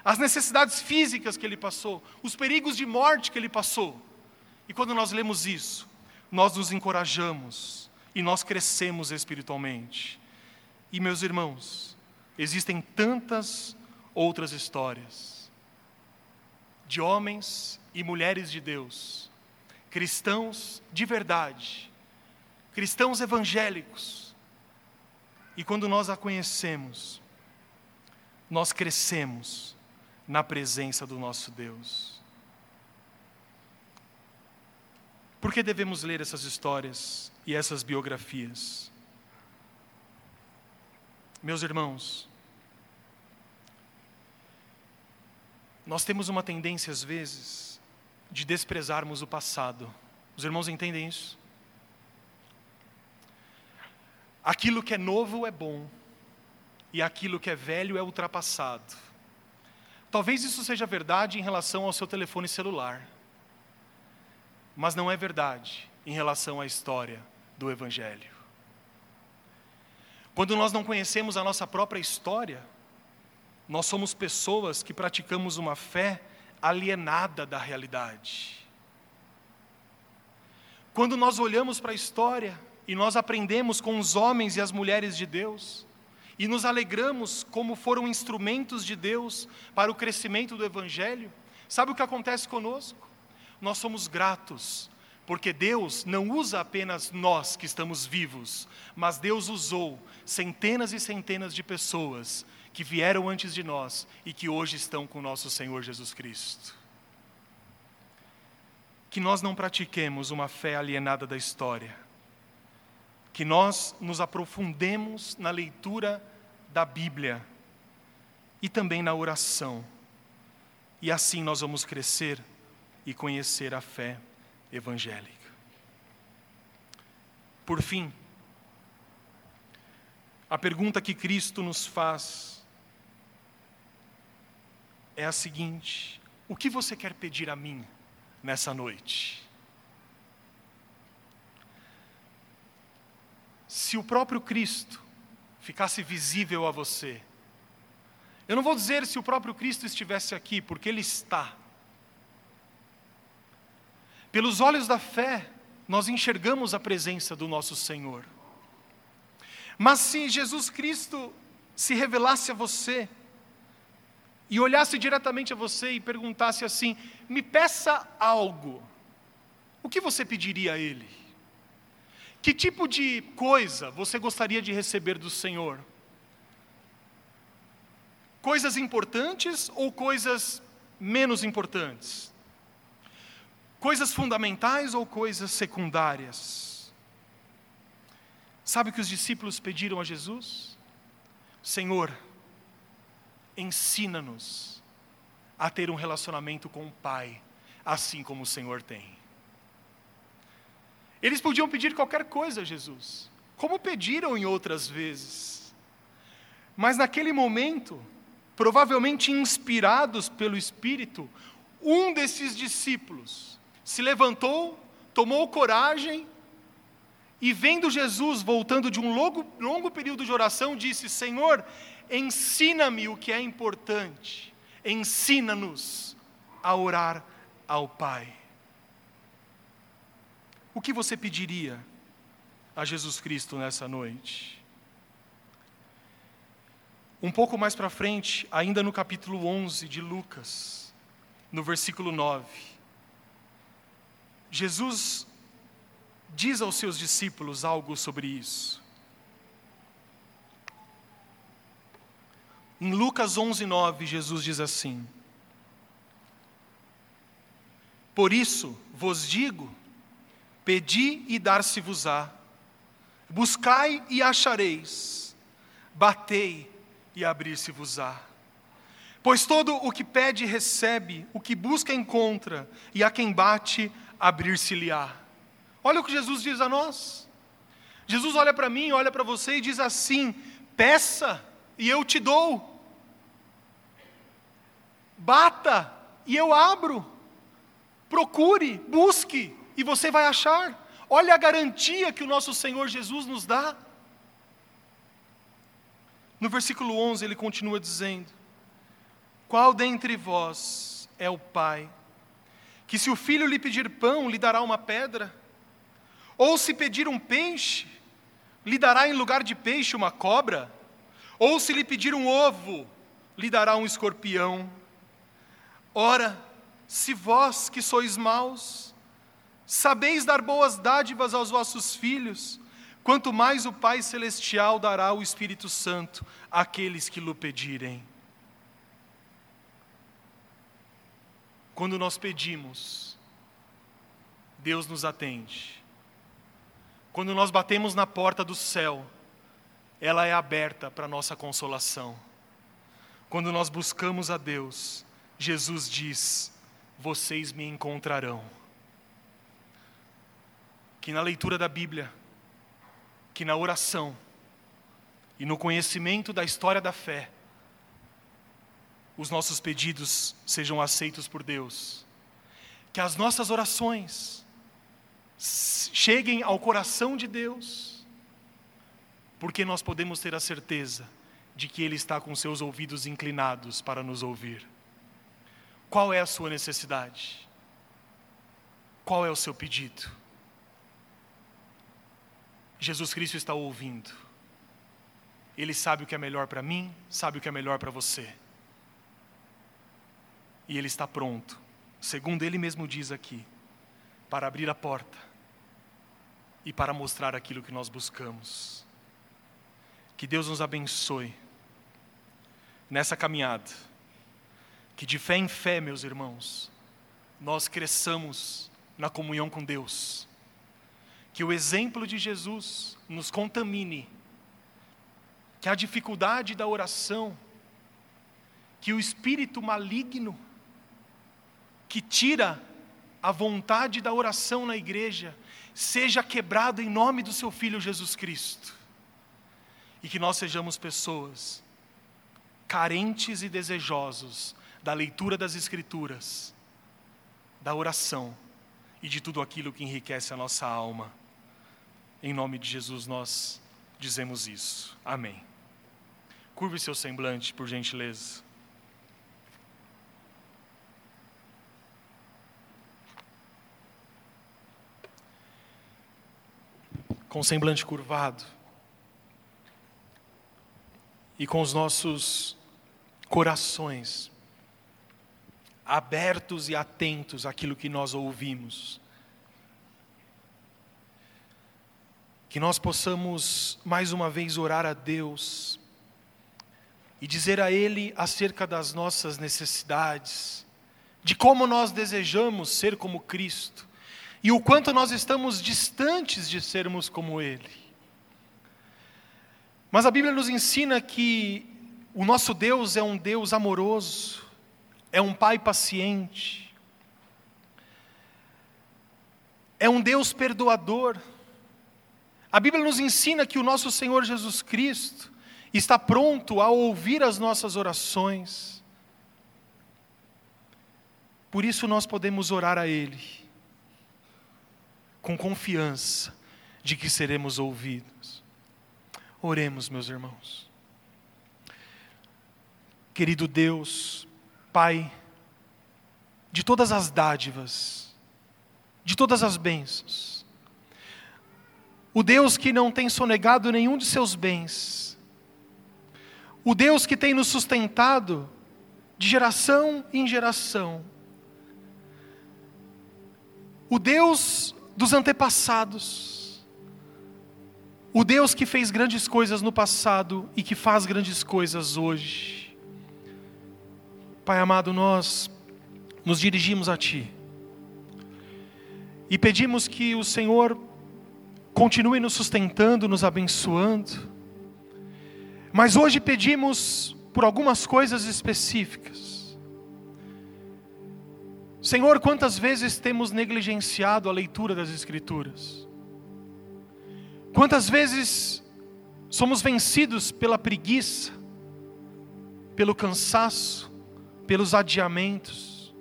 as 0.05 0.17
necessidades 0.17 0.79
físicas 0.81 1.35
que 1.35 1.45
ele 1.45 1.57
passou, 1.57 2.01
os 2.21 2.33
perigos 2.33 2.77
de 2.77 2.85
morte 2.85 3.29
que 3.29 3.37
ele 3.37 3.49
passou. 3.49 4.01
E 4.69 4.73
quando 4.73 4.95
nós 4.95 5.11
lemos 5.11 5.45
isso, 5.45 5.91
nós 6.33 6.55
nos 6.55 6.71
encorajamos 6.71 7.91
e 8.15 8.23
nós 8.23 8.41
crescemos 8.41 9.11
espiritualmente. 9.11 10.19
E 10.91 10.99
meus 10.99 11.21
irmãos, 11.21 11.95
existem 12.39 12.81
tantas 12.81 13.77
outras 14.15 14.51
histórias 14.51 15.51
de 16.87 16.99
homens 16.99 17.79
e 17.93 18.03
mulheres 18.03 18.51
de 18.51 18.59
Deus, 18.59 19.29
cristãos 19.91 20.81
de 20.91 21.05
verdade, 21.05 21.91
cristãos 22.73 23.21
evangélicos. 23.21 24.35
E 25.55 25.63
quando 25.63 25.87
nós 25.87 26.09
a 26.09 26.17
conhecemos, 26.17 27.21
nós 28.49 28.73
crescemos 28.73 29.77
na 30.27 30.43
presença 30.43 31.05
do 31.05 31.19
nosso 31.19 31.51
Deus. 31.51 32.12
Por 35.43 35.51
que 35.51 35.61
devemos 35.61 36.03
ler 36.03 36.21
essas 36.21 36.45
histórias 36.45 37.29
e 37.45 37.53
essas 37.53 37.83
biografias? 37.83 38.89
Meus 41.43 41.63
irmãos, 41.63 42.29
nós 45.85 46.05
temos 46.05 46.29
uma 46.29 46.41
tendência 46.41 46.91
às 46.91 47.03
vezes 47.03 47.81
de 48.31 48.45
desprezarmos 48.45 49.21
o 49.21 49.27
passado. 49.27 49.93
Os 50.37 50.45
irmãos 50.45 50.69
entendem 50.69 51.09
isso? 51.09 51.37
Aquilo 54.41 54.81
que 54.81 54.93
é 54.93 54.97
novo 54.97 55.45
é 55.45 55.51
bom, 55.51 55.89
e 56.93 57.01
aquilo 57.01 57.37
que 57.37 57.49
é 57.49 57.55
velho 57.55 57.97
é 57.97 58.01
ultrapassado. 58.01 58.95
Talvez 60.09 60.45
isso 60.45 60.63
seja 60.63 60.85
verdade 60.85 61.37
em 61.37 61.41
relação 61.43 61.83
ao 61.83 61.91
seu 61.91 62.07
telefone 62.07 62.47
celular, 62.47 63.05
mas 64.75 64.95
não 64.95 65.09
é 65.11 65.15
verdade 65.15 65.89
em 66.05 66.13
relação 66.13 66.59
à 66.59 66.65
história 66.65 67.21
do 67.57 67.71
Evangelho. 67.71 68.31
Quando 70.35 70.55
nós 70.55 70.71
não 70.71 70.83
conhecemos 70.83 71.37
a 71.37 71.43
nossa 71.43 71.67
própria 71.67 71.99
história, 71.99 72.61
nós 73.69 73.85
somos 73.85 74.13
pessoas 74.13 74.81
que 74.81 74.93
praticamos 74.93 75.57
uma 75.57 75.75
fé 75.75 76.21
alienada 76.61 77.45
da 77.45 77.57
realidade. 77.57 78.65
Quando 80.93 81.15
nós 81.15 81.39
olhamos 81.39 81.79
para 81.79 81.91
a 81.91 81.95
história 81.95 82.59
e 82.87 82.95
nós 82.95 83.15
aprendemos 83.15 83.79
com 83.79 83.99
os 83.99 84.15
homens 84.15 84.57
e 84.57 84.61
as 84.61 84.71
mulheres 84.71 85.15
de 85.15 85.25
Deus, 85.25 85.85
e 86.37 86.47
nos 86.47 86.65
alegramos 86.65 87.45
como 87.51 87.75
foram 87.75 88.07
instrumentos 88.07 88.83
de 88.83 88.95
Deus 88.95 89.47
para 89.75 89.91
o 89.91 89.95
crescimento 89.95 90.57
do 90.57 90.65
Evangelho, 90.65 91.31
sabe 91.69 91.91
o 91.91 91.95
que 91.95 92.01
acontece 92.01 92.47
conosco? 92.47 93.07
Nós 93.63 93.77
somos 93.77 94.09
gratos, 94.09 94.89
porque 95.25 95.53
Deus 95.53 96.03
não 96.03 96.29
usa 96.29 96.59
apenas 96.59 97.11
nós 97.11 97.55
que 97.55 97.65
estamos 97.65 98.05
vivos, 98.05 98.67
mas 98.93 99.17
Deus 99.17 99.47
usou 99.47 99.97
centenas 100.25 100.91
e 100.91 100.99
centenas 100.99 101.55
de 101.55 101.63
pessoas 101.63 102.45
que 102.73 102.83
vieram 102.83 103.29
antes 103.29 103.53
de 103.53 103.63
nós 103.63 104.05
e 104.25 104.33
que 104.33 104.49
hoje 104.49 104.75
estão 104.75 105.07
com 105.07 105.21
nosso 105.21 105.49
Senhor 105.49 105.81
Jesus 105.81 106.13
Cristo. 106.13 106.75
Que 109.09 109.21
nós 109.21 109.41
não 109.41 109.55
pratiquemos 109.55 110.29
uma 110.29 110.49
fé 110.49 110.75
alienada 110.75 111.25
da 111.25 111.37
história, 111.37 111.95
que 113.31 113.45
nós 113.45 113.95
nos 114.01 114.19
aprofundemos 114.19 115.37
na 115.37 115.51
leitura 115.51 116.21
da 116.67 116.83
Bíblia 116.83 117.41
e 118.61 118.67
também 118.67 119.01
na 119.01 119.13
oração, 119.13 119.85
e 121.01 121.09
assim 121.09 121.41
nós 121.41 121.61
vamos 121.61 121.85
crescer 121.85 122.43
e 123.05 123.13
conhecer 123.13 123.73
a 123.73 123.81
fé 123.81 124.19
evangélica. 124.71 125.51
Por 127.65 127.81
fim, 127.81 128.11
a 130.49 130.57
pergunta 130.57 131.01
que 131.01 131.13
Cristo 131.13 131.63
nos 131.63 131.85
faz 131.85 132.63
é 135.15 135.25
a 135.25 135.31
seguinte: 135.31 136.21
o 136.47 136.55
que 136.55 136.69
você 136.69 136.95
quer 136.95 137.13
pedir 137.13 137.49
a 137.49 137.55
mim 137.55 137.85
nessa 138.41 138.73
noite? 138.73 139.41
Se 143.67 143.97
o 143.97 144.03
próprio 144.03 144.39
Cristo 144.39 145.01
ficasse 145.59 146.03
visível 146.03 146.67
a 146.67 146.71
você, 146.71 147.21
eu 148.47 148.55
não 148.55 148.63
vou 148.63 148.75
dizer 148.75 149.05
se 149.07 149.17
o 149.17 149.23
próprio 149.23 149.55
Cristo 149.55 149.85
estivesse 149.85 150.35
aqui, 150.35 150.61
porque 150.61 150.89
Ele 150.89 151.01
está. 151.01 151.55
Pelos 154.33 154.59
olhos 154.59 154.87
da 154.87 154.97
fé, 154.97 155.47
nós 155.87 156.09
enxergamos 156.09 156.73
a 156.73 156.79
presença 156.79 157.35
do 157.35 157.47
nosso 157.47 157.75
Senhor. 157.75 158.25
Mas 159.77 159.99
se 159.99 160.27
Jesus 160.27 160.71
Cristo 160.71 161.31
se 161.75 161.93
revelasse 161.93 162.49
a 162.49 162.55
você, 162.55 163.07
e 164.49 164.59
olhasse 164.59 164.97
diretamente 164.97 165.53
a 165.53 165.55
você 165.55 165.91
e 165.91 165.99
perguntasse 165.99 166.65
assim: 166.65 166.97
me 167.29 167.43
peça 167.43 168.07
algo, 168.19 168.81
o 169.83 169.87
que 169.87 170.01
você 170.01 170.25
pediria 170.25 170.73
a 170.73 170.79
Ele? 170.79 171.07
Que 172.41 172.55
tipo 172.55 172.87
de 172.87 173.21
coisa 173.35 173.91
você 173.91 174.17
gostaria 174.17 174.63
de 174.63 174.73
receber 174.73 175.19
do 175.19 175.29
Senhor? 175.29 175.79
Coisas 178.41 178.77
importantes 178.77 179.69
ou 179.75 179.91
coisas 179.91 180.59
menos 180.99 181.43
importantes? 181.43 182.32
Coisas 183.83 184.13
fundamentais 184.13 184.93
ou 184.93 185.05
coisas 185.05 185.51
secundárias? 185.51 186.89
Sabe 188.63 188.89
o 188.89 188.93
que 188.93 189.01
os 189.01 189.09
discípulos 189.09 189.59
pediram 189.59 189.99
a 189.99 190.05
Jesus? 190.05 190.77
Senhor, 191.61 192.09
ensina-nos 193.57 194.81
a 195.59 195.69
ter 195.69 195.89
um 195.89 195.95
relacionamento 195.95 196.69
com 196.69 196.87
o 196.87 196.91
Pai, 196.93 197.41
assim 197.83 198.23
como 198.23 198.43
o 198.43 198.45
Senhor 198.45 198.81
tem. 198.81 199.17
Eles 201.21 201.41
podiam 201.41 201.67
pedir 201.67 201.93
qualquer 201.93 202.23
coisa 202.23 202.61
a 202.61 202.63
Jesus, 202.63 203.29
como 203.57 203.77
pediram 203.77 204.37
em 204.37 204.45
outras 204.45 204.87
vezes. 204.87 205.75
Mas 206.77 206.95
naquele 206.95 207.33
momento, 207.33 208.01
provavelmente 208.55 209.29
inspirados 209.29 210.29
pelo 210.29 210.55
Espírito, 210.55 211.29
um 211.81 212.13
desses 212.13 212.55
discípulos 212.55 213.61
se 213.83 214.01
levantou, 214.01 214.79
tomou 215.13 215.47
coragem 215.47 216.27
e, 217.41 217.51
vendo 217.51 217.89
Jesus 217.89 218.41
voltando 218.41 218.89
de 218.89 218.99
um 218.99 219.13
longo, 219.13 219.45
longo 219.59 219.91
período 219.91 220.25
de 220.25 220.31
oração, 220.31 220.75
disse: 220.75 221.09
Senhor, 221.09 221.63
ensina-me 222.09 223.07
o 223.07 223.17
que 223.17 223.31
é 223.31 223.41
importante, 223.41 224.53
ensina-nos 224.85 226.15
a 226.61 226.75
orar 226.75 227.23
ao 227.67 227.87
Pai. 227.87 228.33
O 230.73 230.81
que 230.81 230.93
você 230.93 231.15
pediria 231.15 231.83
a 232.75 232.85
Jesus 232.85 233.19
Cristo 233.19 233.57
nessa 233.57 233.87
noite? 233.87 234.63
Um 237.21 237.31
pouco 237.31 237.57
mais 237.57 237.75
para 237.75 237.89
frente, 237.89 238.47
ainda 238.51 238.81
no 238.81 238.91
capítulo 238.91 239.45
11 239.45 239.87
de 239.87 240.01
Lucas, 240.01 240.93
no 241.51 241.63
versículo 241.63 242.11
9, 242.11 242.45
Jesus 244.53 245.25
diz 246.35 246.61
aos 246.61 246.75
seus 246.75 246.95
discípulos 246.95 247.65
algo 247.65 247.97
sobre 247.97 248.27
isso. 248.27 248.79
Em 252.79 252.91
Lucas 252.91 253.35
11, 253.35 253.65
9, 253.65 254.05
Jesus 254.05 254.43
diz 254.43 254.59
assim: 254.59 255.07
Por 258.13 258.31
isso 258.31 258.77
vos 258.93 259.27
digo, 259.27 259.73
pedi 260.63 261.25
e 261.27 261.39
dar-se-vos-á, 261.39 262.29
buscai 263.27 264.03
e 264.07 264.21
achareis, 264.21 265.35
batei 265.95 266.71
e 267.15 267.25
abrir-se-vos-á. 267.25 268.21
Pois 269.23 269.47
todo 269.47 269.73
o 269.77 269.91
que 269.91 270.03
pede 270.03 270.45
recebe, 270.45 271.25
o 271.33 271.39
que 271.39 271.55
busca 271.55 271.91
encontra, 271.91 272.69
e 272.93 273.03
a 273.03 273.09
quem 273.09 273.33
bate 273.33 273.91
abrir-se-lhe-á. 274.23 275.13
Olha 275.83 275.99
o 275.99 276.03
que 276.03 276.13
Jesus 276.13 276.41
diz 276.41 276.61
a 276.61 276.69
nós. 276.69 277.27
Jesus 278.07 278.35
olha 278.35 278.53
para 278.53 278.69
mim, 278.69 278.93
olha 278.93 279.11
para 279.11 279.21
você 279.21 279.57
e 279.57 279.61
diz 279.61 279.81
assim: 279.81 280.33
peça 280.77 281.43
e 281.77 281.89
eu 281.89 282.05
te 282.05 282.21
dou. 282.21 282.81
Bata 285.17 285.93
e 286.25 286.37
eu 286.37 286.53
abro. 286.53 287.05
Procure, 288.07 288.77
busque 288.87 289.53
e 289.75 289.83
você 289.83 290.09
vai 290.09 290.25
achar. 290.25 290.79
Olha 291.09 291.33
a 291.33 291.37
garantia 291.37 292.13
que 292.13 292.23
o 292.23 292.27
nosso 292.27 292.53
Senhor 292.53 292.87
Jesus 292.87 293.25
nos 293.25 293.45
dá. 293.45 293.75
No 296.39 296.47
versículo 296.47 296.97
11 296.97 297.25
ele 297.25 297.35
continua 297.35 297.77
dizendo: 297.77 298.31
Qual 299.49 299.73
dentre 299.73 300.15
vós 300.15 301.09
é 301.19 301.29
o 301.29 301.37
pai 301.37 301.89
que 302.87 302.99
se 302.99 303.09
o 303.09 303.15
filho 303.15 303.47
lhe 303.47 303.59
pedir 303.59 303.89
pão, 303.89 304.29
lhe 304.29 304.37
dará 304.37 304.61
uma 304.61 304.77
pedra? 304.77 305.33
Ou 306.37 306.57
se 306.57 306.73
pedir 306.73 307.07
um 307.07 307.19
peixe, 307.19 307.87
lhe 308.65 308.77
dará 308.77 309.07
em 309.07 309.13
lugar 309.13 309.43
de 309.43 309.55
peixe 309.55 309.95
uma 309.95 310.11
cobra? 310.11 310.71
Ou 311.39 311.59
se 311.59 311.73
lhe 311.73 311.83
pedir 311.83 312.13
um 312.13 312.27
ovo, 312.27 312.87
lhe 313.37 313.49
dará 313.49 313.75
um 313.75 313.85
escorpião? 313.85 314.69
Ora, 315.93 316.39
se 316.87 317.13
vós 317.13 317.69
que 317.69 317.81
sois 317.81 318.17
maus, 318.17 318.93
sabeis 319.65 320.25
dar 320.25 320.41
boas 320.41 320.77
dádivas 320.77 321.33
aos 321.33 321.49
vossos 321.49 321.95
filhos, 321.95 322.59
quanto 323.03 323.33
mais 323.33 323.65
o 323.65 323.73
Pai 323.73 324.01
Celestial 324.01 324.79
dará 324.79 325.13
o 325.13 325.21
Espírito 325.21 325.67
Santo 325.69 326.25
àqueles 326.51 327.09
que 327.09 327.19
lhe 327.19 327.33
pedirem. 327.33 328.03
Quando 331.75 331.97
nós 331.97 332.17
pedimos, 332.17 333.17
Deus 334.59 334.87
nos 334.87 335.03
atende. 335.03 335.83
Quando 337.11 337.33
nós 337.35 337.51
batemos 337.51 337.93
na 337.93 338.07
porta 338.07 338.43
do 338.43 338.55
céu, 338.55 339.05
ela 339.99 340.25
é 340.25 340.33
aberta 340.33 340.89
para 340.89 341.07
nossa 341.07 341.35
consolação. 341.35 342.17
Quando 343.29 343.51
nós 343.51 343.69
buscamos 343.69 344.29
a 344.29 344.37
Deus, 344.37 345.05
Jesus 345.37 345.89
diz: 345.89 346.51
Vocês 346.99 347.51
me 347.51 347.65
encontrarão. 347.65 348.43
Que 351.01 351.11
na 351.11 351.21
leitura 351.21 351.57
da 351.57 351.67
Bíblia, 351.67 352.11
que 353.33 353.43
na 353.43 353.55
oração 353.55 354.15
e 355.39 355.45
no 355.45 355.57
conhecimento 355.57 356.31
da 356.31 356.43
história 356.43 356.79
da 356.79 356.91
fé, 356.91 357.29
os 359.17 359.29
nossos 359.29 359.59
pedidos 359.59 360.35
sejam 360.45 360.81
aceitos 360.81 361.27
por 361.27 361.43
Deus. 361.43 362.05
Que 362.91 362.99
as 362.99 363.15
nossas 363.15 363.49
orações, 363.49 364.43
cheguem 365.37 366.41
ao 366.43 366.57
coração 366.59 367.17
de 367.17 367.27
Deus, 367.27 368.05
porque 369.39 369.65
nós 369.65 369.81
podemos 369.81 370.19
ter 370.19 370.33
a 370.33 370.39
certeza 370.39 371.09
de 371.55 371.67
que 371.67 371.83
Ele 371.83 371.95
está 371.95 372.19
com 372.19 372.35
seus 372.35 372.61
ouvidos 372.61 373.05
inclinados 373.05 373.81
para 373.81 374.01
nos 374.01 374.23
ouvir. 374.23 374.65
Qual 375.89 376.13
é 376.13 376.19
a 376.19 376.25
sua 376.25 376.49
necessidade? 376.49 377.47
Qual 379.05 379.25
é 379.25 379.29
o 379.29 379.35
seu 379.35 379.53
pedido? 379.53 380.09
Jesus 382.79 383.13
Cristo 383.13 383.37
está 383.37 383.53
ouvindo. 383.53 384.09
Ele 385.57 385.73
sabe 385.73 386.03
o 386.03 386.07
que 386.07 386.15
é 386.15 386.17
melhor 386.17 386.47
para 386.47 386.61
mim, 386.61 386.93
sabe 387.09 387.37
o 387.37 387.41
que 387.41 387.47
é 387.47 387.51
melhor 387.51 387.77
para 387.77 387.91
você. 387.91 388.33
E 390.73 390.77
Ele 390.79 390.87
está 390.87 391.07
pronto, 391.07 391.61
segundo 392.01 392.41
Ele 392.41 392.57
mesmo 392.57 392.87
diz 392.87 393.11
aqui, 393.11 393.45
para 394.27 394.47
abrir 394.47 394.67
a 394.71 394.73
porta 394.73 395.19
e 396.65 396.73
para 396.73 396.91
mostrar 396.91 397.35
aquilo 397.35 397.61
que 397.61 397.71
nós 397.71 397.89
buscamos. 397.89 398.83
Que 400.17 400.25
Deus 400.25 400.47
nos 400.47 400.61
abençoe 400.61 401.31
nessa 402.89 403.15
caminhada. 403.15 403.69
Que 404.95 405.05
de 405.05 405.19
fé 405.19 405.37
em 405.37 405.47
fé, 405.47 405.79
meus 405.79 406.03
irmãos, 406.03 406.71
nós 407.39 407.67
cresçamos 407.67 408.71
na 408.97 409.11
comunhão 409.11 409.51
com 409.51 409.63
Deus. 409.63 410.27
Que 411.33 411.43
o 411.43 411.53
exemplo 411.53 412.07
de 412.07 412.17
Jesus 412.17 412.97
nos 413.07 413.29
contamine. 413.29 414.09
Que 415.61 415.69
a 415.69 415.75
dificuldade 415.75 416.55
da 416.55 416.65
oração, 416.65 417.37
que 418.81 418.91
o 418.91 418.99
espírito 418.99 419.61
maligno 419.61 420.35
que 421.93 422.01
tira 422.01 422.59
a 423.21 423.31
vontade 423.31 424.01
da 424.01 424.11
oração 424.11 424.65
na 424.65 424.75
igreja, 424.75 425.37
seja 425.75 426.23
quebrado 426.23 426.81
em 426.81 426.89
nome 426.89 427.21
do 427.21 427.31
seu 427.31 427.51
Filho 427.51 427.79
Jesus 427.79 428.15
Cristo. 428.15 428.73
E 430.01 430.09
que 430.09 430.17
nós 430.17 430.37
sejamos 430.37 430.75
pessoas 430.75 431.63
carentes 432.67 433.43
e 433.43 433.47
desejosos 433.47 434.55
da 434.81 434.91
leitura 434.91 435.37
das 435.37 435.53
Escrituras, 435.53 436.51
da 437.61 437.75
oração 437.75 438.35
e 438.99 439.07
de 439.07 439.21
tudo 439.21 439.39
aquilo 439.39 439.71
que 439.71 439.83
enriquece 439.83 440.33
a 440.33 440.37
nossa 440.37 440.65
alma. 440.65 441.13
Em 442.23 442.33
nome 442.33 442.57
de 442.57 442.67
Jesus 442.67 443.05
nós 443.05 443.61
dizemos 443.99 444.47
isso. 444.47 444.97
Amém. 445.05 445.43
Curve 446.55 446.79
seu 446.79 446.95
semblante, 446.95 447.53
por 447.53 447.67
gentileza. 447.67 448.42
Com 457.33 457.39
o 457.39 457.43
semblante 457.43 457.83
curvado 457.83 458.43
e 461.39 461.47
com 461.47 461.61
os 461.61 461.73
nossos 461.73 462.55
corações 463.27 464.31
abertos 465.83 466.69
e 466.69 466.75
atentos 466.75 467.47
àquilo 467.47 467.75
que 467.75 467.89
nós 467.89 468.13
ouvimos. 468.13 469.01
Que 472.49 472.59
nós 472.59 472.77
possamos 472.77 473.79
mais 473.83 474.11
uma 474.11 474.29
vez 474.29 474.55
orar 474.59 474.85
a 474.85 474.93
Deus 474.93 475.79
e 477.19 477.25
dizer 477.25 477.59
a 477.59 477.71
Ele 477.71 478.13
acerca 478.15 478.67
das 478.67 478.93
nossas 478.93 479.39
necessidades, 479.39 480.67
de 481.23 481.33
como 481.33 481.65
nós 481.65 481.91
desejamos 481.91 482.69
ser 482.69 482.95
como 482.95 483.19
Cristo 483.19 483.89
e 484.43 484.51
o 484.51 484.59
quanto 484.59 484.91
nós 484.91 485.11
estamos 485.11 485.61
distantes 485.61 486.49
de 486.49 486.59
sermos 486.59 487.07
como 487.07 487.41
Ele. 487.41 487.71
Mas 489.89 490.05
a 490.05 490.11
Bíblia 490.11 490.33
nos 490.33 490.49
ensina 490.49 490.99
que 490.99 491.65
o 492.13 492.25
nosso 492.25 492.53
Deus 492.53 492.97
é 492.97 493.01
um 493.01 493.15
Deus 493.15 493.53
amoroso, 493.53 494.43
é 495.13 495.21
um 495.21 495.33
Pai 495.33 495.57
paciente, 495.57 496.75
é 499.79 499.89
um 499.89 500.01
Deus 500.01 500.33
perdoador. 500.33 501.17
A 502.51 502.59
Bíblia 502.59 502.83
nos 502.83 502.99
ensina 502.99 503.45
que 503.45 503.57
o 503.57 503.63
nosso 503.63 503.89
Senhor 503.89 504.25
Jesus 504.25 504.61
Cristo 504.61 505.31
está 505.73 505.97
pronto 505.97 506.59
a 506.59 506.69
ouvir 506.69 507.23
as 507.23 507.39
nossas 507.39 507.77
orações. 507.77 508.83
Por 511.49 511.63
isso 511.63 511.87
nós 511.87 512.05
podemos 512.05 512.51
orar 512.51 512.77
a 512.77 512.87
Ele 512.87 513.42
com 515.23 515.37
confiança 515.37 516.35
de 516.83 516.97
que 516.97 517.09
seremos 517.09 517.57
ouvidos. 517.57 518.43
Oremos, 519.41 519.89
meus 519.89 520.09
irmãos. 520.09 520.69
Querido 523.13 523.47
Deus, 523.47 524.27
Pai, 524.73 525.11
de 526.51 526.63
todas 526.63 526.91
as 526.91 527.09
dádivas, 527.09 528.13
de 529.05 529.15
todas 529.15 529.43
as 529.43 529.55
bênçãos, 529.55 530.45
o 532.13 532.21
Deus 532.21 532.57
que 532.57 532.73
não 532.73 532.91
tem 532.91 533.07
sonegado 533.07 533.71
nenhum 533.71 533.97
de 533.97 534.05
seus 534.05 534.35
bens, 534.35 535.17
o 536.65 536.75
Deus 536.75 537.05
que 537.05 537.15
tem 537.15 537.33
nos 537.33 537.47
sustentado 537.47 538.49
de 539.17 539.27
geração 539.27 540.03
em 540.11 540.27
geração, 540.27 541.03
o 543.89 543.97
Deus 543.97 544.75
dos 544.95 545.13
antepassados. 545.13 546.65
O 548.13 548.23
Deus 548.23 548.53
que 548.53 548.65
fez 548.65 548.91
grandes 548.91 549.27
coisas 549.27 549.61
no 549.61 549.71
passado 549.71 550.49
e 550.55 550.61
que 550.61 550.75
faz 550.75 551.05
grandes 551.05 551.43
coisas 551.43 551.97
hoje. 551.97 552.77
Pai 554.45 554.59
amado, 554.59 554.93
nós 554.93 555.49
nos 556.23 556.39
dirigimos 556.39 556.89
a 556.89 556.97
Ti 556.97 557.31
e 559.33 559.37
pedimos 559.37 559.87
que 559.87 560.13
o 560.13 560.23
Senhor 560.23 560.77
continue 561.73 562.19
nos 562.19 562.33
sustentando, 562.33 563.07
nos 563.07 563.23
abençoando. 563.23 564.11
Mas 565.71 565.95
hoje 565.95 566.19
pedimos 566.19 567.15
por 567.33 567.43
algumas 567.43 567.87
coisas 567.87 568.25
específicas. 568.25 569.22
Senhor, 571.83 572.17
quantas 572.21 572.57
vezes 572.57 572.97
temos 572.97 573.29
negligenciado 573.31 574.29
a 574.29 574.31
leitura 574.31 574.73
das 574.73 574.89
Escrituras? 574.89 575.85
Quantas 577.53 577.89
vezes 577.89 578.63
somos 579.29 579.61
vencidos 579.61 580.31
pela 580.31 580.57
preguiça, 580.57 581.33
pelo 582.73 582.95
cansaço, 582.95 583.91
pelos 584.47 584.73
adiamentos? 584.73 585.93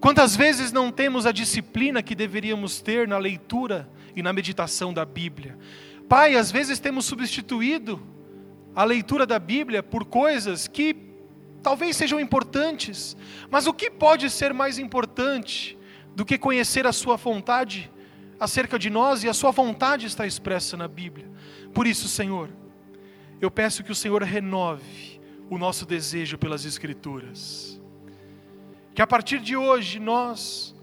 Quantas 0.00 0.34
vezes 0.34 0.72
não 0.72 0.90
temos 0.90 1.24
a 1.24 1.30
disciplina 1.30 2.02
que 2.02 2.16
deveríamos 2.16 2.80
ter 2.82 3.06
na 3.06 3.18
leitura 3.18 3.88
e 4.16 4.24
na 4.24 4.32
meditação 4.32 4.92
da 4.92 5.04
Bíblia? 5.04 5.56
Pai, 6.08 6.34
às 6.34 6.50
vezes 6.50 6.80
temos 6.80 7.04
substituído 7.04 8.02
a 8.74 8.82
leitura 8.82 9.24
da 9.24 9.38
Bíblia 9.38 9.84
por 9.84 10.04
coisas 10.04 10.66
que 10.66 11.11
talvez 11.62 11.96
sejam 11.96 12.18
importantes, 12.20 13.16
mas 13.50 13.66
o 13.66 13.72
que 13.72 13.90
pode 13.90 14.28
ser 14.28 14.52
mais 14.52 14.78
importante 14.78 15.78
do 16.14 16.24
que 16.24 16.36
conhecer 16.36 16.86
a 16.86 16.92
Sua 16.92 17.16
vontade 17.16 17.90
acerca 18.38 18.78
de 18.78 18.90
nós 18.90 19.22
e 19.22 19.28
a 19.28 19.34
Sua 19.34 19.50
vontade 19.50 20.06
está 20.06 20.26
expressa 20.26 20.76
na 20.76 20.88
Bíblia? 20.88 21.30
Por 21.72 21.86
isso, 21.86 22.08
Senhor, 22.08 22.50
eu 23.40 23.50
peço 23.50 23.82
que 23.82 23.92
o 23.92 23.94
Senhor 23.94 24.22
renove 24.22 25.20
o 25.48 25.56
nosso 25.56 25.86
desejo 25.86 26.36
pelas 26.36 26.64
Escrituras, 26.64 27.80
que 28.94 29.02
a 29.02 29.06
partir 29.06 29.38
de 29.38 29.56
hoje 29.56 29.98
nós, 29.98 30.74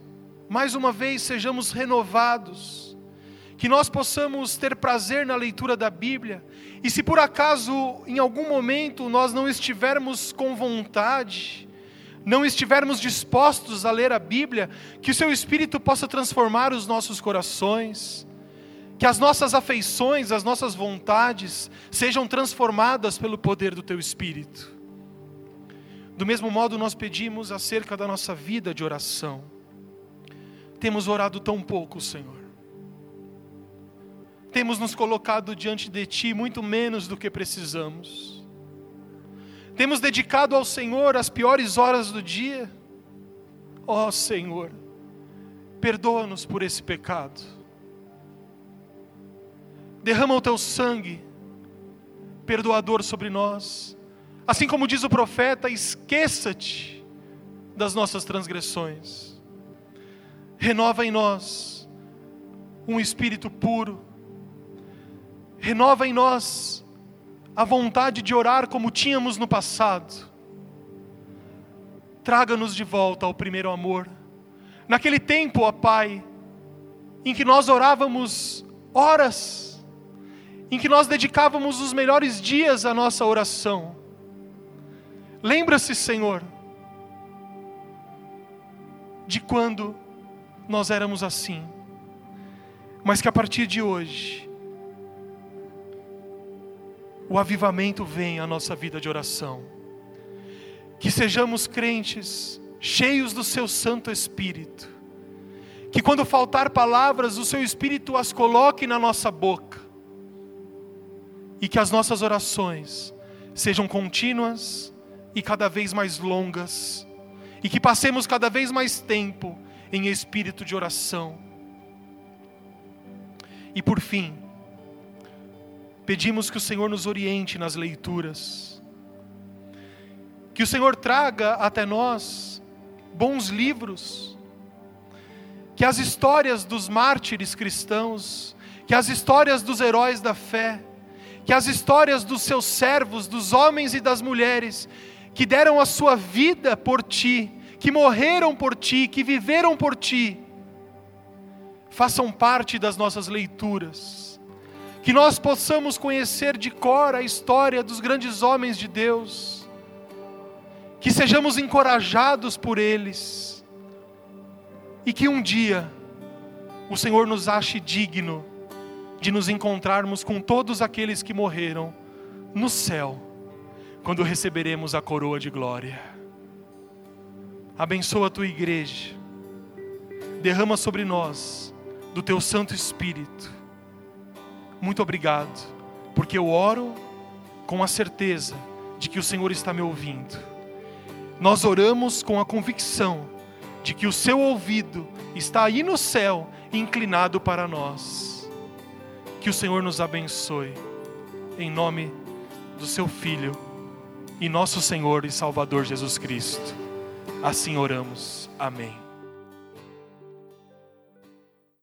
mais 0.47 0.75
uma 0.75 0.91
vez, 0.91 1.21
sejamos 1.21 1.71
renovados 1.71 2.88
que 3.59 3.67
nós 3.67 3.89
possamos 3.89 4.55
ter 4.55 4.73
prazer 4.73 5.25
na 5.25 5.35
leitura 5.35 5.75
da 5.75 5.89
Bíblia, 5.89 6.41
e 6.81 6.89
se 6.89 7.03
por 7.03 7.19
acaso 7.19 8.01
em 8.07 8.17
algum 8.17 8.47
momento 8.47 9.09
nós 9.09 9.33
não 9.33 9.49
estivermos 9.49 10.31
com 10.31 10.55
vontade, 10.55 11.67
não 12.25 12.45
estivermos 12.45 13.01
dispostos 13.01 13.85
a 13.85 13.91
ler 13.91 14.13
a 14.13 14.17
Bíblia, 14.17 14.69
que 15.01 15.11
o 15.11 15.13
Seu 15.13 15.29
Espírito 15.29 15.77
possa 15.77 16.07
transformar 16.07 16.71
os 16.71 16.87
nossos 16.87 17.19
corações, 17.19 18.25
que 18.97 19.05
as 19.05 19.19
nossas 19.19 19.53
afeições, 19.53 20.31
as 20.31 20.41
nossas 20.43 20.73
vontades 20.73 21.69
sejam 21.91 22.25
transformadas 22.25 23.17
pelo 23.17 23.37
poder 23.37 23.75
do 23.75 23.83
Teu 23.83 23.99
Espírito. 23.99 24.73
Do 26.15 26.25
mesmo 26.25 26.49
modo, 26.49 26.77
nós 26.77 26.95
pedimos 26.95 27.51
acerca 27.51 27.97
da 27.97 28.07
nossa 28.07 28.33
vida 28.33 28.73
de 28.73 28.85
oração. 28.85 29.43
Temos 30.79 31.09
orado 31.09 31.41
tão 31.41 31.61
pouco, 31.61 31.99
Senhor 31.99 32.38
temos 34.51 34.79
nos 34.79 34.95
colocado 34.95 35.55
diante 35.55 35.89
de 35.89 36.05
Ti 36.05 36.33
muito 36.33 36.63
menos 36.63 37.07
do 37.07 37.15
que 37.15 37.29
precisamos. 37.29 38.43
Temos 39.75 39.99
dedicado 39.99 40.55
ao 40.55 40.65
Senhor 40.65 41.15
as 41.15 41.29
piores 41.29 41.77
horas 41.77 42.11
do 42.11 42.21
dia. 42.21 42.69
Ó 43.85 44.07
oh, 44.07 44.11
Senhor, 44.11 44.71
perdoa-nos 45.79 46.45
por 46.45 46.63
esse 46.63 46.81
pecado. 46.81 47.41
Derrama 50.03 50.35
o 50.35 50.41
Teu 50.41 50.57
sangue, 50.57 51.23
perdoador 52.45 53.03
sobre 53.03 53.29
nós. 53.29 53.97
Assim 54.47 54.67
como 54.67 54.87
diz 54.87 55.03
o 55.03 55.09
profeta, 55.09 55.69
esqueça-te 55.69 57.05
das 57.75 57.93
nossas 57.93 58.25
transgressões. 58.25 59.39
Renova 60.57 61.05
em 61.05 61.11
nós 61.11 61.87
um 62.87 62.99
espírito 62.99 63.49
puro 63.49 64.08
renova 65.59 66.07
em 66.07 66.13
nós 66.13 66.85
a 67.55 67.65
vontade 67.65 68.21
de 68.21 68.33
orar 68.33 68.67
como 68.67 68.89
tínhamos 68.89 69.37
no 69.37 69.47
passado. 69.47 70.29
Traga-nos 72.23 72.75
de 72.75 72.83
volta 72.83 73.25
ao 73.25 73.33
primeiro 73.33 73.69
amor. 73.69 74.09
Naquele 74.87 75.19
tempo, 75.19 75.61
ó 75.61 75.71
Pai, 75.71 76.23
em 77.25 77.33
que 77.33 77.43
nós 77.43 77.69
orávamos 77.69 78.65
horas, 78.93 79.85
em 80.71 80.79
que 80.79 80.89
nós 80.89 81.07
dedicávamos 81.07 81.81
os 81.81 81.93
melhores 81.93 82.41
dias 82.41 82.85
à 82.85 82.93
nossa 82.93 83.25
oração. 83.25 83.95
Lembra-se, 85.43 85.93
Senhor, 85.95 86.43
de 89.27 89.39
quando 89.39 89.95
nós 90.67 90.89
éramos 90.89 91.23
assim, 91.23 91.63
mas 93.03 93.21
que 93.21 93.27
a 93.27 93.31
partir 93.31 93.67
de 93.67 93.81
hoje, 93.81 94.48
o 97.29 97.37
avivamento 97.37 98.03
venha 98.03 98.43
à 98.43 98.47
nossa 98.47 98.75
vida 98.75 98.99
de 98.99 99.07
oração. 99.07 99.63
Que 100.99 101.11
sejamos 101.11 101.67
crentes 101.67 102.59
cheios 102.79 103.33
do 103.33 103.43
seu 103.43 103.67
Santo 103.67 104.09
Espírito. 104.09 104.89
Que 105.91 106.01
quando 106.01 106.25
faltar 106.25 106.71
palavras, 106.71 107.37
o 107.37 107.45
seu 107.45 107.63
Espírito 107.63 108.17
as 108.17 108.33
coloque 108.33 108.87
na 108.87 108.97
nossa 108.97 109.29
boca. 109.29 109.79
E 111.61 111.67
que 111.67 111.77
as 111.77 111.91
nossas 111.91 112.21
orações 112.23 113.13
sejam 113.53 113.87
contínuas 113.87 114.93
e 115.35 115.41
cada 115.41 115.69
vez 115.69 115.93
mais 115.93 116.17
longas. 116.17 117.07
E 117.63 117.69
que 117.69 117.79
passemos 117.79 118.25
cada 118.25 118.49
vez 118.49 118.71
mais 118.71 118.99
tempo 118.99 119.57
em 119.91 120.07
espírito 120.07 120.65
de 120.65 120.75
oração. 120.75 121.37
E 123.75 123.81
por 123.83 123.99
fim, 123.99 124.33
Pedimos 126.09 126.49
que 126.49 126.57
o 126.57 126.59
Senhor 126.59 126.89
nos 126.89 127.05
oriente 127.05 127.59
nas 127.59 127.75
leituras, 127.75 128.81
que 130.55 130.63
o 130.63 130.65
Senhor 130.65 130.95
traga 130.95 131.53
até 131.53 131.85
nós 131.85 132.63
bons 133.13 133.49
livros, 133.49 134.35
que 135.75 135.85
as 135.85 135.99
histórias 135.99 136.65
dos 136.65 136.89
mártires 136.89 137.53
cristãos, 137.53 138.55
que 138.87 138.95
as 138.95 139.07
histórias 139.07 139.61
dos 139.61 139.81
heróis 139.81 140.19
da 140.19 140.33
fé, 140.33 140.83
que 141.45 141.53
as 141.53 141.67
histórias 141.67 142.23
dos 142.23 142.41
seus 142.41 142.65
servos, 142.65 143.27
dos 143.27 143.53
homens 143.53 143.93
e 143.93 143.99
das 143.99 144.19
mulheres, 144.19 144.89
que 145.35 145.45
deram 145.45 145.79
a 145.79 145.85
sua 145.85 146.15
vida 146.15 146.75
por 146.75 147.03
ti, 147.03 147.51
que 147.79 147.91
morreram 147.91 148.55
por 148.55 148.75
ti, 148.75 149.07
que 149.07 149.23
viveram 149.23 149.77
por 149.77 149.95
ti, 149.95 150.39
façam 151.91 152.31
parte 152.31 152.79
das 152.79 152.97
nossas 152.97 153.27
leituras 153.27 154.28
que 155.01 155.13
nós 155.13 155.39
possamos 155.39 155.97
conhecer 155.97 156.57
de 156.57 156.69
cor 156.69 157.15
a 157.15 157.21
história 157.21 157.81
dos 157.81 157.99
grandes 157.99 158.41
homens 158.41 158.77
de 158.77 158.87
Deus, 158.87 159.67
que 160.99 161.11
sejamos 161.11 161.57
encorajados 161.57 162.57
por 162.57 162.77
eles, 162.77 163.63
e 165.05 165.13
que 165.13 165.29
um 165.29 165.41
dia 165.41 165.89
o 166.89 166.97
Senhor 166.97 167.25
nos 167.25 167.47
ache 167.47 167.79
digno 167.79 168.45
de 169.21 169.31
nos 169.31 169.47
encontrarmos 169.47 170.23
com 170.23 170.41
todos 170.41 170.81
aqueles 170.81 171.23
que 171.23 171.33
morreram 171.33 171.93
no 172.53 172.69
céu, 172.69 173.17
quando 174.03 174.23
receberemos 174.23 174.93
a 174.93 175.01
coroa 175.01 175.39
de 175.39 175.49
glória. 175.49 175.99
Abençoa 177.77 178.27
a 178.27 178.29
tua 178.29 178.47
igreja, 178.47 179.15
derrama 180.41 180.75
sobre 180.75 181.05
nós 181.05 181.73
do 182.13 182.21
teu 182.21 182.41
Santo 182.41 182.73
Espírito 182.73 183.58
muito 184.81 185.01
obrigado, 185.01 185.67
porque 186.15 186.37
eu 186.37 186.47
oro 186.47 186.93
com 187.65 187.83
a 187.83 187.87
certeza 187.87 188.55
de 188.97 189.09
que 189.09 189.19
o 189.19 189.23
Senhor 189.23 189.51
está 189.51 189.73
me 189.73 189.81
ouvindo. 189.81 190.37
Nós 191.39 191.63
oramos 191.63 192.21
com 192.21 192.39
a 192.39 192.45
convicção 192.45 193.29
de 193.83 193.93
que 193.93 194.05
o 194.05 194.11
seu 194.11 194.39
ouvido 194.39 195.07
está 195.35 195.63
aí 195.63 195.83
no 195.83 195.97
céu, 195.97 196.49
inclinado 196.71 197.39
para 197.39 197.67
nós. 197.67 198.49
Que 199.39 199.49
o 199.49 199.53
Senhor 199.53 199.81
nos 199.81 200.01
abençoe, 200.01 200.73
em 201.57 201.71
nome 201.71 202.11
do 202.77 202.85
seu 202.85 203.07
Filho 203.07 203.51
e 204.39 204.49
nosso 204.49 204.81
Senhor 204.81 205.25
e 205.25 205.31
Salvador 205.31 205.85
Jesus 205.85 206.17
Cristo. 206.17 206.75
Assim 207.41 207.77
oramos. 207.77 208.49
Amém. 208.57 209.08